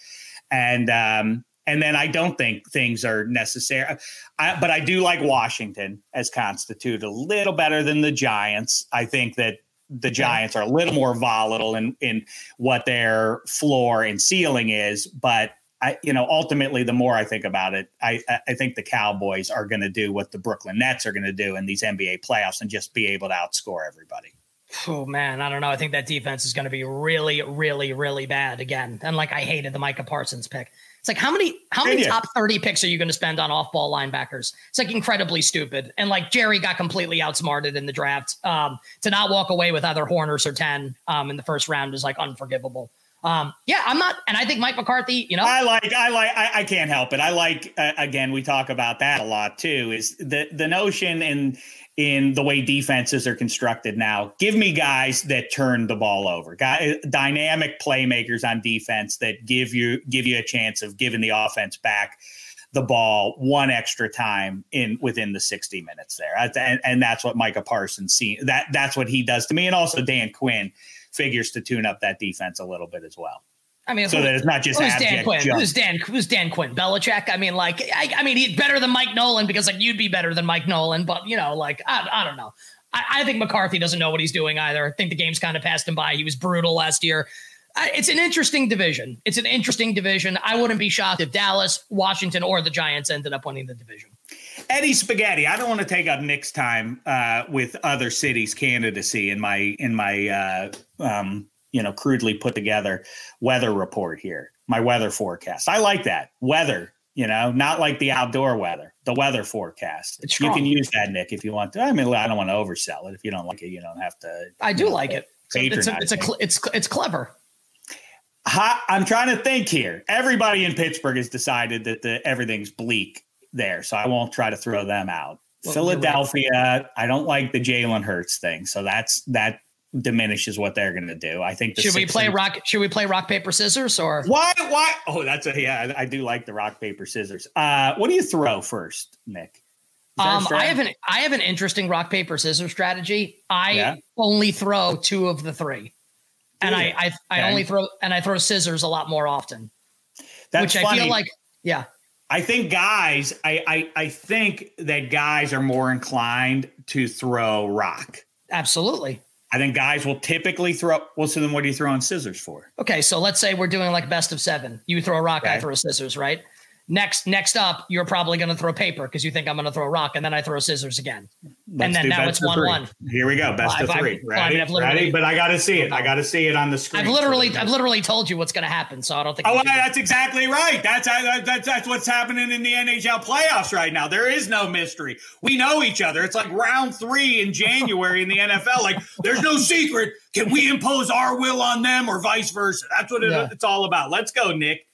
And 0.51 0.91
um, 0.91 1.45
and 1.67 1.81
then 1.81 1.97
I 1.97 2.07
don't 2.07 2.37
think 2.37 2.71
things 2.71 3.05
are 3.05 3.27
necessary. 3.27 3.97
I, 4.39 4.59
but 4.61 4.71
I 4.71 4.81
do 4.81 5.01
like 5.01 5.23
Washington 5.23 6.03
as 6.13 6.29
constitute 6.29 7.03
a 7.03 7.11
little 7.11 7.55
better 7.55 7.83
than 7.83 8.03
the 8.03 8.13
Giants. 8.13 8.87
I 8.93 9.07
think 9.07 9.37
that 9.37 9.59
the 9.89 10.11
Giants 10.11 10.57
are 10.57 10.63
a 10.63 10.69
little 10.69 10.95
more 10.95 11.15
volatile 11.15 11.75
in 11.75 11.97
in 12.01 12.27
what 12.59 12.85
their 12.85 13.41
floor 13.47 14.03
and 14.03 14.21
ceiling 14.21 14.69
is, 14.69 15.07
but 15.07 15.53
I, 15.85 15.99
you 16.03 16.15
know, 16.15 16.27
ultimately, 16.31 16.83
the 16.83 16.95
more 16.95 17.15
I 17.15 17.25
think 17.25 17.45
about 17.45 17.75
it, 17.75 17.91
I, 18.01 18.19
I 18.49 18.55
think 18.55 18.75
the 18.75 18.83
Cowboys 18.83 19.51
are 19.51 19.67
going 19.67 19.83
to 19.83 19.91
do 19.91 20.15
what 20.15 20.33
the 20.33 20.39
Brooklyn 20.39 20.79
Nets 20.79 21.05
are 21.05 21.13
going 21.13 21.25
to 21.25 21.33
do 21.33 21.57
in 21.57 21.67
these 21.67 21.83
NBA 21.83 22.25
playoffs 22.25 22.63
and 22.63 22.71
just 22.71 22.95
be 22.95 23.07
able 23.09 23.29
to 23.29 23.35
outscore 23.35 23.87
everybody. 23.87 24.33
Oh 24.89 25.05
man, 25.05 25.43
I 25.43 25.51
don't 25.51 25.61
know. 25.61 25.69
I 25.69 25.77
think 25.77 25.93
that 25.93 26.07
defense 26.07 26.47
is 26.47 26.55
going 26.55 26.65
to 26.65 26.71
be 26.71 26.85
really, 26.85 27.43
really, 27.43 27.93
really 27.93 28.25
bad 28.25 28.61
again. 28.61 28.99
And 29.03 29.15
like 29.15 29.31
I 29.31 29.43
hated 29.43 29.75
the 29.75 29.79
Micah 29.79 30.05
Parsons 30.05 30.49
pick. 30.49 30.73
It's 31.01 31.07
like 31.07 31.19
how 31.19 31.31
many 31.31 31.55
how 31.71 31.85
many 31.85 32.03
top 32.05 32.25
30 32.35 32.61
picks 32.61 32.83
are 32.83 32.87
you 32.87 32.97
going 32.97 33.09
to 33.09 33.15
spend 33.15 33.39
on 33.39 33.51
off-ball 33.51 33.93
linebackers? 33.93 34.55
It's 34.71 34.79
like 34.79 34.91
incredibly 34.91 35.43
stupid. 35.43 35.93
And 35.99 36.09
like 36.09 36.31
Jerry 36.31 36.59
got 36.59 36.79
completely 36.79 37.21
outsmarted 37.21 37.77
in 37.77 37.85
the 37.85 37.93
draft. 37.93 38.37
Um, 38.43 38.79
to 39.03 39.11
not 39.11 39.31
walk 39.31 39.51
away 39.51 39.71
with 39.71 39.85
either 39.85 40.07
Horn 40.07 40.31
or 40.31 40.39
Surtain 40.39 40.95
um, 41.07 41.29
in 41.29 41.37
the 41.37 41.43
first 41.43 41.69
round 41.69 41.93
is 41.93 42.03
like 42.03 42.19
unforgivable. 42.19 42.91
Um, 43.25 43.55
yeah, 43.67 43.83
I'm 43.87 43.99
not, 43.99 44.17
and 44.29 44.37
I 44.37 44.45
think 44.45 44.61
Mike 44.61 44.77
McCarthy, 44.77 45.27
you 45.31 45.37
know, 45.39 45.45
I 45.47 45.63
like, 45.63 45.93
I 45.95 46.11
like, 46.11 46.31
I, 46.37 46.51
I 46.57 46.65
can't 46.65 46.91
help 46.91 47.15
it. 47.15 47.21
I 47.21 47.31
like, 47.31 47.73
uh, 47.79 47.93
again, 47.97 48.33
we 48.33 48.43
talk 48.43 48.69
about 48.69 48.99
that 48.99 49.21
a 49.21 49.25
lot 49.25 49.57
too. 49.57 49.93
Is 49.93 50.15
the 50.19 50.47
the 50.53 50.69
notion 50.69 51.23
in 51.23 51.57
in 51.97 52.35
the 52.35 52.43
way 52.43 52.61
defenses 52.61 53.27
are 53.27 53.35
constructed 53.35 53.97
now? 53.97 54.35
Give 54.39 54.55
me 54.55 54.73
guys 54.73 55.23
that 55.23 55.51
turn 55.51 55.87
the 55.87 55.97
ball 55.97 56.29
over, 56.29 56.55
guy, 56.55 56.99
dynamic 57.09 57.81
playmakers 57.81 58.47
on 58.47 58.61
defense 58.61 59.17
that 59.19 59.47
give 59.47 59.73
you 59.73 60.03
give 60.11 60.27
you 60.27 60.39
a 60.39 60.45
chance 60.45 60.83
of 60.83 60.99
giving 60.99 61.23
the 61.23 61.31
offense 61.31 61.79
back 61.79 62.19
the 62.75 62.83
ball 62.83 63.37
one 63.39 63.71
extra 63.71 64.09
time 64.09 64.65
in 64.73 64.99
within 65.01 65.33
the 65.33 65.41
60 65.41 65.81
minutes 65.83 66.17
there. 66.17 66.37
And, 66.37 66.81
and 66.85 67.01
that's 67.01 67.25
what 67.25 67.37
Micah 67.37 67.63
Parsons 67.63 68.13
see 68.13 68.39
that 68.43 68.67
that's 68.73 68.97
what 68.97 69.09
he 69.09 69.23
does 69.23 69.47
to 69.47 69.55
me. 69.55 69.67
And 69.67 69.75
also 69.75 70.03
Dan 70.03 70.31
Quinn 70.33 70.73
figures 71.15 71.51
to 71.53 71.61
tune 71.61 71.87
up 71.87 72.01
that 72.01 72.19
defense 72.19 72.61
a 72.61 72.65
little 72.65 72.87
bit 72.87 73.05
as 73.05 73.17
well. 73.17 73.43
I 73.87 73.95
mean, 73.95 74.09
so 74.09 74.17
who, 74.17 74.23
that 74.23 74.35
it's 74.35 74.47
not 74.47 74.63
just 74.63 74.81
who's 74.81 74.95
Dan 74.99 75.25
Quinn? 75.25 75.41
Jump. 75.41 75.61
Who's 75.61 75.73
Dan? 75.73 75.99
Who's 75.99 76.27
Dan 76.27 76.51
Quinn? 76.51 76.75
Belichick? 76.75 77.29
I 77.29 77.37
mean, 77.37 77.55
like, 77.55 77.83
I, 77.95 78.13
I, 78.17 78.23
mean, 78.23 78.39
he's 78.39 78.57
better 78.57 78.81
than 78.81 78.91
Mike 78.91 79.15
Nolan 79.15 79.47
because 79.47 79.67
like 79.67 79.79
you'd 79.79 79.99
be 79.99 80.09
better 80.09 80.33
than 80.33 80.47
Mike 80.47 80.67
Nolan, 80.67 81.05
but 81.05 81.29
you 81.29 81.37
know, 81.37 81.55
like, 81.55 81.83
I, 81.87 82.09
I 82.11 82.25
don't 82.25 82.37
know. 82.37 82.53
I, 82.95 83.03
I 83.17 83.25
think 83.25 83.39
McCarthy 83.39 83.79
doesn't 83.79 83.99
know 83.99 84.11
what 84.11 84.21
he's 84.21 84.33
doing 84.33 84.59
either. 84.59 84.87
I 84.87 84.93
think 84.93 85.11
the 85.11 85.17
game's 85.17 85.39
kind 85.39 85.57
of 85.57 85.63
passed 85.63 85.87
him 85.87 85.95
by. 85.95 86.15
He 86.15 86.25
was 86.25 86.35
brutal 86.35 86.75
last 86.75 87.05
year. 87.05 87.29
It's 87.77 88.09
an 88.09 88.19
interesting 88.19 88.69
division. 88.69 89.21
It's 89.25 89.37
an 89.37 89.47
interesting 89.47 89.95
division. 89.95 90.39
I 90.45 90.61
wouldn't 90.61 90.79
be 90.79 90.89
shocked 90.89 91.21
if 91.21 91.33
Dallas, 91.33 91.85
Washington, 91.91 92.45
or 92.45 92.63
the 92.63 92.71
Giants 92.71 93.11
ended 93.11 93.33
up 93.33 93.45
winning 93.45 93.67
the 93.67 93.75
division. 93.75 94.11
Eddie 94.71 94.93
Spaghetti. 94.93 95.47
I 95.47 95.57
don't 95.57 95.69
want 95.69 95.81
to 95.81 95.87
take 95.87 96.07
up 96.07 96.21
Nick's 96.21 96.53
time 96.53 97.01
uh, 97.07 97.45
with 97.49 97.77
other 97.83 98.11
cities' 98.11 98.55
candidacy 98.55 99.31
in 99.31 99.41
my 99.41 99.77
in 99.79 99.95
my 99.95 100.29
uh, 100.29 100.73
um, 101.01 101.47
you 101.73 101.83
know 101.83 101.93
crudely 101.93 102.35
put 102.35 102.55
together 102.55 103.05
weather 103.41 103.73
report 103.73 104.21
here. 104.21 104.51
My 104.67 104.81
weather 104.81 105.11
forecast. 105.11 105.69
I 105.69 105.79
like 105.79 106.05
that 106.05 106.31
weather. 106.41 106.93
You 107.15 107.29
know, 107.29 107.53
not 107.53 107.79
like 107.79 108.01
the 108.01 108.11
outdoor 108.11 108.57
weather, 108.57 108.93
the 109.05 109.15
weather 109.15 109.45
forecast. 109.45 110.25
You 110.41 110.53
can 110.53 110.67
use 110.67 110.91
that, 110.91 111.13
Nick, 111.13 111.33
if 111.33 111.45
you 111.45 111.53
want 111.53 111.73
to. 111.75 111.81
I 111.81 111.93
mean, 111.93 112.13
I 112.13 112.27
don't 112.27 112.37
want 112.37 112.51
to 112.51 112.55
oversell 112.55 113.09
it. 113.09 113.15
If 113.15 113.23
you 113.23 113.31
don't 113.31 113.47
like 113.47 113.63
it, 113.63 113.69
you 113.69 113.81
don't 113.81 114.01
have 114.01 114.19
to. 114.19 114.47
I 114.61 114.73
do 114.73 114.89
like 114.89 115.13
it. 115.13 115.29
It's 115.55 115.87
a, 115.87 115.97
it's 116.01 116.13
a, 116.13 116.19
it's 116.41 116.61
it's 116.75 116.89
clever. 116.89 117.37
I'm 118.47 119.05
trying 119.05 119.35
to 119.35 119.43
think 119.43 119.69
here. 119.69 120.05
Everybody 120.09 120.65
in 120.65 120.75
Pittsburgh 120.75 121.17
has 121.17 121.29
decided 121.29 121.85
that 121.85 122.03
the, 122.03 122.21
everything's 122.27 122.71
bleak 122.71 123.24
there, 123.55 123.83
so 123.83 123.97
I 123.97 124.07
won't 124.07 124.33
try 124.33 124.51
to 124.51 124.57
throw 124.57 124.85
them 124.85 125.09
out. 125.09 125.41
Well, 125.65 125.75
Philadelphia, 125.75 126.51
right. 126.53 126.87
I 126.97 127.07
don't 127.07 127.27
like 127.27 127.53
the 127.53 127.61
Jalen 127.61 128.03
Hurts 128.03 128.39
thing, 128.39 128.67
so 128.67 128.83
that's 128.83 129.23
that 129.23 129.61
diminishes 129.99 130.59
what 130.59 130.75
they're 130.75 130.93
going 130.93 131.07
to 131.07 131.15
do. 131.15 131.43
I 131.43 131.55
think. 131.55 131.79
should 131.79 131.95
we 131.95 132.05
play 132.05 132.29
rock? 132.29 132.59
Should 132.67 132.81
we 132.81 132.89
play 132.89 133.07
rock 133.07 133.29
paper 133.29 133.53
scissors 133.53 133.99
or 133.99 134.25
why? 134.27 134.53
Why? 134.59 134.95
Oh, 135.07 135.25
that's 135.25 135.47
a 135.47 135.59
yeah. 135.59 135.95
I 135.97 136.05
do 136.05 136.23
like 136.23 136.45
the 136.45 136.53
rock 136.53 136.81
paper 136.81 137.07
scissors. 137.07 137.47
Uh, 137.57 137.95
what 137.97 138.09
do 138.09 138.15
you 138.15 138.23
throw 138.23 138.61
first, 138.61 139.19
Nick? 139.27 139.63
Um, 140.19 140.47
I 140.53 140.67
have 140.67 140.79
an 140.79 140.89
I 141.09 141.21
have 141.21 141.33
an 141.33 141.41
interesting 141.41 141.89
rock 141.89 142.11
paper 142.11 142.39
scissors 142.39 142.71
strategy. 142.71 143.43
I 143.49 143.73
yeah. 143.73 143.95
only 144.17 144.53
throw 144.53 144.97
two 144.97 145.29
of 145.29 145.43
the 145.43 145.53
three 145.53 145.93
and 146.65 146.75
I 146.75 146.95
I, 146.97 147.13
I 147.31 147.41
okay. 147.41 147.51
only 147.51 147.65
throw 147.65 147.89
and 148.03 148.13
I 148.13 148.21
throw 148.21 148.39
scissors 148.39 148.83
a 148.83 148.89
lot 148.89 149.09
more 149.09 149.27
often. 149.27 149.71
That's 150.51 150.75
which 150.75 150.83
funny. 150.83 151.01
I 151.01 151.03
feel 151.03 151.11
like 151.11 151.27
yeah. 151.63 151.85
I 152.31 152.41
think 152.41 152.71
guys, 152.71 153.39
I, 153.45 153.63
I 153.67 153.91
I 153.97 154.09
think 154.09 154.71
that 154.79 155.11
guys 155.11 155.53
are 155.53 155.63
more 155.63 155.93
inclined 155.93 156.71
to 156.87 157.07
throw 157.07 157.67
rock. 157.67 158.25
Absolutely. 158.51 159.21
I 159.53 159.59
think 159.59 159.77
guys 159.77 160.05
will 160.05 160.19
typically 160.19 160.73
throw. 160.73 160.99
Well, 161.17 161.29
so 161.29 161.41
then 161.41 161.53
what 161.53 161.63
do 161.63 161.69
you 161.69 161.75
throw 161.75 161.91
on 161.93 162.01
scissors 162.01 162.41
for? 162.41 162.73
Okay, 162.79 163.01
so 163.03 163.21
let's 163.21 163.39
say 163.39 163.55
we're 163.55 163.69
doing 163.69 163.93
like 163.93 164.09
best 164.09 164.33
of 164.33 164.41
seven. 164.41 164.81
You 164.87 165.01
throw 165.01 165.17
a 165.17 165.23
rock, 165.23 165.45
okay. 165.45 165.55
I 165.55 165.61
throw 165.61 165.75
scissors, 165.75 166.17
right? 166.17 166.43
Next, 166.87 167.27
next 167.27 167.57
up, 167.57 167.87
you're 167.89 168.05
probably 168.05 168.37
going 168.37 168.51
to 168.51 168.55
throw 168.55 168.71
paper 168.71 169.05
because 169.05 169.25
you 169.25 169.31
think 169.31 169.49
I'm 169.49 169.57
going 169.57 169.65
to 169.65 169.73
throw 169.73 169.87
a 169.87 169.91
rock, 169.91 170.17
and 170.17 170.25
then 170.25 170.35
I 170.35 170.43
throw 170.43 170.59
scissors 170.59 170.99
again, 170.99 171.31
Let's 171.43 171.57
and 171.81 171.95
then 171.95 172.09
now 172.11 172.29
it's 172.29 172.45
one 172.45 172.61
one. 172.61 172.89
Here 173.09 173.27
we 173.27 173.37
go, 173.37 173.57
best 173.57 173.79
well, 173.81 173.91
of 173.91 173.97
3 173.97 174.21
ready? 174.23 174.61
I 174.61 174.67
mean, 174.67 174.77
ready? 174.77 175.11
But 175.11 175.25
I 175.25 175.35
got 175.35 175.49
to 175.49 175.59
see 175.59 175.81
it. 175.81 175.95
I 175.95 176.03
got 176.03 176.17
to 176.17 176.25
see 176.25 176.47
it 176.47 176.55
on 176.55 176.71
the 176.71 176.77
screen. 176.77 177.07
I've 177.07 177.09
literally, 177.09 177.57
I've 177.57 177.71
literally 177.71 178.03
told 178.03 178.29
you 178.29 178.37
what's 178.37 178.53
going 178.53 178.65
to 178.65 178.71
happen, 178.71 179.01
so 179.01 179.17
I 179.17 179.23
don't 179.23 179.35
think. 179.35 179.49
Oh, 179.49 179.63
that's 179.65 179.97
exactly 179.97 180.47
right. 180.47 180.83
That's 180.83 181.07
that's 181.07 181.65
that's 181.65 181.89
what's 181.89 182.07
happening 182.07 182.51
in 182.51 182.63
the 182.63 182.73
NHL 182.75 183.25
playoffs 183.25 183.73
right 183.73 183.93
now. 183.93 184.07
There 184.07 184.31
is 184.31 184.51
no 184.51 184.69
mystery. 184.69 185.17
We 185.41 185.57
know 185.57 185.83
each 185.83 186.03
other. 186.03 186.23
It's 186.23 186.35
like 186.35 186.51
round 186.53 186.95
three 186.95 187.41
in 187.41 187.55
January 187.55 188.23
in 188.23 188.29
the 188.29 188.37
NFL. 188.37 188.83
Like, 188.83 189.03
there's 189.23 189.41
no 189.41 189.57
secret. 189.57 190.13
Can 190.35 190.51
we 190.51 190.69
impose 190.69 191.09
our 191.09 191.41
will 191.41 191.63
on 191.63 191.81
them, 191.81 192.11
or 192.11 192.21
vice 192.21 192.51
versa? 192.51 192.85
That's 192.91 193.11
what 193.11 193.25
it, 193.25 193.31
yeah. 193.31 193.49
it's 193.51 193.65
all 193.65 193.87
about. 193.87 194.11
Let's 194.11 194.33
go, 194.33 194.55
Nick. 194.55 194.87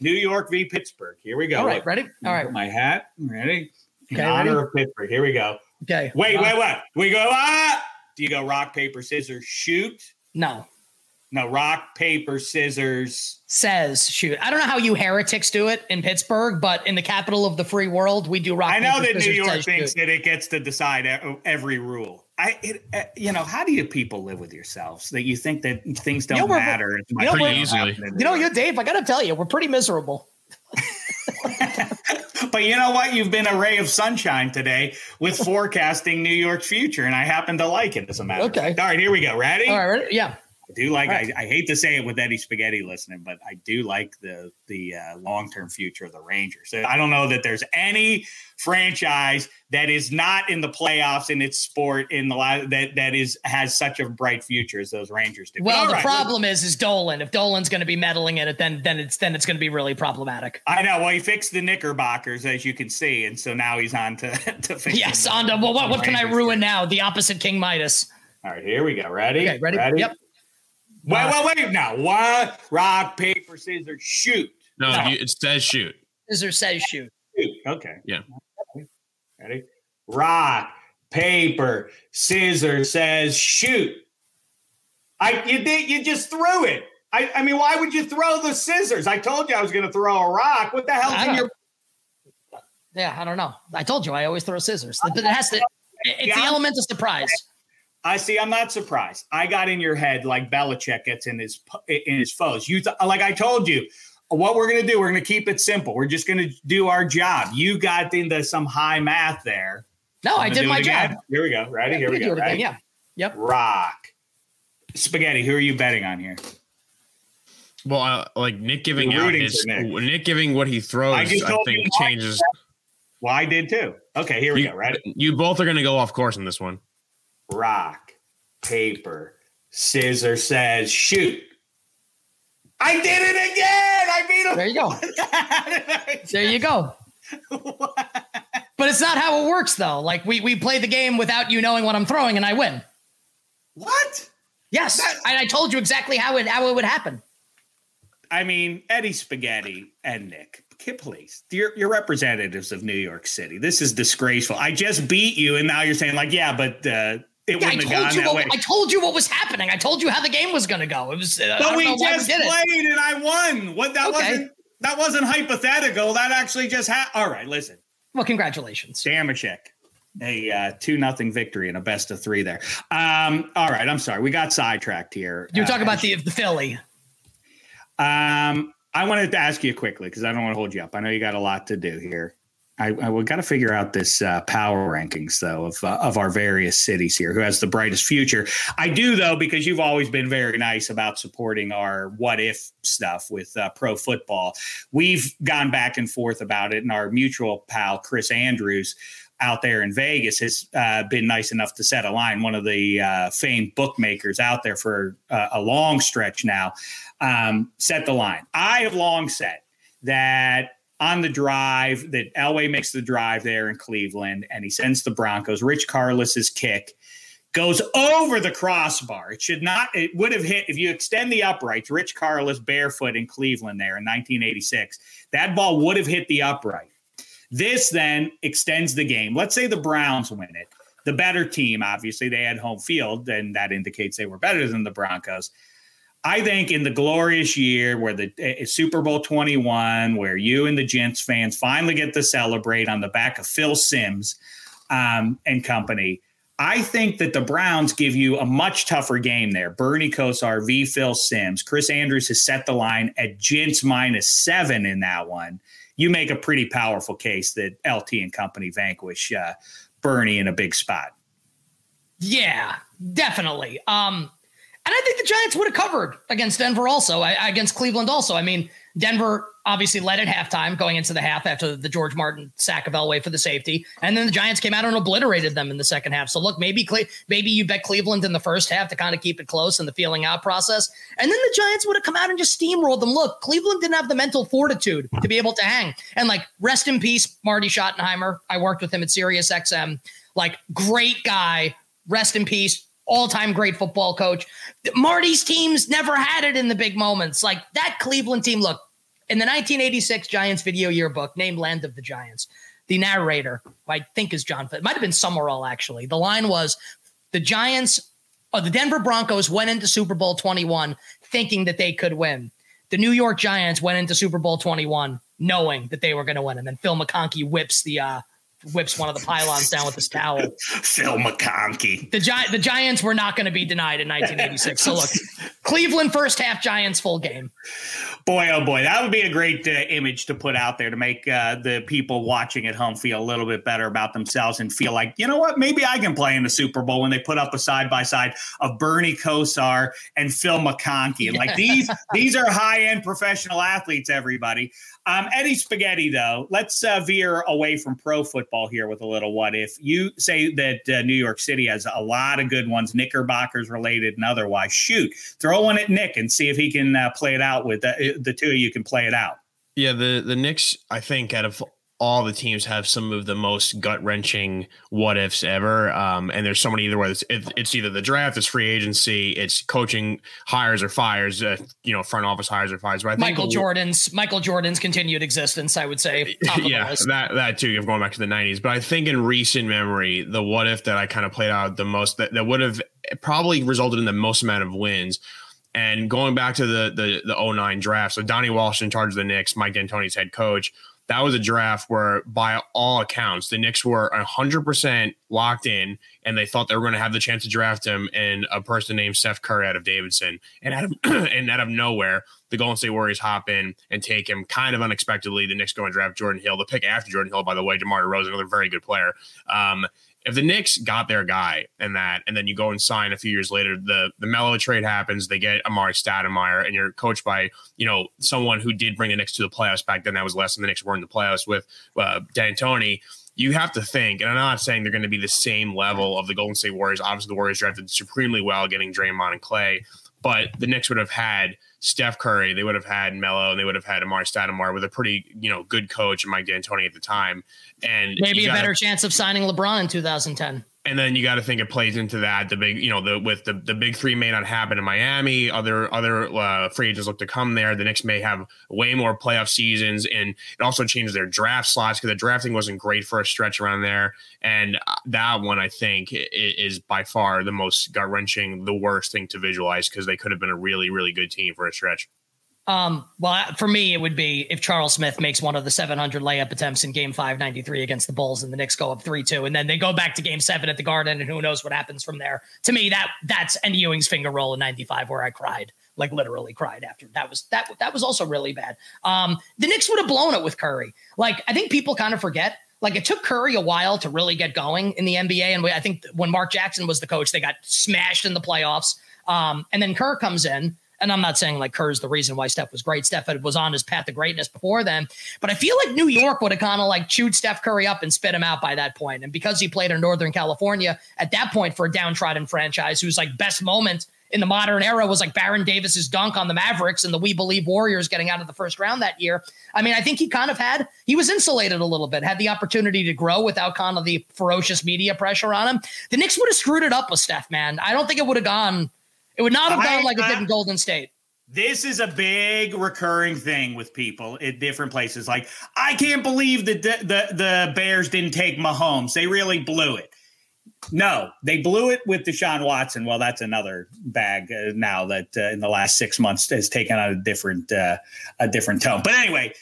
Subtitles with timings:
[0.00, 0.64] New York v.
[0.64, 1.16] Pittsburgh.
[1.22, 1.60] Here we go.
[1.60, 2.08] All right, Look, ready?
[2.24, 2.50] All right.
[2.50, 3.06] my hat.
[3.18, 3.70] Ready?
[4.10, 4.66] In okay, honor ready?
[4.66, 5.10] of Pittsburgh.
[5.10, 5.58] Here we go.
[5.84, 6.12] Okay.
[6.14, 6.76] Wait, wait, wait.
[6.94, 7.82] We go, ah!
[8.16, 10.00] Do you go rock, paper, scissors, shoot?
[10.34, 10.66] No.
[11.32, 13.40] No, rock, paper, scissors.
[13.46, 14.38] Says shoot.
[14.40, 17.56] I don't know how you heretics do it in Pittsburgh, but in the capital of
[17.56, 18.72] the free world, we do rock.
[18.72, 19.98] I know paper, that New York thinks shoot.
[19.98, 21.06] that it gets to decide
[21.44, 22.23] every rule.
[22.36, 25.62] I, it, uh, you know, how do you people live with yourselves that you think
[25.62, 27.00] that things don't you know, matter?
[27.08, 27.96] You know, pretty easily.
[27.96, 28.78] You know, you Dave.
[28.78, 30.28] I got to tell you, we're pretty miserable.
[32.50, 33.14] but you know what?
[33.14, 37.56] You've been a ray of sunshine today with forecasting New York's future, and I happen
[37.58, 38.44] to like it as a matter.
[38.44, 38.74] Okay.
[38.78, 39.36] All right, here we go.
[39.36, 39.68] Ready?
[39.68, 39.86] All right.
[39.86, 40.14] Ready?
[40.14, 40.34] Yeah.
[40.68, 41.10] I do like.
[41.10, 41.32] Right.
[41.36, 44.50] I, I, hate to say it with Eddie Spaghetti listening, but I do like the
[44.66, 46.72] the uh, long term future of the Rangers.
[46.72, 51.58] I don't know that there's any franchise that is not in the playoffs in its
[51.58, 55.62] sport in the that that is has such a bright future as those Rangers do.
[55.62, 57.20] Well, the right, problem is is Dolan.
[57.20, 59.60] If Dolan's going to be meddling in it, then then it's then it's going to
[59.60, 60.62] be really problematic.
[60.66, 61.00] I know.
[61.00, 64.30] Well, he fixed the Knickerbockers as you can see, and so now he's on to
[64.62, 64.96] to fix.
[64.96, 66.86] Yes, on to well, what what can I ruin now?
[66.86, 68.06] The opposite King Midas.
[68.44, 69.10] All right, here we go.
[69.10, 69.48] Ready?
[69.48, 69.78] Okay, ready?
[69.78, 70.00] ready?
[70.00, 70.16] Yep.
[71.06, 71.72] Wait, wait, wait.
[71.72, 72.60] Now, what?
[72.70, 74.50] Rock, paper, scissors, shoot.
[74.78, 75.08] No, no.
[75.08, 75.94] You, it says shoot.
[76.28, 77.12] Scissors says shoot.
[77.38, 77.50] Shoot.
[77.66, 77.96] Okay.
[78.04, 78.20] Yeah.
[79.38, 79.64] Ready?
[80.06, 80.70] Rock,
[81.10, 83.94] paper, scissors says shoot.
[85.20, 86.84] I you did you just threw it.
[87.12, 89.06] I, I mean, why would you throw the scissors?
[89.06, 90.72] I told you I was going to throw a rock.
[90.72, 91.50] What the hell's in your?
[92.94, 93.52] Yeah, I don't know.
[93.72, 95.64] I told you I always throw scissors, but it has to.
[96.02, 97.30] It's yeah, the element of surprise.
[98.04, 98.38] I see.
[98.38, 99.26] I'm not surprised.
[99.32, 102.68] I got in your head like Belichick gets in his in his foes.
[102.68, 103.88] You th- like I told you,
[104.28, 105.94] what we're going to do, we're going to keep it simple.
[105.94, 107.48] We're just going to do our job.
[107.54, 109.86] You got into some high math there.
[110.22, 111.16] No, I did my job.
[111.30, 111.68] Here we go.
[111.70, 111.96] Ready?
[111.96, 112.34] Here we go.
[112.34, 112.58] Right?
[112.58, 112.76] Yeah.
[113.16, 113.34] Yep.
[113.36, 114.12] Rock.
[114.94, 115.44] Spaghetti.
[115.44, 116.36] Who are you betting on here?
[117.86, 119.86] Well, uh, like Nick giving out his Nick.
[119.86, 120.24] Nick.
[120.24, 122.42] giving what he throws, I, I think changes.
[123.20, 123.94] Well, I did too.
[124.16, 124.76] Okay, here we you, go.
[124.76, 124.96] Right.
[125.04, 126.78] You both are going to go off course in this one
[127.54, 128.12] rock,
[128.62, 129.36] paper,
[129.70, 131.40] scissors says shoot.
[132.80, 134.08] I did it again.
[134.10, 134.56] I beat him.
[134.56, 136.22] There you go.
[136.32, 136.94] there you go.
[137.50, 140.00] but it's not how it works though.
[140.00, 142.82] Like we we play the game without you knowing what I'm throwing and I win.
[143.74, 144.30] What?
[144.70, 144.98] Yes.
[144.98, 147.22] That- I, I told you exactly how it how it would happen.
[148.30, 150.64] I mean, Eddie Spaghetti and Nick,
[150.98, 153.58] please, you're, you're representatives of New York City.
[153.58, 154.56] This is disgraceful.
[154.56, 157.82] I just beat you, and now you're saying like, yeah, but uh, it yeah, wouldn't
[157.82, 158.46] have gone that what, way.
[158.50, 159.68] I told you what was happening.
[159.70, 161.12] I told you how the game was going to go.
[161.12, 161.38] It was.
[161.38, 162.92] Uh, but we just we played, it.
[162.92, 163.74] and I won.
[163.74, 164.30] What that okay.
[164.30, 164.50] wasn't.
[164.80, 166.14] That wasn't hypothetical.
[166.14, 167.22] That actually just happened.
[167.22, 167.78] All right, listen.
[168.14, 169.58] Well, congratulations, Dameshek.
[170.22, 172.60] A uh, two nothing victory and a best of three there.
[172.90, 175.50] Um, all right, I'm sorry, we got sidetracked here.
[175.52, 176.78] You're talking uh, about the the Philly.
[177.98, 180.94] Um, I wanted to ask you quickly because I don't want to hold you up.
[180.94, 182.36] I know you got a lot to do here.
[182.78, 186.18] I, I we got to figure out this uh, power rankings though of uh, of
[186.18, 187.32] our various cities here.
[187.32, 188.46] Who has the brightest future?
[188.78, 193.30] I do though because you've always been very nice about supporting our what if stuff
[193.30, 194.54] with uh, pro football.
[194.90, 198.96] We've gone back and forth about it, and our mutual pal Chris Andrews
[199.40, 202.42] out there in Vegas has uh, been nice enough to set a line.
[202.42, 206.72] One of the uh, famed bookmakers out there for uh, a long stretch now
[207.20, 208.46] um, set the line.
[208.54, 209.58] I have long said
[210.02, 215.02] that on the drive that Elway makes the drive there in Cleveland and he sends
[215.02, 215.62] the Broncos.
[215.62, 216.94] Rich Karlis's kick
[217.52, 219.32] goes over the crossbar.
[219.32, 219.88] It should not.
[219.94, 221.90] It would have hit if you extend the uprights.
[221.90, 224.98] Rich Karlis barefoot in Cleveland there in 1986.
[225.32, 226.90] That ball would have hit the upright.
[227.50, 229.34] This then extends the game.
[229.34, 230.68] Let's say the Browns win it.
[231.04, 234.82] The better team, obviously, they had home field, and that indicates they were better than
[234.82, 235.50] the Broncos.
[236.24, 240.78] I think in the glorious year where the uh, Super Bowl 21, where you and
[240.78, 244.36] the Gents fans finally get to celebrate on the back of Phil Simms
[244.88, 246.22] um, and company,
[246.58, 249.70] I think that the Browns give you a much tougher game there.
[249.70, 250.86] Bernie Kosar v.
[250.86, 251.62] Phil Simms.
[251.62, 255.60] Chris Andrews has set the line at Gents minus seven in that one.
[255.96, 259.54] You make a pretty powerful case that LT and company vanquish uh,
[260.00, 261.14] Bernie in a big spot.
[262.20, 262.76] Yeah,
[263.12, 263.80] definitely.
[263.86, 264.30] Um,
[264.86, 268.34] and I think the Giants would have covered against Denver also, against Cleveland also.
[268.34, 268.68] I mean,
[268.98, 272.92] Denver obviously led at halftime going into the half after the George Martin sack of
[272.92, 273.86] Elway for the safety.
[274.02, 276.28] And then the Giants came out and obliterated them in the second half.
[276.28, 279.22] So look, maybe Cle- maybe you bet Cleveland in the first half to kind of
[279.22, 280.90] keep it close in the feeling out process.
[281.16, 283.14] And then the Giants would have come out and just steamrolled them.
[283.14, 285.94] Look, Cleveland didn't have the mental fortitude to be able to hang.
[286.14, 288.40] And like, rest in peace, Marty Schottenheimer.
[288.50, 289.98] I worked with him at Sirius XM.
[290.36, 291.74] Like, great guy.
[292.06, 294.46] Rest in peace all time great football coach.
[294.94, 297.42] Marty's teams never had it in the big moments.
[297.42, 298.80] Like that Cleveland team, look,
[299.28, 302.46] in the 1986 Giants video yearbook named Land of the Giants,
[302.86, 306.06] the narrator, I think is John, it might have been Summerall actually.
[306.06, 306.76] The line was
[307.32, 308.10] the Giants,
[308.52, 312.50] or the Denver Broncos went into Super Bowl 21 thinking that they could win.
[312.90, 316.42] The New York Giants went into Super Bowl 21 knowing that they were going to
[316.42, 316.58] win.
[316.58, 318.20] And then Phil McConkey whips the, uh,
[318.72, 320.40] whips one of the pylons down with his towel.
[320.58, 322.10] Phil McConkey.
[322.10, 324.82] The Gi- the Giants were not going to be denied in 1986.
[324.82, 325.10] So look,
[325.62, 327.50] Cleveland first half, Giants full game.
[328.24, 330.96] Boy, oh boy, that would be a great uh, image to put out there to
[330.96, 334.72] make uh, the people watching at home feel a little bit better about themselves and
[334.72, 337.18] feel like, you know what, maybe I can play in the Super Bowl when they
[337.18, 341.28] put up a side by side of Bernie Kosar and Phil McConkey.
[341.28, 344.08] And like these, these are high end professional athletes.
[344.08, 344.72] Everybody.
[345.06, 349.34] Um, Eddie Spaghetti, though, let's uh, veer away from pro football here with a little
[349.34, 349.76] what if.
[349.78, 354.14] You say that uh, New York City has a lot of good ones, Knickerbockers related
[354.14, 354.72] and otherwise.
[354.72, 357.84] Shoot, throw one at Nick and see if he can uh, play it out with
[357.84, 359.36] uh, the two of you can play it out.
[359.76, 361.62] Yeah, the the Knicks, I think, out of
[362.00, 365.92] all the teams have some of the most gut wrenching what ifs ever.
[365.92, 367.10] Um, and there's so many either way.
[367.10, 371.92] It's, it's, either the draft, it's free agency, it's coaching hires or fires, uh, you
[371.92, 373.04] know, front office hires or fires.
[373.04, 376.36] But Michael Jordan's Michael Jordan's continued existence, I would say.
[376.62, 377.70] yeah, that that too.
[377.70, 380.84] You're going back to the '90s, but I think in recent memory, the what if
[380.84, 382.82] that I kind of played out the most that, that would have
[383.20, 385.20] probably resulted in the most amount of wins.
[385.76, 389.16] And going back to the the the 09 draft, so Donnie Walsh in charge of
[389.16, 390.72] the Knicks, Mike D'Antoni's head coach
[391.06, 396.38] that was a draft where, by all accounts, the Knicks were 100% locked in and
[396.38, 398.96] they thought they were going to have the chance to draft him and a person
[398.96, 400.40] named Steph Curry out of Davidson.
[400.62, 404.30] And out of, and out of nowhere, the Golden State Warriors hop in and take
[404.30, 405.46] him kind of unexpectedly.
[405.46, 406.56] The Knicks go and draft Jordan Hill.
[406.56, 409.12] The pick after Jordan Hill, by the way, DeMar DeRozan, another very good player.
[409.52, 409.86] Um,
[410.24, 413.16] if the Knicks got their guy and that, and then you go and sign a
[413.16, 417.24] few years later, the the Melo trade happens, they get Amar'e Stoudemire, and you're coached
[417.24, 420.14] by you know someone who did bring the Knicks to the playoffs back then.
[420.14, 421.66] That was less than the Knicks were in the playoffs with
[421.96, 423.00] uh, D'Antoni.
[423.36, 426.18] You have to think, and I'm not saying they're going to be the same level
[426.18, 427.00] of the Golden State Warriors.
[427.00, 429.84] Obviously, the Warriors drafted supremely well, getting Draymond and Clay,
[430.22, 433.64] but the Knicks would have had Steph Curry, they would have had Melo, and they
[433.64, 436.86] would have had Amar'e Stoudemire with a pretty, you know, good coach, and Mike D'Antoni
[436.86, 437.44] at the time,
[437.82, 440.64] and maybe a gotta, better chance of signing LeBron in 2010.
[440.86, 443.18] And then you got to think it plays into that the big you know the
[443.18, 447.06] with the the big three may not happen in Miami other other uh, free agents
[447.06, 450.84] look to come there the Knicks may have way more playoff seasons and it also
[450.84, 454.76] changes their draft slots because the drafting wasn't great for a stretch around there and
[454.86, 459.26] uh, that one I think is by far the most gut wrenching the worst thing
[459.28, 462.08] to visualize because they could have been a really really good team for a stretch.
[462.66, 466.22] Um, well, for me, it would be if Charles Smith makes one of the 700
[466.22, 469.44] layup attempts in game 593 against the Bulls and the Knicks go up 3 2,
[469.44, 471.74] and then they go back to game seven at the Garden, and who knows what
[471.74, 472.42] happens from there.
[472.62, 476.54] To me, that that's Andy Ewing's finger roll in 95 where I cried, like literally
[476.54, 477.06] cried after.
[477.08, 478.76] That was that that was also really bad.
[479.04, 480.94] Um, the Knicks would have blown it with Curry.
[481.18, 482.58] Like, I think people kind of forget.
[482.80, 485.70] Like it took Curry a while to really get going in the NBA, and we,
[485.70, 488.96] I think when Mark Jackson was the coach, they got smashed in the playoffs.
[489.26, 492.46] Um, and then Kerr comes in and I'm not saying like Kerr's the reason why
[492.46, 493.04] Steph was great.
[493.04, 495.06] Steph was on his path to greatness before then.
[495.40, 498.02] But I feel like New York would have kind of like chewed Steph Curry up
[498.02, 499.22] and spit him out by that point.
[499.22, 503.18] And because he played in Northern California at that point for a downtrodden franchise whose
[503.18, 507.04] like best moment in the modern era was like Baron Davis's dunk on the Mavericks
[507.04, 509.44] and the We Believe Warriors getting out of the first round that year.
[509.74, 512.38] I mean, I think he kind of had he was insulated a little bit, had
[512.38, 515.80] the opportunity to grow without kind of the ferocious media pressure on him.
[516.08, 517.78] The Knicks would have screwed it up with Steph, man.
[517.78, 518.90] I don't think it would have gone
[519.36, 521.10] it would not have gone I, like it did in Golden State.
[521.46, 525.28] This is a big recurring thing with people at different places.
[525.28, 529.12] Like, I can't believe that the, the, the Bears didn't take Mahomes.
[529.12, 530.10] They really blew it.
[530.90, 533.04] No, they blew it with Deshaun Watson.
[533.04, 536.98] Well, that's another bag uh, now that uh, in the last six months has taken
[536.98, 537.98] on a different uh,
[538.38, 539.00] a different tone.
[539.02, 539.54] But anyway,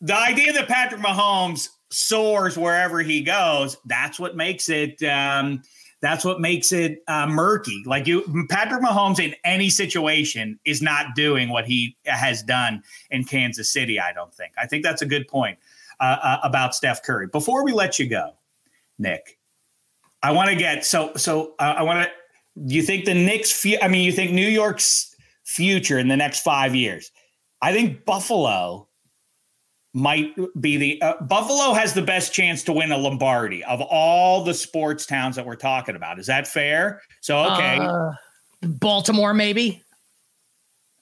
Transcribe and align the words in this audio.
the 0.00 0.16
idea 0.16 0.52
that 0.52 0.68
Patrick 0.68 1.00
Mahomes 1.00 1.68
soars 1.90 2.56
wherever 2.56 3.00
he 3.00 3.22
goes, 3.22 3.76
that's 3.86 4.18
what 4.18 4.36
makes 4.36 4.68
it. 4.68 5.02
Um, 5.02 5.62
that's 6.04 6.24
what 6.24 6.38
makes 6.38 6.70
it 6.70 7.02
uh, 7.08 7.26
murky. 7.26 7.82
Like 7.86 8.06
you, 8.06 8.46
Patrick 8.50 8.82
Mahomes 8.82 9.18
in 9.18 9.34
any 9.42 9.70
situation 9.70 10.58
is 10.66 10.82
not 10.82 11.14
doing 11.14 11.48
what 11.48 11.64
he 11.64 11.96
has 12.04 12.42
done 12.42 12.82
in 13.10 13.24
Kansas 13.24 13.70
City. 13.70 13.98
I 13.98 14.12
don't 14.12 14.32
think. 14.34 14.52
I 14.58 14.66
think 14.66 14.84
that's 14.84 15.00
a 15.00 15.06
good 15.06 15.26
point 15.28 15.58
uh, 16.00 16.18
uh, 16.22 16.38
about 16.42 16.74
Steph 16.74 17.02
Curry. 17.02 17.28
Before 17.28 17.64
we 17.64 17.72
let 17.72 17.98
you 17.98 18.06
go, 18.06 18.34
Nick, 18.98 19.38
I 20.22 20.32
want 20.32 20.50
to 20.50 20.56
get 20.56 20.84
so 20.84 21.12
so. 21.16 21.54
Uh, 21.58 21.74
I 21.78 21.82
want 21.82 22.06
to. 22.06 22.12
You 22.74 22.82
think 22.82 23.06
the 23.06 23.14
Knicks? 23.14 23.66
I 23.80 23.88
mean, 23.88 24.04
you 24.04 24.12
think 24.12 24.30
New 24.30 24.46
York's 24.46 25.16
future 25.44 25.98
in 25.98 26.08
the 26.08 26.16
next 26.16 26.40
five 26.40 26.74
years? 26.74 27.10
I 27.62 27.72
think 27.72 28.04
Buffalo 28.04 28.88
might 29.94 30.36
be 30.60 30.76
the 30.76 31.00
uh, 31.00 31.22
Buffalo 31.22 31.72
has 31.72 31.94
the 31.94 32.02
best 32.02 32.34
chance 32.34 32.64
to 32.64 32.72
win 32.72 32.90
a 32.90 32.98
Lombardi 32.98 33.62
of 33.64 33.80
all 33.80 34.44
the 34.44 34.52
sports 34.52 35.06
towns 35.06 35.36
that 35.36 35.46
we're 35.46 35.54
talking 35.54 35.94
about. 35.94 36.18
Is 36.18 36.26
that 36.26 36.48
fair? 36.48 37.00
So 37.20 37.38
okay, 37.52 37.78
uh, 37.78 38.10
Baltimore 38.62 39.32
maybe. 39.32 39.80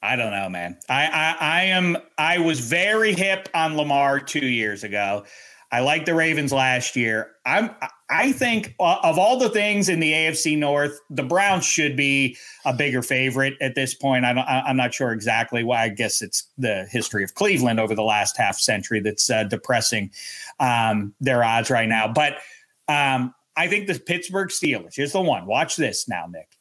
I 0.03 0.17
don't 0.17 0.33
know, 0.33 0.49
man. 0.49 0.79
I, 0.89 1.07
I 1.07 1.37
I 1.41 1.63
am 1.65 1.97
I 2.19 2.39
was 2.39 2.61
very 2.61 3.15
hip 3.15 3.49
on 3.55 3.77
Lamar 3.77 4.21
two 4.21 4.47
years 4.47 4.85
ago. 4.85 5.25
I 5.71 5.81
liked 5.81 6.05
the 6.05 6.15
Ravens 6.15 6.53
last 6.53 6.97
year. 6.97 7.31
I'm 7.47 7.71
I 8.13 8.33
think 8.33 8.75
uh, 8.79 8.99
of 9.03 9.19
all 9.19 9.39
the 9.39 9.49
things 9.49 9.89
in 9.89 9.99
the 9.99 10.13
AFC 10.13 10.59
North, 10.59 11.01
the 11.09 11.23
Browns 11.23 11.65
should 11.65 11.97
be 11.97 12.37
a 12.67 12.75
bigger 12.75 13.03
favorite 13.03 13.55
at 13.63 13.75
this 13.75 13.95
point. 13.95 14.27
I 14.27 14.33
I'm 14.33 14.77
not 14.77 14.93
sure 14.93 15.13
exactly 15.13 15.65
why. 15.65 15.85
I 15.85 15.89
guess 15.89 16.21
it's 16.21 16.45
the 16.59 16.87
history 16.91 17.25
of 17.25 17.35
Cleveland 17.35 17.81
over 17.81 17.95
the 17.95 18.03
last 18.03 18.37
half 18.37 18.59
century 18.59 19.01
that's 19.01 19.31
uh, 19.31 19.45
depressing 19.45 20.11
um, 20.61 21.15
their 21.21 21.43
odds 21.43 21.71
right 21.71 21.89
now. 21.89 22.07
But 22.07 22.35
um, 22.87 23.35
I 23.57 23.67
think 23.69 23.87
the 23.87 23.99
Pittsburgh 23.99 24.51
Steelers. 24.51 24.95
Here's 24.95 25.13
the 25.13 25.23
one. 25.23 25.47
Watch 25.47 25.77
this 25.77 26.07
now, 26.07 26.27
Nick. 26.31 26.52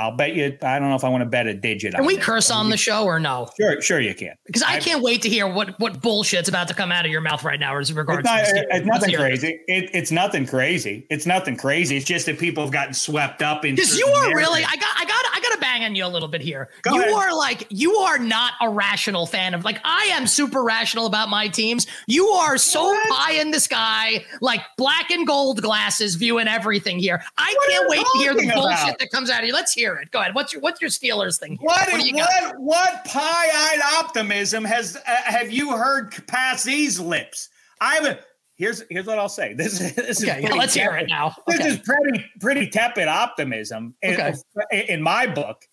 I'll 0.00 0.16
bet 0.16 0.34
you. 0.34 0.56
I 0.62 0.78
don't 0.78 0.88
know 0.88 0.94
if 0.94 1.04
I 1.04 1.08
want 1.10 1.22
to 1.22 1.28
bet 1.28 1.46
a 1.46 1.54
digit. 1.54 1.94
Can 1.94 2.06
we 2.06 2.16
it. 2.16 2.22
curse 2.22 2.50
on 2.50 2.70
the 2.70 2.76
show 2.76 3.04
or 3.04 3.20
no? 3.20 3.50
Sure, 3.60 3.80
sure 3.82 4.00
you 4.00 4.14
can. 4.14 4.34
Because 4.46 4.62
I, 4.62 4.76
I 4.76 4.80
can't 4.80 5.02
wait 5.02 5.22
to 5.22 5.28
hear 5.28 5.46
what 5.46 5.78
what 5.78 6.00
bullshit's 6.00 6.48
about 6.48 6.68
to 6.68 6.74
come 6.74 6.90
out 6.90 7.04
of 7.04 7.10
your 7.10 7.20
mouth 7.20 7.44
right 7.44 7.60
now. 7.60 7.76
As 7.76 7.92
regards, 7.92 8.26
it's, 8.28 8.52
not, 8.52 8.64
it's 8.70 8.86
nothing 8.86 9.14
crazy. 9.14 9.60
It, 9.68 9.90
it's 9.92 10.10
nothing 10.10 10.46
crazy. 10.46 11.06
It's 11.10 11.26
nothing 11.26 11.56
crazy. 11.56 11.96
It's 11.96 12.06
just 12.06 12.26
that 12.26 12.38
people 12.38 12.64
have 12.64 12.72
gotten 12.72 12.94
swept 12.94 13.42
up 13.42 13.64
in. 13.64 13.74
Because 13.74 13.98
you 13.98 14.06
are 14.06 14.34
really. 14.34 14.62
I 14.64 14.76
got. 14.76 14.96
I 14.96 15.04
got. 15.04 15.24
I 15.34 15.40
got 15.42 15.54
to 15.54 15.60
bang 15.60 15.84
on 15.84 15.94
you 15.94 16.06
a 16.06 16.08
little 16.08 16.28
bit 16.28 16.40
here. 16.40 16.70
Go 16.82 16.94
you 16.94 17.02
ahead. 17.02 17.12
are 17.12 17.36
like. 17.36 17.66
You 17.68 17.94
are 17.96 18.18
not 18.18 18.54
a 18.62 18.70
rational 18.70 19.26
fan 19.26 19.52
of. 19.52 19.64
Like 19.64 19.80
I 19.84 20.04
am 20.12 20.26
super 20.26 20.62
rational 20.62 21.04
about 21.04 21.28
my 21.28 21.48
teams. 21.48 21.86
You 22.06 22.26
are 22.28 22.56
so 22.56 22.84
what? 22.84 23.08
pie 23.10 23.32
in 23.32 23.50
the 23.50 23.60
sky, 23.60 24.24
like 24.40 24.62
black 24.78 25.10
and 25.10 25.26
gold 25.26 25.60
glasses, 25.60 26.14
viewing 26.14 26.48
everything 26.48 26.98
here. 26.98 27.22
I 27.36 27.54
what 27.56 27.70
can't 27.70 27.90
wait 27.90 28.06
to 28.12 28.18
hear 28.18 28.34
the 28.34 28.44
about? 28.44 28.54
bullshit 28.54 28.98
that 28.98 29.10
comes 29.10 29.28
out 29.28 29.42
of 29.42 29.46
you. 29.46 29.52
Let's 29.52 29.72
hear 29.72 29.89
it. 29.96 30.10
Go 30.10 30.20
ahead. 30.20 30.34
What's 30.34 30.52
your 30.52 30.62
what's 30.62 30.80
your 30.80 30.90
Steelers 30.90 31.38
thing? 31.38 31.58
What 31.60 31.90
what, 31.92 32.14
what, 32.14 32.54
what 32.58 33.04
pie-eyed 33.04 33.80
optimism 33.98 34.64
has 34.64 34.96
uh, 34.96 35.00
have 35.06 35.50
you 35.50 35.72
heard 35.72 36.14
past 36.26 36.64
these 36.64 37.00
lips? 37.00 37.48
I 37.80 37.96
have 37.96 38.20
here's 38.56 38.82
here's 38.90 39.06
what 39.06 39.18
I'll 39.18 39.28
say. 39.28 39.54
This, 39.60 39.78
this 39.78 40.22
okay, 40.22 40.38
is 40.38 40.42
yeah, 40.42 40.54
let's 40.54 40.74
tepid. 40.74 40.90
hear 40.90 40.98
it 40.98 41.08
now. 41.08 41.34
Okay. 41.48 41.56
This 41.56 41.66
is 41.66 41.78
pretty 41.78 42.24
pretty 42.40 42.68
tepid 42.68 43.08
optimism. 43.08 43.94
Okay. 44.04 44.34
In, 44.70 44.80
in 44.80 45.02
my 45.02 45.26
book, 45.26 45.66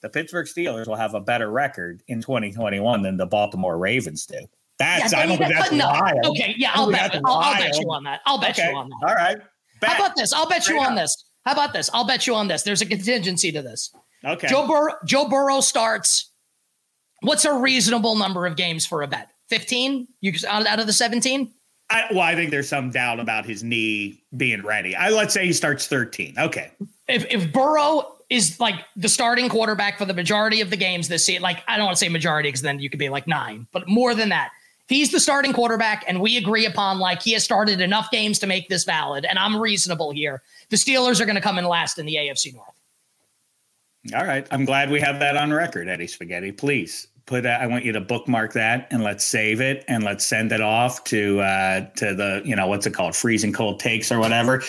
the 0.00 0.08
Pittsburgh 0.08 0.46
Steelers 0.46 0.88
will 0.88 0.96
have 0.96 1.14
a 1.14 1.20
better 1.20 1.50
record 1.50 2.02
in 2.08 2.20
2021 2.20 3.02
than 3.02 3.16
the 3.16 3.26
Baltimore 3.26 3.78
Ravens 3.78 4.26
do. 4.26 4.40
That's 4.78 5.12
yeah, 5.12 5.20
I 5.20 5.26
don't 5.26 5.38
think 5.38 5.52
that's 5.52 5.72
no. 5.72 5.86
wild. 5.86 6.26
Okay, 6.26 6.54
yeah, 6.56 6.72
I'll 6.74 6.90
bet, 6.90 7.14
I'll, 7.24 7.36
I'll, 7.36 7.54
bet 7.54 7.78
you 7.78 7.86
on 7.92 8.04
that. 8.04 8.20
I'll 8.26 8.40
bet 8.40 8.58
okay. 8.58 8.68
you 8.68 8.76
on 8.76 8.88
that. 8.88 9.08
All 9.08 9.14
right. 9.14 9.38
Bet. 9.80 9.90
How 9.90 10.06
about 10.06 10.16
this? 10.16 10.32
I'll 10.32 10.48
bet 10.48 10.64
Straight 10.64 10.76
you 10.76 10.80
on 10.80 10.92
up. 10.92 10.98
this. 10.98 11.24
How 11.44 11.52
about 11.52 11.72
this? 11.72 11.90
I'll 11.92 12.06
bet 12.06 12.26
you 12.26 12.34
on 12.34 12.48
this. 12.48 12.62
There's 12.62 12.82
a 12.82 12.86
contingency 12.86 13.52
to 13.52 13.62
this. 13.62 13.94
Okay. 14.24 14.46
Joe, 14.46 14.66
Bur- 14.66 14.98
Joe 15.04 15.28
Burrow 15.28 15.60
starts. 15.60 16.30
What's 17.22 17.44
a 17.44 17.52
reasonable 17.52 18.16
number 18.16 18.46
of 18.46 18.56
games 18.56 18.86
for 18.86 19.02
a 19.02 19.06
bet? 19.06 19.28
15? 19.48 20.08
You 20.20 20.32
out, 20.48 20.66
out 20.66 20.80
of 20.80 20.86
the 20.86 20.92
17? 20.92 21.52
I, 21.90 22.06
well, 22.10 22.20
I 22.20 22.34
think 22.34 22.50
there's 22.50 22.68
some 22.68 22.90
doubt 22.90 23.20
about 23.20 23.44
his 23.44 23.62
knee 23.62 24.22
being 24.36 24.62
ready. 24.62 24.96
I 24.96 25.10
let's 25.10 25.34
say 25.34 25.44
he 25.44 25.52
starts 25.52 25.86
13. 25.88 26.34
Okay. 26.38 26.70
If 27.06 27.26
if 27.30 27.52
Burrow 27.52 28.16
is 28.30 28.58
like 28.58 28.76
the 28.96 29.10
starting 29.10 29.50
quarterback 29.50 29.98
for 29.98 30.06
the 30.06 30.14
majority 30.14 30.62
of 30.62 30.70
the 30.70 30.76
games 30.76 31.08
this 31.08 31.26
season, 31.26 31.42
like 31.42 31.62
I 31.68 31.76
don't 31.76 31.84
want 31.84 31.98
to 31.98 32.00
say 32.04 32.08
majority 32.08 32.48
because 32.48 32.62
then 32.62 32.78
you 32.78 32.88
could 32.88 32.98
be 32.98 33.10
like 33.10 33.26
nine, 33.26 33.66
but 33.72 33.88
more 33.88 34.14
than 34.14 34.30
that. 34.30 34.52
He's 34.92 35.10
the 35.10 35.20
starting 35.20 35.54
quarterback 35.54 36.04
and 36.06 36.20
we 36.20 36.36
agree 36.36 36.66
upon 36.66 36.98
like 36.98 37.22
he 37.22 37.32
has 37.32 37.42
started 37.42 37.80
enough 37.80 38.10
games 38.10 38.38
to 38.40 38.46
make 38.46 38.68
this 38.68 38.84
valid, 38.84 39.24
and 39.24 39.38
I'm 39.38 39.56
reasonable 39.56 40.10
here, 40.10 40.42
the 40.68 40.76
Steelers 40.76 41.18
are 41.18 41.24
going 41.24 41.36
to 41.36 41.40
come 41.40 41.58
in 41.58 41.64
last 41.64 41.98
in 41.98 42.04
the 42.04 42.16
AFC 42.16 42.54
North. 42.54 42.78
All 44.14 44.26
right. 44.26 44.46
I'm 44.50 44.66
glad 44.66 44.90
we 44.90 45.00
have 45.00 45.18
that 45.20 45.36
on 45.36 45.50
record, 45.50 45.88
Eddie 45.88 46.08
Spaghetti. 46.08 46.52
Please 46.52 47.06
put 47.24 47.44
that. 47.44 47.62
I 47.62 47.68
want 47.68 47.86
you 47.86 47.92
to 47.92 48.02
bookmark 48.02 48.52
that 48.52 48.88
and 48.90 49.02
let's 49.02 49.24
save 49.24 49.62
it 49.62 49.82
and 49.88 50.04
let's 50.04 50.26
send 50.26 50.52
it 50.52 50.60
off 50.60 51.04
to 51.04 51.40
uh 51.40 51.86
to 51.96 52.14
the, 52.14 52.42
you 52.44 52.54
know, 52.54 52.66
what's 52.66 52.86
it 52.86 52.92
called? 52.92 53.16
Freezing 53.16 53.52
cold 53.52 53.80
takes 53.80 54.12
or 54.12 54.18
whatever. 54.18 54.62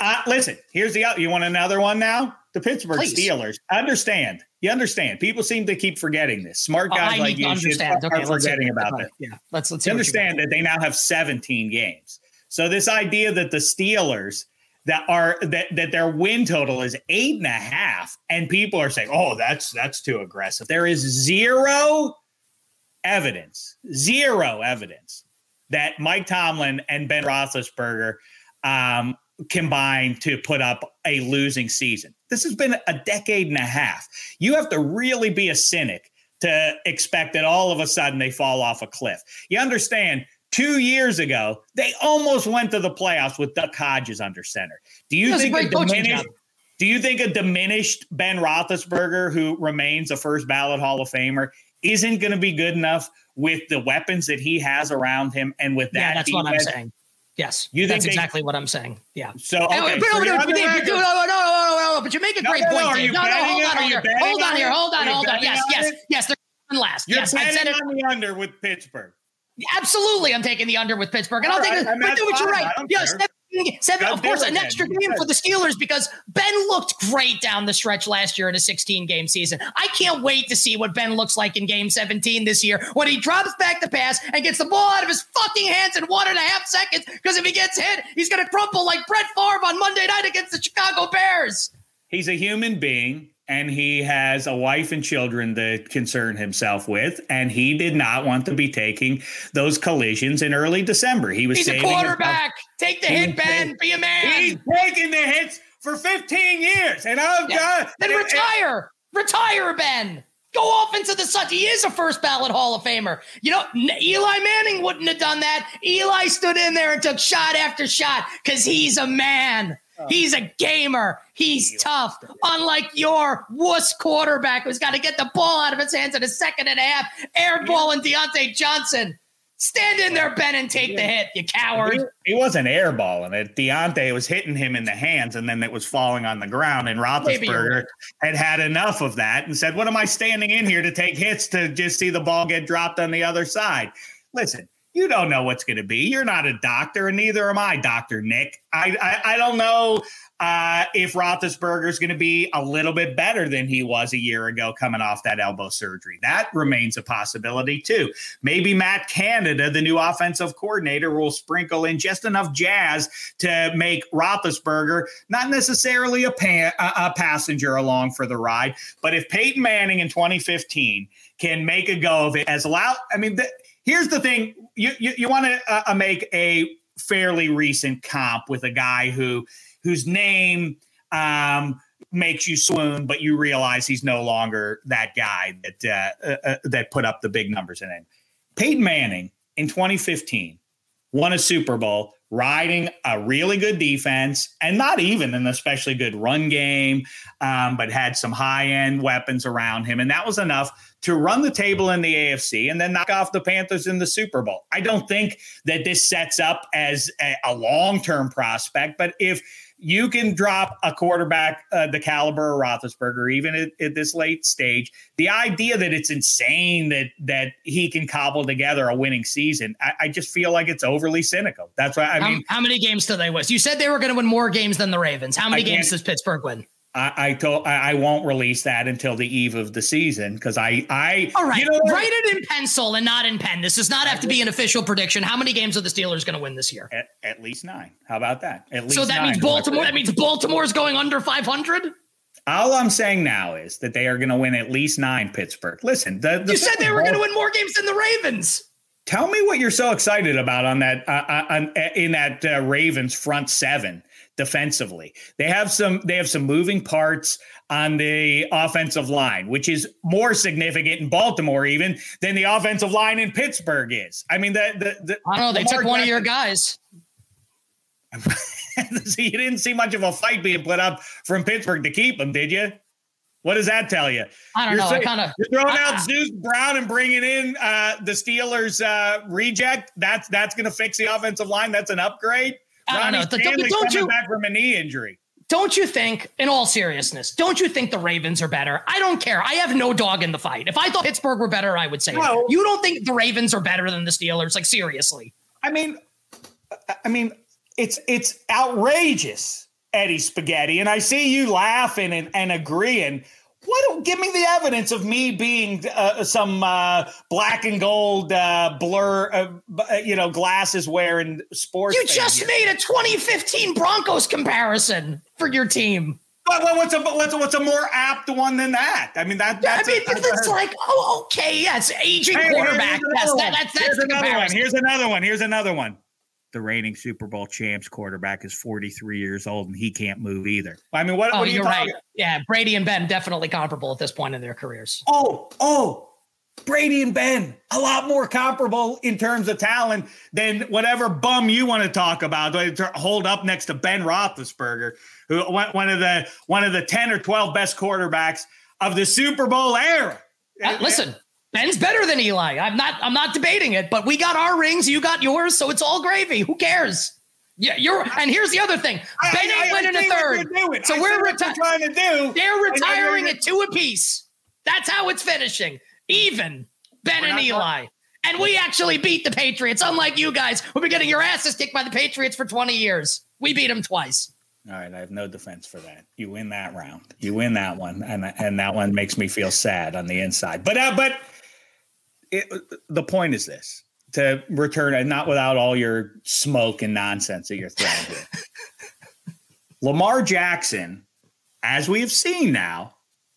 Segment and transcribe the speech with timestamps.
[0.00, 2.36] Uh listen, here's the you want another one now?
[2.52, 3.14] The Pittsburgh Please.
[3.14, 3.56] Steelers.
[3.70, 4.44] Understand.
[4.64, 5.20] You understand.
[5.20, 6.58] People seem to keep forgetting this.
[6.58, 9.10] Smart oh, guys like you should okay, are forgetting about that.
[9.18, 9.36] Yeah.
[9.52, 12.18] Let's let's understand that they now have 17 games.
[12.48, 14.46] So this idea that the Steelers
[14.86, 18.88] that are that that their win total is eight and a half, and people are
[18.88, 22.14] saying, "Oh, that's that's too aggressive." There is zero
[23.04, 25.26] evidence, zero evidence
[25.68, 28.14] that Mike Tomlin and Ben Roethlisberger
[28.62, 29.14] um,
[29.50, 32.14] combined to put up a losing season.
[32.34, 34.08] This has been a decade and a half.
[34.40, 36.10] You have to really be a cynic
[36.40, 39.22] to expect that all of a sudden they fall off a cliff.
[39.50, 40.26] You understand?
[40.50, 44.80] Two years ago, they almost went to the playoffs with Duck Hodges under center.
[45.10, 46.26] Do you think a diminished?
[46.80, 51.50] Do you think a diminished Ben Roethlisberger, who remains a first ballot Hall of Famer,
[51.82, 55.76] isn't going to be good enough with the weapons that he has around him and
[55.76, 56.00] with that?
[56.00, 56.44] Yeah, that's defense?
[56.44, 56.92] what I'm saying.
[57.36, 59.00] Yes, you that's exactly what I'm saying.
[59.14, 59.32] Yeah.
[59.36, 62.62] So, okay, but, so no, no, no, no, no, no, but you make a great
[62.62, 63.12] no, point.
[63.12, 64.02] No, no, hold on here.
[64.20, 64.70] Hold on here.
[64.70, 65.06] Hold on.
[65.08, 65.42] Hold on.
[65.42, 66.26] Yes, yes, yes.
[66.28, 67.08] They're last.
[67.08, 69.12] You're yes, betting on the under with Pittsburgh.
[69.76, 71.84] Absolutely, I'm taking the under with Pittsburgh, and I'll take it.
[71.84, 72.70] But do what you're right.
[72.88, 73.14] Yes,
[73.80, 77.72] seven, of course, an extra game for the Steelers because Ben looked great down the
[77.72, 79.58] stretch last year in a 16 game season.
[79.76, 83.08] I can't wait to see what Ben looks like in game 17 this year when
[83.08, 86.04] he drops back the pass and gets the ball out of his fucking hands in
[86.04, 87.04] one and a half seconds.
[87.06, 90.24] Because if he gets hit, he's going to crumple like Brett Favre on Monday night
[90.26, 91.70] against the Chicago Bears.
[92.08, 97.20] He's a human being and he has a wife and children to concern himself with,
[97.28, 99.22] and he did not want to be taking
[99.52, 101.30] those collisions in early December.
[101.30, 102.54] He was he's a quarterback.
[102.78, 103.76] Take the hit, Ben.
[103.80, 104.42] Be a man.
[104.42, 107.58] He's taking the hits for 15 years, and I'm yeah.
[107.58, 107.88] done.
[107.98, 108.90] Then retire.
[109.12, 110.24] retire, Ben.
[110.54, 111.48] Go off into the sun.
[111.48, 113.18] He is a first ballot Hall of Famer.
[113.42, 115.68] You know, Eli Manning wouldn't have done that.
[115.84, 119.76] Eli stood in there and took shot after shot because he's a man.
[119.98, 120.06] Oh.
[120.08, 121.20] He's a gamer.
[121.34, 122.18] He's tough.
[122.42, 126.22] Unlike your wuss quarterback who's got to get the ball out of his hands in
[126.22, 129.18] a second and a half, airballing Diontae Johnson.
[129.56, 132.04] Stand in there, Ben, and take the hit, you coward.
[132.26, 133.54] He, wasn't airballing it.
[133.54, 136.88] Diontae was hitting him in the hands, and then it was falling on the ground.
[136.88, 137.84] And Roethlisberger
[138.20, 141.16] had had enough of that and said, "What am I standing in here to take
[141.16, 143.92] hits to just see the ball get dropped on the other side?"
[144.34, 145.98] Listen, you don't know what's going to be.
[145.98, 148.62] You're not a doctor, and neither am I, Doctor Nick.
[148.72, 150.02] I, I, I don't know
[150.38, 154.18] uh, if Roethlisberger is going to be a little bit better than he was a
[154.18, 156.20] year ago coming off that elbow surgery.
[156.22, 158.12] That remains a possibility too.
[158.42, 164.08] Maybe Matt Canada, the new offensive coordinator, will sprinkle in just enough jazz to make
[164.12, 169.98] Roethlisberger not necessarily a, pa- a passenger along for the ride, but if Peyton Manning
[169.98, 173.34] in 2015 can make a go of it as loud, I mean.
[173.34, 173.48] The,
[173.84, 178.44] here's the thing you you, you want to uh, uh, make a fairly recent comp
[178.48, 179.46] with a guy who
[179.82, 180.76] whose name
[181.12, 181.80] um,
[182.10, 186.56] makes you swoon, but you realize he's no longer that guy that uh, uh, uh
[186.64, 188.04] that put up the big numbers in it.
[188.56, 190.58] Peyton Manning in 2015
[191.12, 196.14] won a Super Bowl riding a really good defense and not even an especially good
[196.16, 197.04] run game,
[197.40, 200.00] um, but had some high end weapons around him.
[200.00, 203.30] And that was enough to run the table in the AFC and then knock off
[203.30, 204.64] the Panthers in the Super Bowl.
[204.72, 209.42] I don't think that this sets up as a, a long term prospect, but if
[209.76, 214.46] you can drop a quarterback uh, the caliber of Roethlisberger, even at, at, this late
[214.46, 214.90] stage.
[215.18, 219.92] The idea that it's insane that that he can cobble together a winning season, I,
[220.00, 221.70] I just feel like it's overly cynical.
[221.76, 222.44] That's why I how, mean.
[222.48, 223.44] How many games do they win?
[223.48, 225.36] You said they were going to win more games than the Ravens.
[225.36, 226.66] How many games does Pittsburgh win?
[226.94, 230.56] I, I told I, I, won't release that until the eve of the season because
[230.56, 233.60] I I all right you know write it in pencil and not in pen.
[233.62, 235.22] This does not have to be an official prediction.
[235.24, 236.88] How many games are the Steelers going to win this year?
[236.92, 237.90] At, at, least nine.
[238.06, 238.68] How about that?
[238.70, 239.32] At least so that nine.
[239.32, 239.82] means Baltimore.
[239.82, 241.92] That means Baltimore's going under five hundred.
[242.46, 245.30] All I'm saying now is that they are going to win at least nine.
[245.30, 245.82] Pittsburgh.
[245.82, 248.62] Listen, the, the you said they were going to win more games than the Ravens.
[249.06, 252.60] Tell me what you're so excited about on that uh, uh on, in that uh,
[252.60, 254.03] Ravens front seven
[254.36, 255.14] defensively.
[255.38, 257.38] They have some they have some moving parts
[257.70, 263.18] on the offensive line, which is more significant in Baltimore even than the offensive line
[263.18, 264.24] in Pittsburgh is.
[264.30, 265.60] I mean, the the, the I don't know.
[265.60, 266.78] They took one of your guys.
[269.04, 272.20] so you didn't see much of a fight being put up from Pittsburgh to keep
[272.20, 272.72] him, did you?
[273.42, 274.24] What does that tell you?
[274.56, 274.88] I don't you're know.
[274.88, 279.20] Saying, kind of you're throwing out Zeus Brown and bringing in uh, the Steelers uh,
[279.28, 279.92] reject.
[279.96, 281.70] That's that's going to fix the offensive line.
[281.70, 282.56] That's an upgrade.
[282.88, 283.38] I don't know.
[283.38, 285.18] Stanley don't you back from a knee injury?
[285.48, 288.82] Don't you think, in all seriousness, don't you think the Ravens are better?
[288.86, 289.42] I don't care.
[289.42, 290.68] I have no dog in the fight.
[290.68, 292.46] If I thought Pittsburgh were better, I would say no.
[292.48, 294.54] you don't think the Ravens are better than the Steelers.
[294.54, 295.34] Like seriously.
[295.62, 295.98] I mean,
[297.04, 297.32] I mean,
[297.76, 303.24] it's it's outrageous, Eddie Spaghetti, and I see you laughing and, and agreeing.
[303.64, 304.04] What?
[304.04, 309.30] Give me the evidence of me being uh, some uh, black and gold uh, blur,
[309.32, 309.48] uh,
[309.78, 311.96] uh, you know, glasses wearing sports.
[311.96, 312.48] You just here.
[312.48, 316.20] made a 2015 Broncos comparison for your team.
[316.46, 319.12] what's a what's a, what's a more apt one than that?
[319.16, 319.62] I mean that.
[319.62, 323.00] That's I mean, a, it's like oh, okay, yes, aging hey, quarterback.
[323.14, 324.50] Yes, that, that's that's here's another one.
[324.50, 325.22] Here's another one.
[325.22, 325.96] Here's another one.
[326.54, 330.78] The reigning Super Bowl champs quarterback, is 43 years old and he can't move either.
[330.94, 331.92] I mean, what, oh, what are you talking?
[331.92, 332.02] right.
[332.14, 335.02] Yeah, Brady and Ben definitely comparable at this point in their careers.
[335.06, 336.08] Oh, oh,
[336.64, 341.66] Brady and Ben, a lot more comparable in terms of talent than whatever bum you
[341.66, 342.54] want to talk about.
[342.96, 344.92] Hold up next to Ben Roethlisberger,
[345.28, 348.42] who one of the one of the 10 or 12 best quarterbacks
[348.80, 350.18] of the Super Bowl era.
[350.62, 351.14] Uh, listen,
[351.54, 352.58] Ben's better than Eli.
[352.58, 355.70] I'm not I'm not debating it, but we got our rings, you got yours, so
[355.70, 356.40] it's all gravy.
[356.40, 357.12] Who cares?
[357.56, 359.00] Yeah, you're and here's the other thing.
[359.22, 360.84] I- Ben I- ain't I winning see a third.
[360.86, 362.32] So I we're see what you're reti- trying to do.
[362.34, 364.26] They're retiring at two apiece.
[364.66, 365.78] That's how it's finishing.
[366.08, 366.66] Even
[367.04, 367.86] Ben We're and Eli.
[368.26, 371.74] And we actually beat the Patriots, unlike you guys who've been getting your asses kicked
[371.74, 373.20] by the Patriots for 20 years.
[373.38, 374.32] We beat them twice.
[374.66, 376.06] All right, I have no defense for that.
[376.16, 377.02] You win that round.
[377.18, 380.64] You win that one, and and that one makes me feel sad on the inside.
[380.64, 381.20] But uh, but
[382.34, 387.48] it, the point is this: to return, and not without all your smoke and nonsense
[387.48, 388.26] that you're throwing here.
[389.82, 391.04] Lamar Jackson,
[391.62, 392.94] as we have seen now,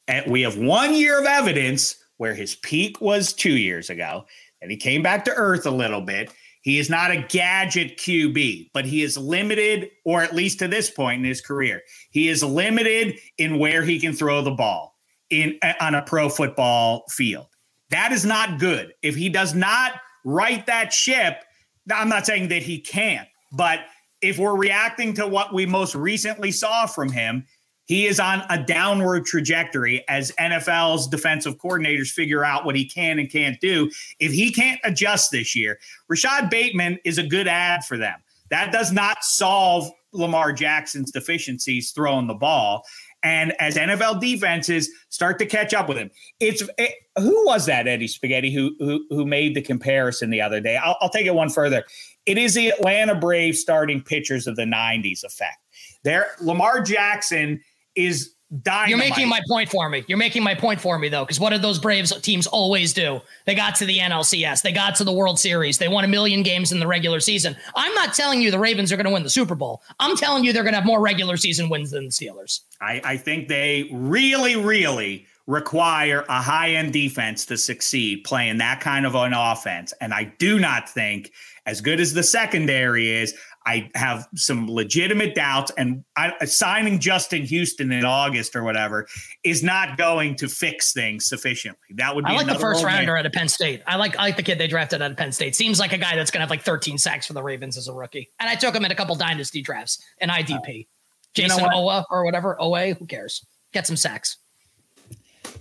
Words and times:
and 0.07 0.31
we 0.31 0.41
have 0.41 0.57
one 0.57 0.93
year 0.93 1.19
of 1.19 1.25
evidence 1.25 1.97
where 2.17 2.33
his 2.33 2.55
peak 2.55 3.01
was 3.01 3.33
two 3.33 3.57
years 3.57 3.89
ago, 3.89 4.25
and 4.61 4.71
he 4.71 4.77
came 4.77 5.03
back 5.03 5.25
to 5.25 5.33
earth 5.33 5.65
a 5.65 5.71
little 5.71 6.01
bit. 6.01 6.31
He 6.61 6.79
is 6.79 6.89
not 6.89 7.11
a 7.11 7.25
gadget 7.29 7.97
QB, 7.97 8.71
but 8.73 8.85
he 8.85 9.01
is 9.01 9.17
limited, 9.17 9.89
or 10.05 10.21
at 10.21 10.35
least 10.35 10.59
to 10.59 10.67
this 10.67 10.89
point 10.89 11.19
in 11.19 11.25
his 11.25 11.41
career, 11.41 11.81
he 12.11 12.27
is 12.27 12.43
limited 12.43 13.19
in 13.37 13.59
where 13.59 13.83
he 13.83 13.99
can 13.99 14.13
throw 14.13 14.41
the 14.41 14.51
ball 14.51 14.95
in 15.29 15.59
on 15.79 15.95
a 15.95 16.01
pro 16.01 16.29
football 16.29 17.03
field. 17.09 17.47
That 17.89 18.11
is 18.11 18.25
not 18.25 18.59
good. 18.59 18.93
If 19.01 19.15
he 19.15 19.29
does 19.29 19.53
not 19.53 19.93
right 20.25 20.65
that 20.65 20.91
ship, 20.91 21.43
I'm 21.91 22.09
not 22.09 22.25
saying 22.25 22.49
that 22.49 22.63
he 22.63 22.79
can't, 22.79 23.27
but 23.53 23.79
if 24.21 24.37
we're 24.37 24.57
reacting 24.57 25.13
to 25.15 25.27
what 25.27 25.53
we 25.53 25.65
most 25.65 25.95
recently 25.95 26.51
saw 26.51 26.85
from 26.85 27.09
him, 27.09 27.45
he 27.85 28.05
is 28.05 28.19
on 28.19 28.43
a 28.49 28.61
downward 28.61 29.25
trajectory 29.25 30.03
as 30.09 30.33
NFL's 30.33 31.07
defensive 31.07 31.57
coordinators 31.57 32.09
figure 32.09 32.43
out 32.43 32.65
what 32.65 32.75
he 32.75 32.83
can 32.83 33.17
and 33.17 33.31
can't 33.31 33.59
do. 33.61 33.89
If 34.19 34.33
he 34.33 34.51
can't 34.51 34.81
adjust 34.83 35.31
this 35.31 35.55
year, 35.55 35.79
Rashod 36.09 36.49
Bateman 36.49 36.99
is 37.05 37.17
a 37.17 37.23
good 37.23 37.47
ad 37.47 37.85
for 37.85 37.95
them. 37.97 38.19
That 38.49 38.73
does 38.73 38.91
not 38.91 39.23
solve 39.23 39.89
Lamar 40.11 40.51
Jackson's 40.51 41.11
deficiencies 41.11 41.91
throwing 41.91 42.27
the 42.27 42.33
ball. 42.33 42.83
And 43.23 43.53
as 43.59 43.75
NFL 43.75 44.21
defenses 44.21 44.89
start 45.09 45.39
to 45.39 45.45
catch 45.45 45.73
up 45.73 45.89
with 45.89 45.97
him, 45.97 46.11
it's 46.39 46.63
it, 46.77 46.93
who 47.17 47.45
was 47.45 47.65
that 47.65 47.87
Eddie 47.87 48.07
Spaghetti 48.07 48.53
who 48.53 48.75
who, 48.79 49.05
who 49.09 49.25
made 49.25 49.55
the 49.55 49.61
comparison 49.61 50.29
the 50.29 50.41
other 50.41 50.61
day? 50.61 50.77
I'll, 50.77 50.97
I'll 51.01 51.09
take 51.09 51.25
it 51.25 51.33
one 51.33 51.49
further. 51.49 51.83
It 52.25 52.37
is 52.37 52.53
the 52.53 52.69
Atlanta 52.69 53.15
Braves 53.15 53.59
starting 53.59 54.01
pitchers 54.01 54.45
of 54.45 54.55
the 54.55 54.63
'90s 54.63 55.23
effect. 55.23 55.57
There, 56.03 56.27
Lamar 56.41 56.81
Jackson 56.81 57.61
is 57.95 58.33
dying. 58.61 58.89
You're 58.89 58.99
making 58.99 59.27
my 59.27 59.41
point 59.49 59.69
for 59.69 59.89
me. 59.89 60.03
You're 60.07 60.17
making 60.17 60.43
my 60.43 60.55
point 60.55 60.79
for 60.79 60.97
me 60.97 61.09
though, 61.09 61.23
because 61.23 61.39
what 61.39 61.51
did 61.51 61.61
those 61.61 61.79
Braves 61.79 62.13
teams 62.21 62.47
always 62.47 62.93
do? 62.93 63.21
They 63.45 63.55
got 63.55 63.75
to 63.75 63.85
the 63.85 63.97
NLCS, 63.99 64.61
they 64.61 64.71
got 64.71 64.95
to 64.95 65.03
the 65.03 65.11
World 65.11 65.39
Series, 65.39 65.77
they 65.77 65.87
won 65.87 66.03
a 66.03 66.07
million 66.07 66.43
games 66.43 66.71
in 66.71 66.79
the 66.79 66.87
regular 66.87 67.19
season. 67.19 67.55
I'm 67.75 67.93
not 67.93 68.13
telling 68.13 68.41
you 68.41 68.51
the 68.51 68.59
Ravens 68.59 68.91
are 68.91 68.97
going 68.97 69.05
to 69.05 69.11
win 69.11 69.23
the 69.23 69.29
Super 69.29 69.55
Bowl. 69.55 69.81
I'm 69.99 70.15
telling 70.15 70.43
you 70.43 70.53
they're 70.53 70.63
going 70.63 70.73
to 70.73 70.79
have 70.79 70.87
more 70.87 71.01
regular 71.01 71.37
season 71.37 71.69
wins 71.69 71.91
than 71.91 72.05
the 72.05 72.11
Steelers. 72.11 72.61
I, 72.81 73.01
I 73.03 73.17
think 73.17 73.47
they 73.47 73.89
really, 73.91 74.55
really 74.55 75.25
require 75.47 76.25
a 76.27 76.41
high 76.41 76.71
end 76.71 76.93
defense 76.93 77.45
to 77.45 77.57
succeed 77.57 78.23
playing 78.23 78.57
that 78.57 78.81
kind 78.81 79.05
of 79.05 79.15
an 79.15 79.33
offense. 79.33 79.93
And 80.01 80.13
I 80.13 80.25
do 80.37 80.59
not 80.59 80.89
think, 80.89 81.31
as 81.65 81.81
good 81.81 81.99
as 81.99 82.13
the 82.13 82.23
secondary 82.23 83.09
is, 83.09 83.33
I 83.67 83.91
have 83.95 84.29
some 84.33 84.71
legitimate 84.71 85.35
doubts. 85.35 85.73
And 85.77 86.05
I, 86.15 86.45
signing 86.45 86.99
Justin 86.99 87.43
Houston 87.43 87.91
in 87.91 88.05
August 88.05 88.55
or 88.55 88.63
whatever 88.63 89.07
is 89.43 89.61
not 89.61 89.97
going 89.97 90.35
to 90.37 90.47
fix 90.47 90.93
things 90.93 91.27
sufficiently. 91.27 91.77
That 91.95 92.15
would 92.15 92.23
be 92.23 92.31
I 92.31 92.35
like 92.35 92.47
the 92.47 92.55
first 92.55 92.81
man. 92.81 92.95
rounder 92.95 93.17
out 93.17 93.25
of 93.25 93.33
Penn 93.33 93.49
State. 93.49 93.83
I 93.85 93.97
like 93.97 94.17
I 94.17 94.21
like 94.21 94.37
the 94.37 94.43
kid 94.43 94.57
they 94.57 94.67
drafted 94.67 95.01
out 95.01 95.11
of 95.11 95.17
Penn 95.17 95.33
State. 95.33 95.53
Seems 95.53 95.79
like 95.79 95.91
a 95.91 95.97
guy 95.97 96.15
that's 96.15 96.31
going 96.31 96.39
to 96.39 96.43
have 96.43 96.49
like 96.49 96.61
13 96.61 96.97
sacks 96.97 97.27
for 97.27 97.33
the 97.33 97.43
Ravens 97.43 97.77
as 97.77 97.89
a 97.89 97.93
rookie. 97.93 98.29
And 98.39 98.49
I 98.49 98.55
took 98.55 98.73
him 98.73 98.85
in 98.85 98.91
a 98.91 98.95
couple 98.95 99.15
dynasty 99.15 99.61
drafts 99.61 100.01
in 100.19 100.29
IDP. 100.29 100.87
you 101.35 101.47
know 101.47 101.57
Jayson 101.57 101.63
what? 101.63 101.73
Owa 101.73 102.03
or 102.09 102.23
whatever, 102.23 102.57
Owa, 102.61 102.97
who 102.97 103.05
cares? 103.05 103.45
Get 103.73 103.85
some 103.85 103.97
sacks. 103.97 104.37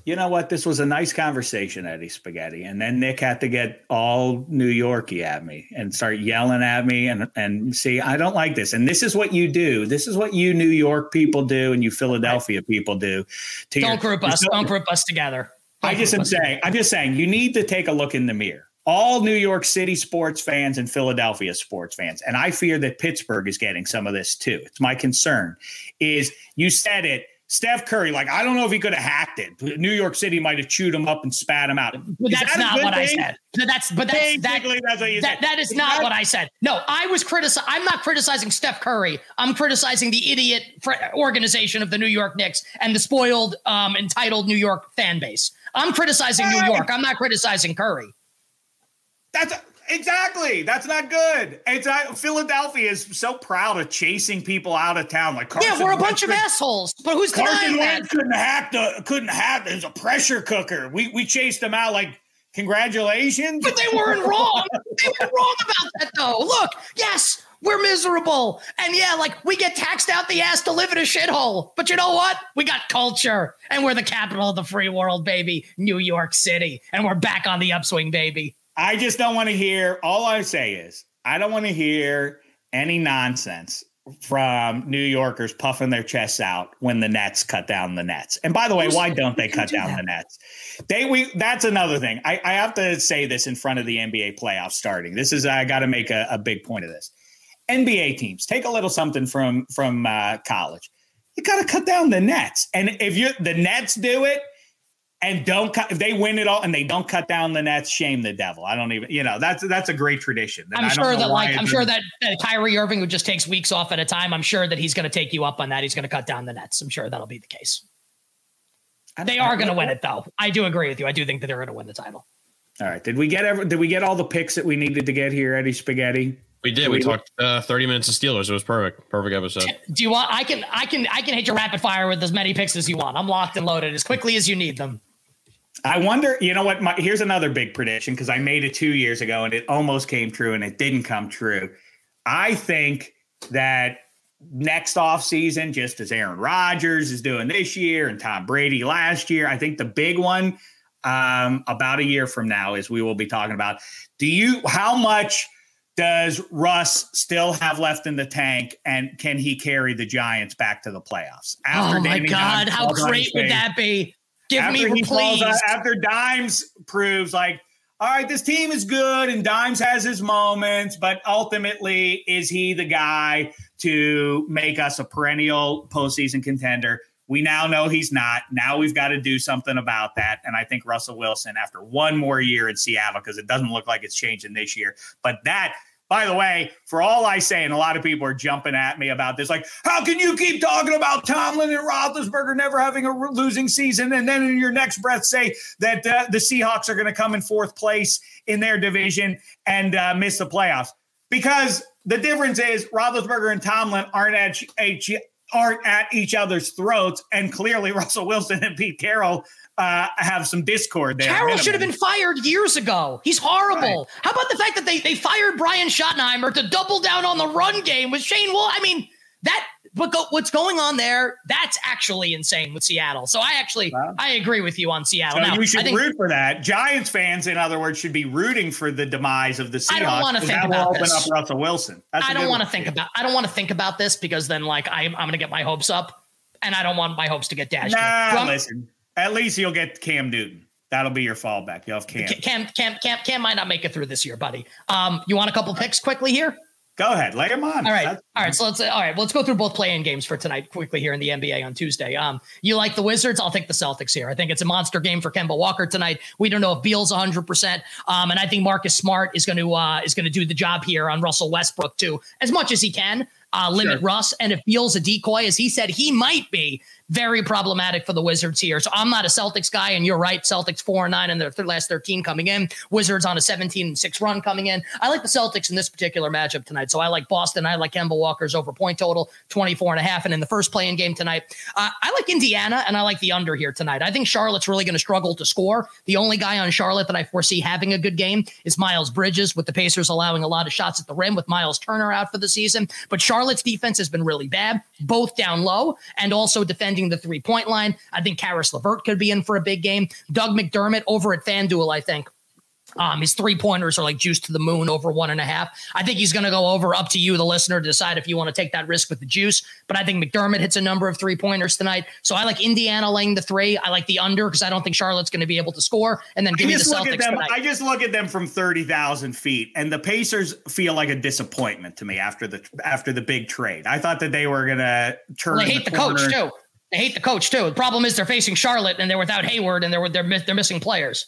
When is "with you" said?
120.89-121.07, 224.61-224.91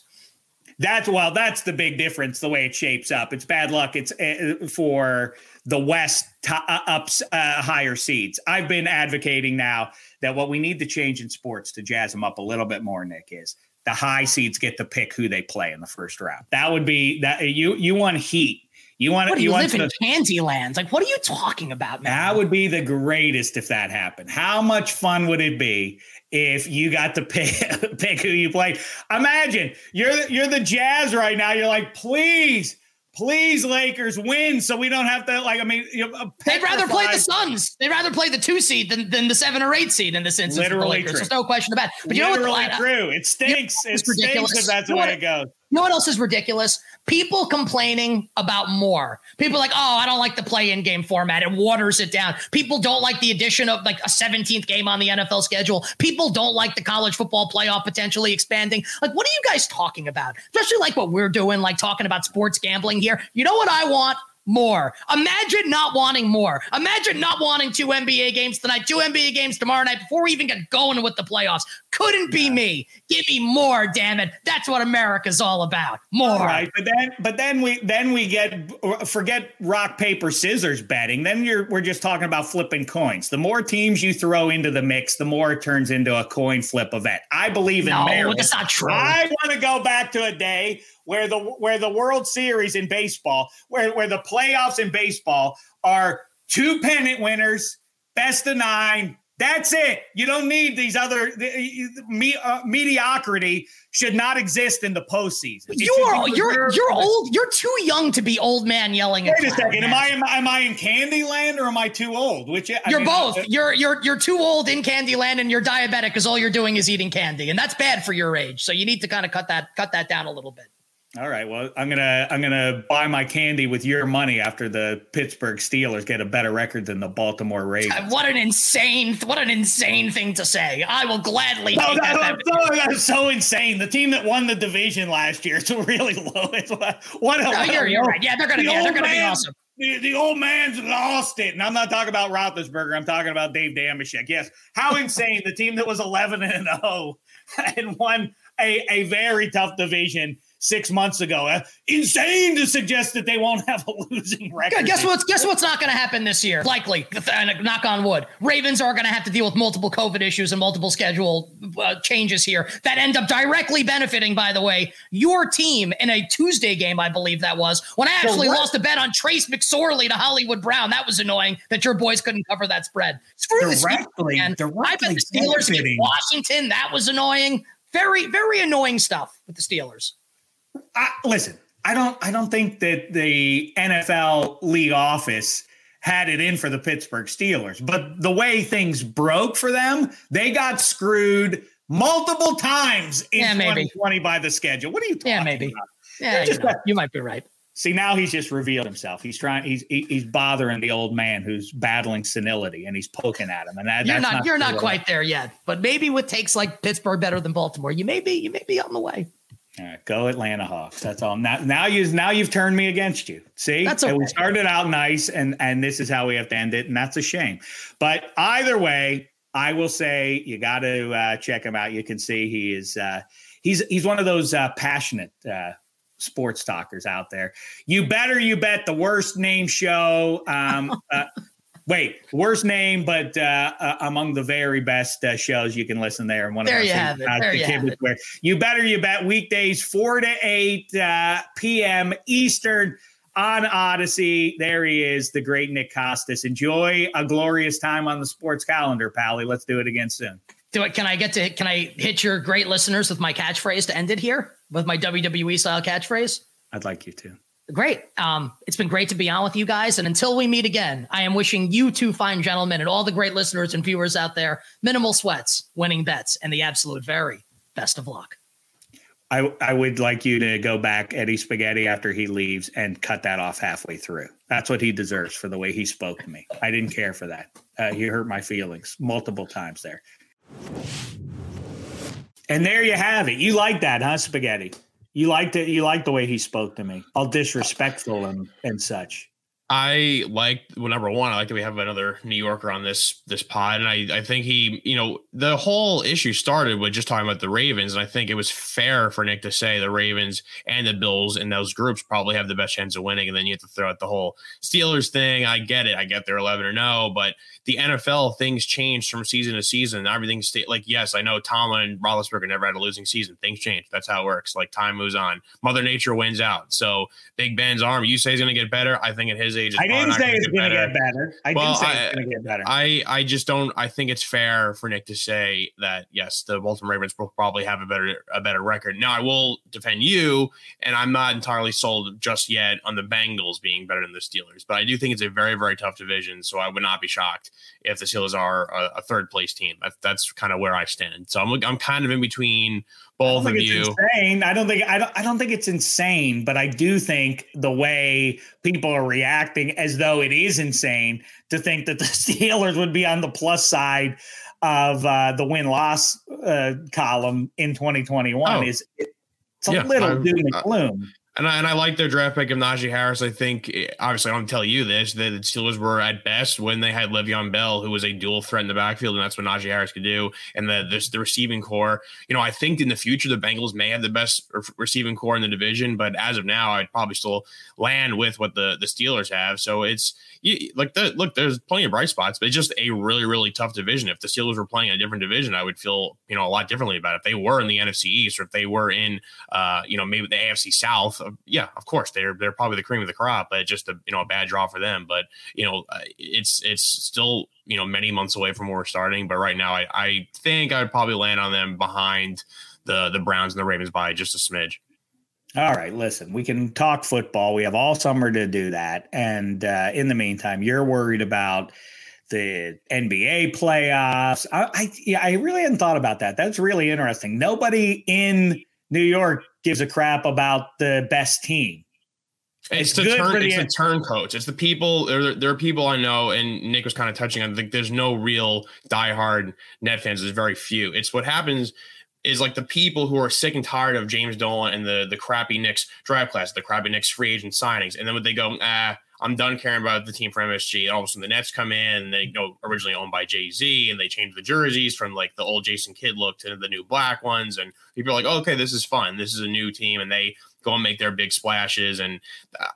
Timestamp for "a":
12.38-12.42, 54.00-54.08, 86.18-86.24, 90.24-90.32, 109.44-109.50, 120.26-120.32, 126.20-126.24, 148.60-148.84, 148.90-149.04, 153.86-153.92, 166.10-166.26, 168.74-168.80, 217.16-217.22, 247.14-247.24, 312.74-312.78, 327.80-327.86, 328.32-328.40, 335.22-335.28, 338.72-338.98, 338.98-339.02, 359.68-359.72, 368.04-368.12, 382.78-382.90, 384.90-384.98, 386.46-386.48, 393.88-393.94, 394.20-394.26, 404.34-404.38, 419.82-419.86, 441.04-441.08, 449.40-449.48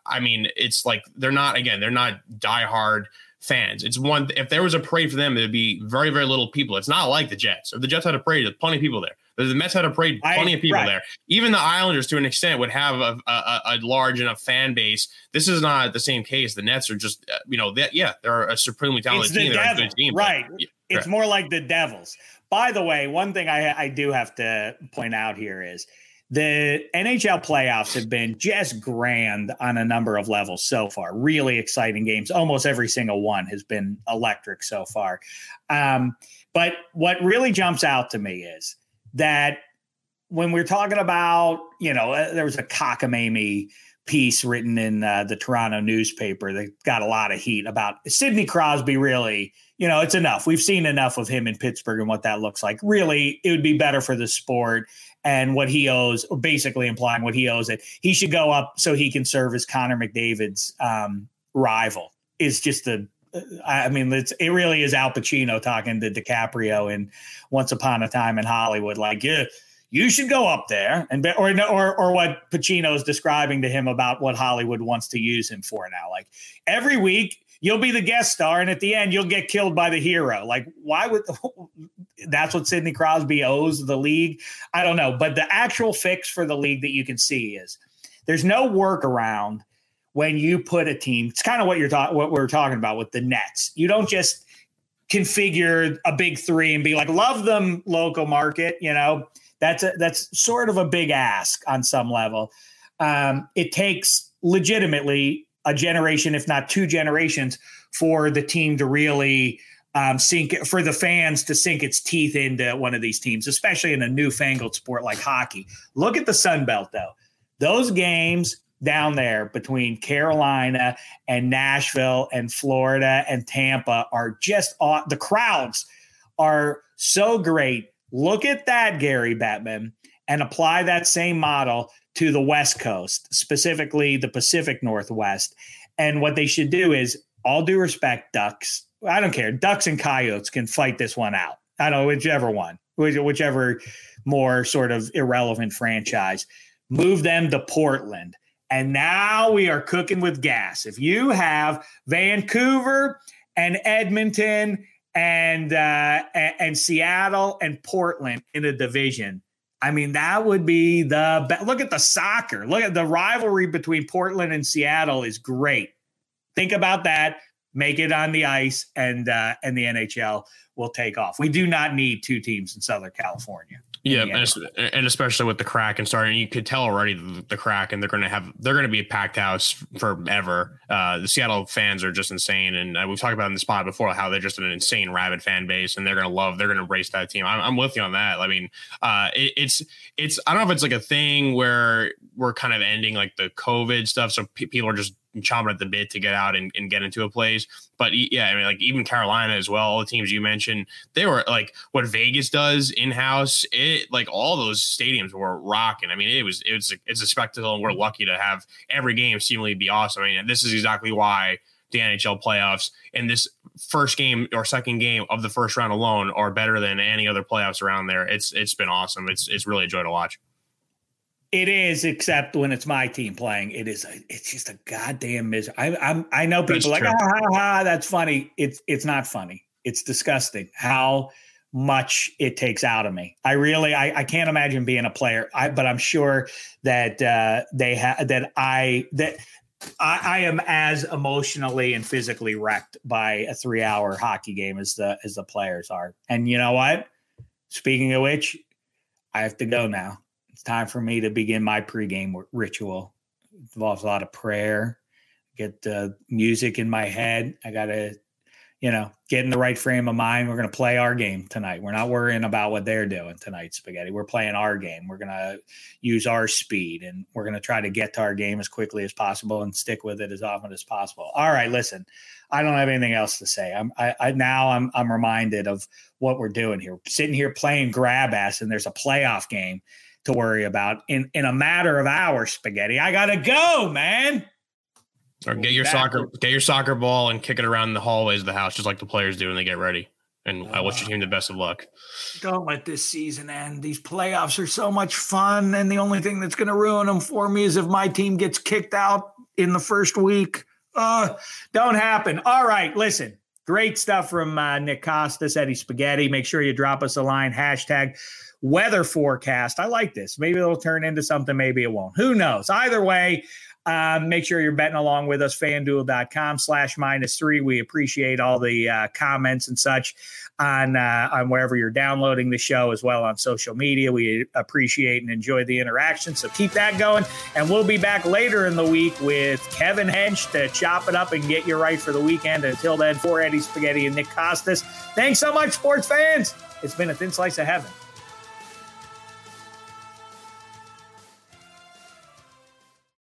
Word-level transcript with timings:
I 0.06 0.20
mean, 0.20 0.48
it's 0.56 0.84
like 0.84 1.04
they're 1.16 1.32
not 1.32 1.56
again, 1.56 1.80
they're 1.80 1.90
not 1.90 2.20
diehard 2.38 3.06
fans. 3.40 3.84
It's 3.84 3.98
one 3.98 4.28
if 4.36 4.48
there 4.48 4.62
was 4.62 4.74
a 4.74 4.80
parade 4.80 5.10
for 5.10 5.16
them, 5.16 5.36
it'd 5.36 5.52
be 5.52 5.80
very, 5.84 6.10
very 6.10 6.24
little 6.24 6.48
people. 6.48 6.76
It's 6.76 6.88
not 6.88 7.06
like 7.06 7.28
the 7.28 7.36
Jets. 7.36 7.72
If 7.72 7.80
the 7.80 7.86
Jets 7.86 8.04
had 8.04 8.14
a 8.14 8.18
parade, 8.18 8.46
there's 8.46 8.56
plenty 8.56 8.76
of 8.76 8.80
people 8.80 9.00
there. 9.00 9.16
The 9.48 9.54
Mets 9.54 9.74
had 9.74 9.84
a 9.84 9.90
parade, 9.90 10.20
plenty 10.22 10.52
I, 10.52 10.56
of 10.56 10.60
people 10.62 10.78
right. 10.78 10.86
there. 10.86 11.02
Even 11.28 11.52
the 11.52 11.60
Islanders, 11.60 12.06
to 12.08 12.16
an 12.16 12.24
extent, 12.24 12.60
would 12.60 12.70
have 12.70 12.96
a, 13.00 13.18
a, 13.26 13.60
a, 13.66 13.78
large 13.82 14.20
enough 14.20 14.40
fan 14.40 14.74
base. 14.74 15.08
This 15.32 15.48
is 15.48 15.60
not 15.62 15.92
the 15.92 16.00
same 16.00 16.24
case. 16.24 16.54
The 16.54 16.62
Nets 16.62 16.90
are 16.90 16.96
just, 16.96 17.24
uh, 17.32 17.38
you 17.46 17.58
know, 17.58 17.72
that 17.74 17.94
yeah, 17.94 18.14
they're 18.22 18.48
a 18.48 18.56
supremely 18.56 19.02
talented 19.02 19.34
team. 19.34 19.52
They're 19.52 19.72
a 19.72 19.76
good 19.76 19.90
team, 19.90 20.14
right? 20.14 20.46
But, 20.50 20.60
yeah, 20.60 20.66
it's 20.88 21.06
right. 21.06 21.10
more 21.10 21.26
like 21.26 21.50
the 21.50 21.60
Devils. 21.60 22.16
By 22.50 22.72
the 22.72 22.82
way, 22.82 23.06
one 23.06 23.32
thing 23.32 23.48
I, 23.48 23.84
I 23.84 23.88
do 23.88 24.12
have 24.12 24.34
to 24.36 24.76
point 24.92 25.14
out 25.14 25.36
here 25.36 25.62
is 25.62 25.86
the 26.32 26.82
NHL 26.94 27.44
playoffs 27.44 27.94
have 27.94 28.08
been 28.08 28.38
just 28.38 28.80
grand 28.80 29.52
on 29.60 29.76
a 29.76 29.84
number 29.84 30.16
of 30.16 30.28
levels 30.28 30.64
so 30.64 30.88
far. 30.88 31.14
Really 31.14 31.58
exciting 31.58 32.04
games. 32.04 32.30
Almost 32.30 32.64
every 32.64 32.88
single 32.88 33.20
one 33.20 33.44
has 33.46 33.62
been 33.62 33.98
electric 34.08 34.62
so 34.62 34.86
far. 34.86 35.20
Um, 35.68 36.16
but 36.54 36.72
what 36.94 37.22
really 37.22 37.52
jumps 37.52 37.84
out 37.84 38.10
to 38.10 38.18
me 38.18 38.44
is 38.44 38.76
that 39.14 39.58
when 40.28 40.52
we're 40.52 40.64
talking 40.64 40.98
about, 40.98 41.60
you 41.80 41.92
know, 41.92 42.12
uh, 42.12 42.32
there 42.32 42.44
was 42.44 42.56
a 42.56 42.62
cockamamie 42.62 43.68
piece 44.06 44.44
written 44.44 44.78
in 44.78 45.04
uh, 45.04 45.24
the 45.24 45.36
Toronto 45.36 45.80
newspaper 45.80 46.52
that 46.52 46.70
got 46.84 47.02
a 47.02 47.06
lot 47.06 47.30
of 47.30 47.38
heat 47.38 47.66
about 47.66 47.96
Sidney 48.08 48.44
Crosby. 48.44 48.96
Really, 48.96 49.52
you 49.78 49.86
know, 49.86 50.00
it's 50.00 50.14
enough. 50.14 50.46
We've 50.46 50.60
seen 50.60 50.86
enough 50.86 51.18
of 51.18 51.28
him 51.28 51.46
in 51.46 51.56
Pittsburgh 51.56 52.00
and 52.00 52.08
what 52.08 52.22
that 52.22 52.40
looks 52.40 52.62
like. 52.62 52.80
Really, 52.82 53.40
it 53.44 53.50
would 53.50 53.62
be 53.62 53.76
better 53.76 54.00
for 54.00 54.16
the 54.16 54.26
sport 54.26 54.88
and 55.22 55.54
what 55.54 55.68
he 55.68 55.88
owes, 55.88 56.24
or 56.24 56.38
basically 56.38 56.88
implying 56.88 57.22
what 57.22 57.34
he 57.34 57.48
owes 57.48 57.68
it. 57.68 57.82
He 58.00 58.12
should 58.12 58.32
go 58.32 58.50
up 58.50 58.74
so 58.76 58.94
he 58.94 59.10
can 59.12 59.24
serve 59.24 59.54
as 59.54 59.64
Connor 59.64 59.96
McDavid's 59.96 60.74
um, 60.80 61.28
rival. 61.54 62.12
Is 62.38 62.60
just 62.60 62.86
the 62.86 63.06
I 63.66 63.88
mean, 63.88 64.12
it's 64.12 64.32
it 64.32 64.48
really 64.48 64.82
is 64.82 64.94
Al 64.94 65.10
Pacino 65.10 65.60
talking 65.60 66.00
to 66.00 66.10
DiCaprio 66.10 66.92
in 66.92 67.10
Once 67.50 67.72
Upon 67.72 68.02
a 68.02 68.08
Time 68.08 68.38
in 68.38 68.44
Hollywood. 68.44 68.98
Like, 68.98 69.22
yeah, 69.24 69.44
you 69.90 70.10
should 70.10 70.28
go 70.28 70.48
up 70.48 70.68
there 70.68 71.06
and 71.10 71.24
or 71.38 71.50
or 71.68 71.98
or 71.98 72.12
what 72.12 72.50
Pacino 72.50 72.94
is 72.96 73.02
describing 73.02 73.62
to 73.62 73.68
him 73.68 73.86
about 73.86 74.20
what 74.20 74.34
Hollywood 74.34 74.80
wants 74.80 75.08
to 75.08 75.18
use 75.20 75.50
him 75.50 75.62
for 75.62 75.88
now. 75.90 76.10
Like 76.10 76.26
every 76.66 76.96
week 76.96 77.38
you'll 77.60 77.78
be 77.78 77.92
the 77.92 78.02
guest 78.02 78.32
star, 78.32 78.60
and 78.60 78.68
at 78.68 78.80
the 78.80 78.94
end 78.94 79.12
you'll 79.12 79.24
get 79.24 79.48
killed 79.48 79.74
by 79.74 79.88
the 79.88 80.00
hero. 80.00 80.44
Like, 80.44 80.66
why 80.82 81.06
would 81.06 81.22
that's 82.28 82.54
what 82.54 82.66
Sidney 82.66 82.92
Crosby 82.92 83.44
owes 83.44 83.86
the 83.86 83.96
league? 83.96 84.40
I 84.74 84.82
don't 84.82 84.96
know, 84.96 85.16
but 85.18 85.34
the 85.34 85.46
actual 85.52 85.92
fix 85.92 86.28
for 86.28 86.44
the 86.44 86.56
league 86.56 86.82
that 86.82 86.90
you 86.90 87.04
can 87.04 87.18
see 87.18 87.56
is 87.56 87.78
there's 88.26 88.44
no 88.44 88.68
workaround 88.68 89.60
when 90.12 90.36
you 90.36 90.58
put 90.58 90.88
a 90.88 90.96
team. 90.96 91.26
It's 91.28 91.42
kind 91.42 91.60
of 91.60 91.66
what 91.66 91.78
you're 91.78 91.88
talking, 91.88 92.16
what 92.16 92.32
we're 92.32 92.48
talking 92.48 92.78
about 92.78 92.98
with 92.98 93.12
the 93.12 93.20
Nets. 93.20 93.72
You 93.74 93.88
don't 93.88 94.08
just 94.08 94.44
configure 95.10 95.98
a 96.04 96.14
big 96.14 96.38
three 96.38 96.74
and 96.74 96.82
be 96.82 96.94
like, 96.94 97.08
love 97.08 97.44
them, 97.44 97.82
local 97.86 98.26
market. 98.26 98.76
You 98.80 98.94
know, 98.94 99.28
that's 99.60 99.82
a, 99.82 99.92
that's 99.98 100.28
sort 100.38 100.68
of 100.68 100.76
a 100.76 100.84
big 100.84 101.10
ask 101.10 101.62
on 101.66 101.82
some 101.82 102.10
level. 102.10 102.50
Um, 103.00 103.48
it 103.54 103.72
takes 103.72 104.30
legitimately 104.42 105.46
a 105.64 105.74
generation, 105.74 106.34
if 106.34 106.48
not 106.48 106.68
two 106.68 106.86
generations, 106.86 107.58
for 107.92 108.30
the 108.30 108.42
team 108.42 108.76
to 108.78 108.86
really 108.86 109.60
um, 109.94 110.18
sink 110.18 110.56
for 110.66 110.82
the 110.82 110.92
fans 110.92 111.42
to 111.44 111.54
sink 111.54 111.82
its 111.82 112.00
teeth 112.00 112.34
into 112.34 112.74
one 112.76 112.94
of 112.94 113.02
these 113.02 113.20
teams, 113.20 113.46
especially 113.46 113.92
in 113.92 114.02
a 114.02 114.08
newfangled 114.08 114.74
sport 114.74 115.04
like 115.04 115.18
hockey. 115.18 115.66
Look 115.94 116.16
at 116.16 116.26
the 116.26 116.34
Sun 116.34 116.64
Belt, 116.64 116.90
though. 116.92 117.10
Those 117.58 117.90
games 117.90 118.56
down 118.82 119.14
there 119.14 119.46
between 119.46 119.96
Carolina 119.96 120.96
and 121.28 121.50
Nashville 121.50 122.28
and 122.32 122.52
Florida 122.52 123.24
and 123.28 123.46
Tampa 123.46 124.06
are 124.12 124.36
just 124.40 124.74
aw- 124.80 125.04
the 125.06 125.16
crowds 125.16 125.86
are 126.38 126.80
so 126.96 127.38
great. 127.38 127.90
Look 128.10 128.44
at 128.44 128.66
that, 128.66 128.98
Gary 128.98 129.34
Bettman, 129.34 129.92
and 130.28 130.42
apply 130.42 130.82
that 130.84 131.06
same 131.06 131.38
model 131.38 131.90
to 132.16 132.30
the 132.30 132.40
West 132.40 132.78
Coast, 132.78 133.32
specifically 133.32 134.16
the 134.16 134.28
Pacific 134.28 134.82
Northwest. 134.82 135.54
And 135.98 136.20
what 136.20 136.36
they 136.36 136.46
should 136.46 136.70
do 136.70 136.92
is, 136.92 137.22
all 137.44 137.64
due 137.64 137.78
respect, 137.78 138.32
Ducks. 138.32 138.86
I 139.06 139.20
don't 139.20 139.32
care. 139.32 139.50
Ducks 139.50 139.86
and 139.86 139.98
Coyotes 139.98 140.50
can 140.50 140.66
fight 140.66 140.98
this 140.98 141.16
one 141.16 141.34
out. 141.34 141.56
I 141.78 141.90
don't 141.90 142.02
know 142.02 142.06
whichever 142.06 142.50
one, 142.50 142.78
whichever 142.96 143.80
more 144.24 144.64
sort 144.64 144.92
of 144.92 145.10
irrelevant 145.14 145.72
franchise. 145.72 146.46
Move 146.88 147.22
them 147.22 147.50
to 147.50 147.60
Portland 147.60 148.36
and 148.72 148.90
now 148.90 149.52
we 149.52 149.68
are 149.68 149.82
cooking 149.82 150.20
with 150.20 150.40
gas. 150.40 150.86
If 150.86 150.98
you 150.98 151.28
have 151.28 151.86
Vancouver 152.06 153.20
and 153.54 153.78
Edmonton 153.84 154.86
and 155.14 155.74
uh, 155.74 156.22
and 156.34 156.76
Seattle 156.76 157.58
and 157.60 157.82
Portland 157.82 158.42
in 158.54 158.64
a 158.64 158.72
division, 158.72 159.42
I 159.82 159.90
mean 159.90 160.12
that 160.12 160.46
would 160.46 160.64
be 160.64 161.02
the 161.02 161.44
be- 161.50 161.66
look 161.66 161.82
at 161.82 161.90
the 161.90 161.98
soccer. 161.98 162.66
Look 162.66 162.82
at 162.82 162.94
the 162.94 163.04
rivalry 163.04 163.66
between 163.66 164.06
Portland 164.06 164.54
and 164.54 164.66
Seattle 164.66 165.22
is 165.22 165.36
great. 165.36 165.90
Think 166.56 166.72
about 166.72 167.04
that. 167.04 167.40
Make 167.74 167.98
it 167.98 168.10
on 168.10 168.32
the 168.32 168.46
ice, 168.46 168.86
and 168.96 169.28
uh, 169.28 169.54
and 169.62 169.76
the 169.76 169.84
NHL 169.84 170.44
will 170.76 170.90
take 170.90 171.18
off. 171.18 171.38
We 171.38 171.50
do 171.50 171.66
not 171.66 171.94
need 171.94 172.22
two 172.22 172.40
teams 172.40 172.74
in 172.74 172.80
Southern 172.80 173.12
California. 173.20 173.82
Yeah, 174.04 174.22
and, 174.22 174.92
and, 174.94 175.06
especially 175.06 175.46
with 175.46 175.58
the 175.58 175.64
crack 175.64 175.94
Kraken 175.96 176.06
starting, 176.06 176.36
you 176.36 176.48
could 176.48 176.66
tell 176.66 176.82
already 176.82 177.14
the, 177.14 177.44
the 177.48 177.56
Kraken 177.56 178.00
they're 178.00 178.08
going 178.08 178.24
to 178.24 178.28
have 178.28 178.52
they're 178.58 178.72
going 178.72 178.84
to 178.84 178.90
be 178.90 178.98
a 178.98 179.04
packed 179.04 179.36
house 179.36 179.76
forever. 179.96 180.80
Uh, 180.90 181.18
the 181.18 181.28
Seattle 181.28 181.66
fans 181.66 182.02
are 182.02 182.10
just 182.10 182.32
insane, 182.32 182.74
and 182.74 182.96
uh, 182.96 183.06
we've 183.08 183.20
talked 183.20 183.34
about 183.34 183.46
in 183.46 183.52
the 183.52 183.60
spot 183.60 183.84
before 183.84 184.12
how 184.12 184.28
they're 184.28 184.40
just 184.40 184.58
an 184.58 184.64
insane 184.64 185.10
rabid 185.10 185.40
fan 185.40 185.68
base, 185.68 185.96
and 185.96 186.04
they're 186.04 186.16
going 186.16 186.26
to 186.26 186.32
love 186.32 186.58
they're 186.58 186.66
going 186.66 186.78
to 186.78 186.82
embrace 186.82 187.10
that 187.10 187.30
team. 187.30 187.46
I'm, 187.46 187.60
I'm, 187.60 187.76
with 187.76 187.94
you 187.94 188.02
on 188.02 188.12
that. 188.12 188.40
I 188.40 188.48
mean, 188.48 188.70
uh, 189.02 189.28
it, 189.36 189.52
it's 189.56 189.82
it's 190.16 190.40
I 190.48 190.54
don't 190.54 190.66
know 190.66 190.72
if 190.72 190.74
it's 190.74 190.82
like 190.82 190.92
a 190.92 191.00
thing 191.00 191.54
where 191.54 192.12
we're 192.36 192.54
kind 192.54 192.74
of 192.74 192.82
ending 192.82 193.14
like 193.14 193.36
the 193.36 193.50
COVID 193.50 194.08
stuff, 194.08 194.32
so 194.32 194.46
people 194.54 194.88
are 194.88 194.94
just 194.94 195.14
chomping 195.38 195.70
at 195.70 195.78
the 195.78 195.86
bit 195.86 196.10
to 196.10 196.20
get 196.20 196.34
out 196.34 196.56
and, 196.56 196.70
and 196.74 196.90
get 196.90 197.02
into 197.02 197.22
a 197.22 197.30
place. 197.30 197.66
But 197.98 198.12
yeah, 198.14 198.48
I 198.48 198.54
mean, 198.54 198.64
like 198.64 198.80
even 198.80 199.04
Carolina 199.04 199.54
as 199.54 199.68
well, 199.68 199.90
all 199.90 200.00
the 200.00 200.06
teams 200.06 200.30
you 200.30 200.40
mentioned, 200.40 200.86
they 201.14 201.26
were 201.26 201.44
like 201.46 201.74
what 201.92 202.06
Vegas 202.06 202.50
does 202.50 202.90
in 202.90 203.10
house. 203.10 203.64
It 203.72 204.10
like 204.10 204.28
all 204.30 204.56
those 204.56 204.82
stadiums 204.82 205.32
were 205.32 205.58
rocking. 205.60 206.10
I 206.10 206.16
mean, 206.16 206.28
it 206.28 206.42
was 206.42 206.62
it 206.62 206.72
was 206.72 206.94
it's 207.06 207.22
a 207.22 207.26
spectacle, 207.26 207.74
and 207.74 207.82
we're 207.82 207.92
lucky 207.92 208.24
to 208.26 208.36
have 208.36 208.66
every 208.90 209.14
game 209.14 209.38
seemingly 209.40 209.74
be 209.74 209.88
awesome. 209.88 210.22
I 210.22 210.26
mean, 210.26 210.46
this 210.46 210.64
is 210.64 210.72
exactly 210.72 211.12
why 211.12 211.58
the 211.92 212.00
NHL 212.00 212.42
playoffs 212.42 212.90
and 213.14 213.30
this 213.30 213.46
first 213.78 214.16
game 214.16 214.48
or 214.52 214.64
second 214.64 214.98
game 214.98 215.24
of 215.30 215.42
the 215.42 215.48
first 215.48 215.76
round 215.76 215.92
alone 215.92 216.30
are 216.30 216.50
better 216.50 216.80
than 216.80 216.98
any 216.98 217.28
other 217.28 217.42
playoffs 217.42 217.82
around 217.82 218.06
there. 218.06 218.26
It's 218.26 218.52
it's 218.52 218.74
been 218.74 218.88
awesome. 218.88 219.28
It's 219.28 219.48
it's 219.48 219.66
really 219.66 219.84
a 219.84 219.88
joy 219.88 220.02
to 220.02 220.10
watch. 220.10 220.40
It 221.52 221.68
is, 221.68 222.06
except 222.06 222.56
when 222.56 222.72
it's 222.72 222.86
my 222.86 223.06
team 223.06 223.34
playing. 223.34 223.72
It 223.72 223.86
is. 223.86 224.06
A, 224.06 224.14
it's 224.30 224.50
just 224.50 224.70
a 224.70 224.78
goddamn 224.86 225.50
misery. 225.50 225.74
I, 225.76 225.94
I'm. 225.96 226.24
I 226.32 226.46
know 226.46 226.62
people 226.62 226.90
like, 226.90 227.04
ah, 227.04 227.14
ha, 227.20 227.40
ha, 227.52 227.84
that's 227.84 228.06
funny. 228.06 228.50
It's. 228.56 228.80
It's 228.86 229.04
not 229.04 229.26
funny. 229.26 229.62
It's 229.84 230.02
disgusting 230.02 230.70
how 230.74 231.30
much 231.74 232.30
it 232.38 232.56
takes 232.56 232.84
out 232.84 233.04
of 233.04 233.12
me. 233.12 233.36
I 233.44 233.52
really. 233.52 233.92
I, 233.92 234.20
I 234.20 234.24
can't 234.24 234.48
imagine 234.48 234.86
being 234.86 235.04
a 235.04 235.10
player. 235.10 235.50
I, 235.54 235.68
but 235.68 235.86
I'm 235.86 235.98
sure 235.98 236.48
that 236.84 237.20
uh, 237.20 237.64
they 237.74 237.96
have. 237.96 238.28
That 238.28 238.52
I. 238.56 239.06
That 239.12 239.36
I, 240.00 240.20
I, 240.22 240.38
am 240.40 240.60
as 240.66 241.02
emotionally 241.04 241.92
and 241.92 242.06
physically 242.06 242.54
wrecked 242.54 242.96
by 243.04 243.32
a 243.50 243.54
three 243.54 243.82
hour 243.82 244.16
hockey 244.16 244.54
game 244.54 244.78
as 244.78 244.94
the 244.94 245.18
as 245.22 245.34
the 245.34 245.44
players 245.44 245.90
are. 245.90 246.14
And 246.30 246.48
you 246.48 246.56
know 246.56 246.72
what? 246.72 247.08
Speaking 247.68 248.12
of 248.12 248.22
which, 248.22 248.56
I 249.34 249.42
have 249.42 249.56
to 249.58 249.66
go 249.66 249.88
now. 249.88 250.21
It's 250.62 250.68
time 250.68 250.86
for 250.86 251.00
me 251.00 251.18
to 251.22 251.28
begin 251.28 251.64
my 251.64 251.80
pregame 251.80 252.40
ritual. 252.52 253.14
It 253.52 253.74
involves 253.74 254.04
a 254.04 254.06
lot 254.06 254.22
of 254.22 254.30
prayer. 254.30 255.00
Get 255.56 255.82
the 255.82 256.16
music 256.28 256.78
in 256.78 256.88
my 256.88 257.06
head. 257.06 257.56
I 257.64 257.72
gotta 257.72 258.14
you 258.82 258.90
know, 258.90 259.12
get 259.28 259.44
in 259.44 259.50
the 259.50 259.58
right 259.58 259.78
frame 259.78 260.08
of 260.08 260.16
mind. 260.16 260.48
We're 260.48 260.56
going 260.56 260.68
to 260.68 260.76
play 260.76 260.98
our 260.98 261.14
game 261.14 261.46
tonight. 261.46 261.80
We're 261.80 261.92
not 261.92 262.08
worrying 262.08 262.42
about 262.42 262.72
what 262.72 262.84
they're 262.84 263.06
doing 263.06 263.36
tonight, 263.40 263.74
Spaghetti. 263.74 264.10
We're 264.10 264.24
playing 264.24 264.56
our 264.56 264.76
game. 264.76 265.06
We're 265.06 265.18
going 265.18 265.28
to 265.28 265.60
use 266.00 266.26
our 266.26 266.48
speed 266.48 267.04
and 267.04 267.24
we're 267.32 267.44
going 267.44 267.54
to 267.54 267.60
try 267.60 267.80
to 267.80 267.90
get 267.90 268.12
to 268.14 268.20
our 268.22 268.34
game 268.34 268.58
as 268.58 268.66
quickly 268.66 269.04
as 269.04 269.12
possible 269.12 269.62
and 269.62 269.74
stick 269.74 270.02
with 270.02 270.20
it 270.20 270.32
as 270.32 270.42
often 270.42 270.72
as 270.72 270.82
possible. 270.82 271.30
All 271.36 271.52
right, 271.52 271.70
listen, 271.70 272.04
I 272.50 272.64
don't 272.64 272.74
have 272.74 272.88
anything 272.88 273.12
else 273.12 273.38
to 273.38 273.46
say. 273.46 273.72
I'm 273.72 273.92
I, 273.96 274.16
I 274.18 274.32
now 274.32 274.70
I'm 274.70 274.90
I'm 274.94 275.12
reminded 275.12 275.68
of 275.68 275.86
what 276.18 276.40
we're 276.40 276.48
doing 276.48 276.80
here. 276.80 276.98
Sitting 277.06 277.36
here 277.36 277.54
playing 277.54 277.92
grab 277.92 278.34
ass 278.34 278.62
and 278.62 278.70
there's 278.70 278.86
a 278.86 278.92
playoff 278.92 279.48
game 279.48 279.80
to 280.24 280.32
worry 280.32 280.64
about 280.64 281.02
in 281.08 281.30
in 281.34 281.44
a 281.44 281.52
matter 281.52 281.98
of 281.98 282.06
hours, 282.06 282.52
Spaghetti. 282.52 282.98
I 282.98 283.12
got 283.12 283.26
to 283.26 283.36
go, 283.36 283.90
man. 283.90 284.44
Or 285.46 285.54
get 285.54 285.72
your 285.72 285.84
soccer, 285.84 286.26
get 286.40 286.50
your 286.50 286.60
soccer 286.60 286.94
ball 286.94 287.30
and 287.30 287.42
kick 287.42 287.58
it 287.58 287.64
around 287.64 287.94
the 287.94 288.00
hallways 288.00 288.40
of 288.40 288.46
the 288.46 288.52
house, 288.52 288.74
just 288.74 288.86
like 288.86 289.00
the 289.00 289.06
players 289.06 289.36
do 289.36 289.48
when 289.48 289.56
they 289.56 289.64
get 289.64 289.78
ready. 289.78 290.08
And 290.44 290.68
I 290.68 290.80
wish 290.80 291.00
your 291.00 291.08
team 291.08 291.20
the 291.20 291.26
best 291.26 291.50
of 291.50 291.56
luck. 291.56 291.86
Don't 292.40 292.66
let 292.66 292.84
this 292.84 293.04
season 293.04 293.48
end. 293.48 293.82
These 293.82 294.00
playoffs 294.00 294.58
are 294.58 294.66
so 294.66 294.90
much 294.90 295.14
fun, 295.14 295.74
and 295.74 295.90
the 295.90 295.98
only 295.98 296.20
thing 296.20 296.40
that's 296.40 296.56
going 296.56 296.68
to 296.68 296.74
ruin 296.74 297.06
them 297.06 297.20
for 297.20 297.48
me 297.48 297.64
is 297.64 297.76
if 297.76 297.86
my 297.86 298.08
team 298.08 298.36
gets 298.36 298.58
kicked 298.58 298.94
out 298.94 299.32
in 299.56 299.72
the 299.72 299.78
first 299.78 300.16
week. 300.16 300.64
Uh, 300.94 301.34
don't 301.72 301.94
happen. 301.94 302.40
All 302.44 302.66
right, 302.66 302.96
listen. 302.96 303.38
Great 303.66 303.96
stuff 303.96 304.28
from 304.28 304.58
uh, 304.58 304.80
Nick 304.80 305.04
Kostos, 305.04 305.56
Eddie 305.56 305.76
Spaghetti. 305.76 306.28
Make 306.28 306.44
sure 306.44 306.60
you 306.60 306.72
drop 306.72 307.02
us 307.02 307.16
a 307.16 307.22
line. 307.22 307.52
Hashtag 307.52 308.18
weather 308.62 309.04
forecast. 309.04 309.78
I 309.78 309.86
like 309.86 310.14
this. 310.14 310.38
Maybe 310.38 310.58
it'll 310.58 310.76
turn 310.76 311.04
into 311.04 311.22
something. 311.22 311.56
Maybe 311.56 311.82
it 311.82 311.92
won't. 311.92 312.16
Who 312.16 312.34
knows? 312.34 312.70
Either 312.70 313.02
way, 313.02 313.44
um, 313.84 314.28
make 314.28 314.44
sure 314.44 314.60
you're 314.60 314.72
betting 314.72 314.96
along 314.96 315.26
with 315.26 315.42
us, 315.42 315.58
fanduel.com 315.58 316.58
slash 316.58 316.96
minus 316.96 317.36
three. 317.36 317.60
We 317.60 317.80
appreciate 317.80 318.38
all 318.38 318.60
the 318.60 318.88
uh, 318.88 319.08
comments 319.12 319.66
and 319.66 319.76
such 319.76 320.14
on, 320.60 320.94
uh, 320.94 321.28
on 321.32 321.48
wherever 321.48 321.74
you're 321.74 321.90
downloading 321.90 322.50
the 322.50 322.58
show 322.58 322.92
as 322.92 323.02
well 323.02 323.24
on 323.24 323.36
social 323.36 323.74
media. 323.74 324.12
We 324.12 324.46
appreciate 324.54 325.22
and 325.22 325.32
enjoy 325.32 325.64
the 325.64 325.80
interaction. 325.80 326.36
So 326.36 326.48
keep 326.50 326.70
that 326.72 326.96
going. 326.96 327.24
And 327.56 327.68
we'll 327.68 327.82
be 327.82 327.98
back 327.98 328.24
later 328.24 328.66
in 328.66 328.76
the 328.76 328.86
week 328.86 329.20
with 329.20 329.60
Kevin 329.72 330.06
Hench 330.06 330.52
to 330.52 330.68
chop 330.68 331.08
it 331.08 331.16
up 331.16 331.32
and 331.32 331.46
get 331.48 331.66
you 331.66 331.76
right 331.76 331.98
for 331.98 332.12
the 332.12 332.20
weekend. 332.20 332.64
Until 332.64 332.96
then, 332.96 333.16
for 333.16 333.40
Eddie 333.40 333.58
Spaghetti 333.58 334.06
and 334.06 334.14
Nick 334.14 334.26
Kostos, 334.26 334.82
thanks 335.16 335.40
so 335.40 335.52
much, 335.52 335.72
sports 335.72 336.06
fans. 336.06 336.54
It's 336.84 336.94
been 336.94 337.10
a 337.10 337.14
thin 337.14 337.32
slice 337.32 337.58
of 337.58 337.66
heaven. 337.66 337.90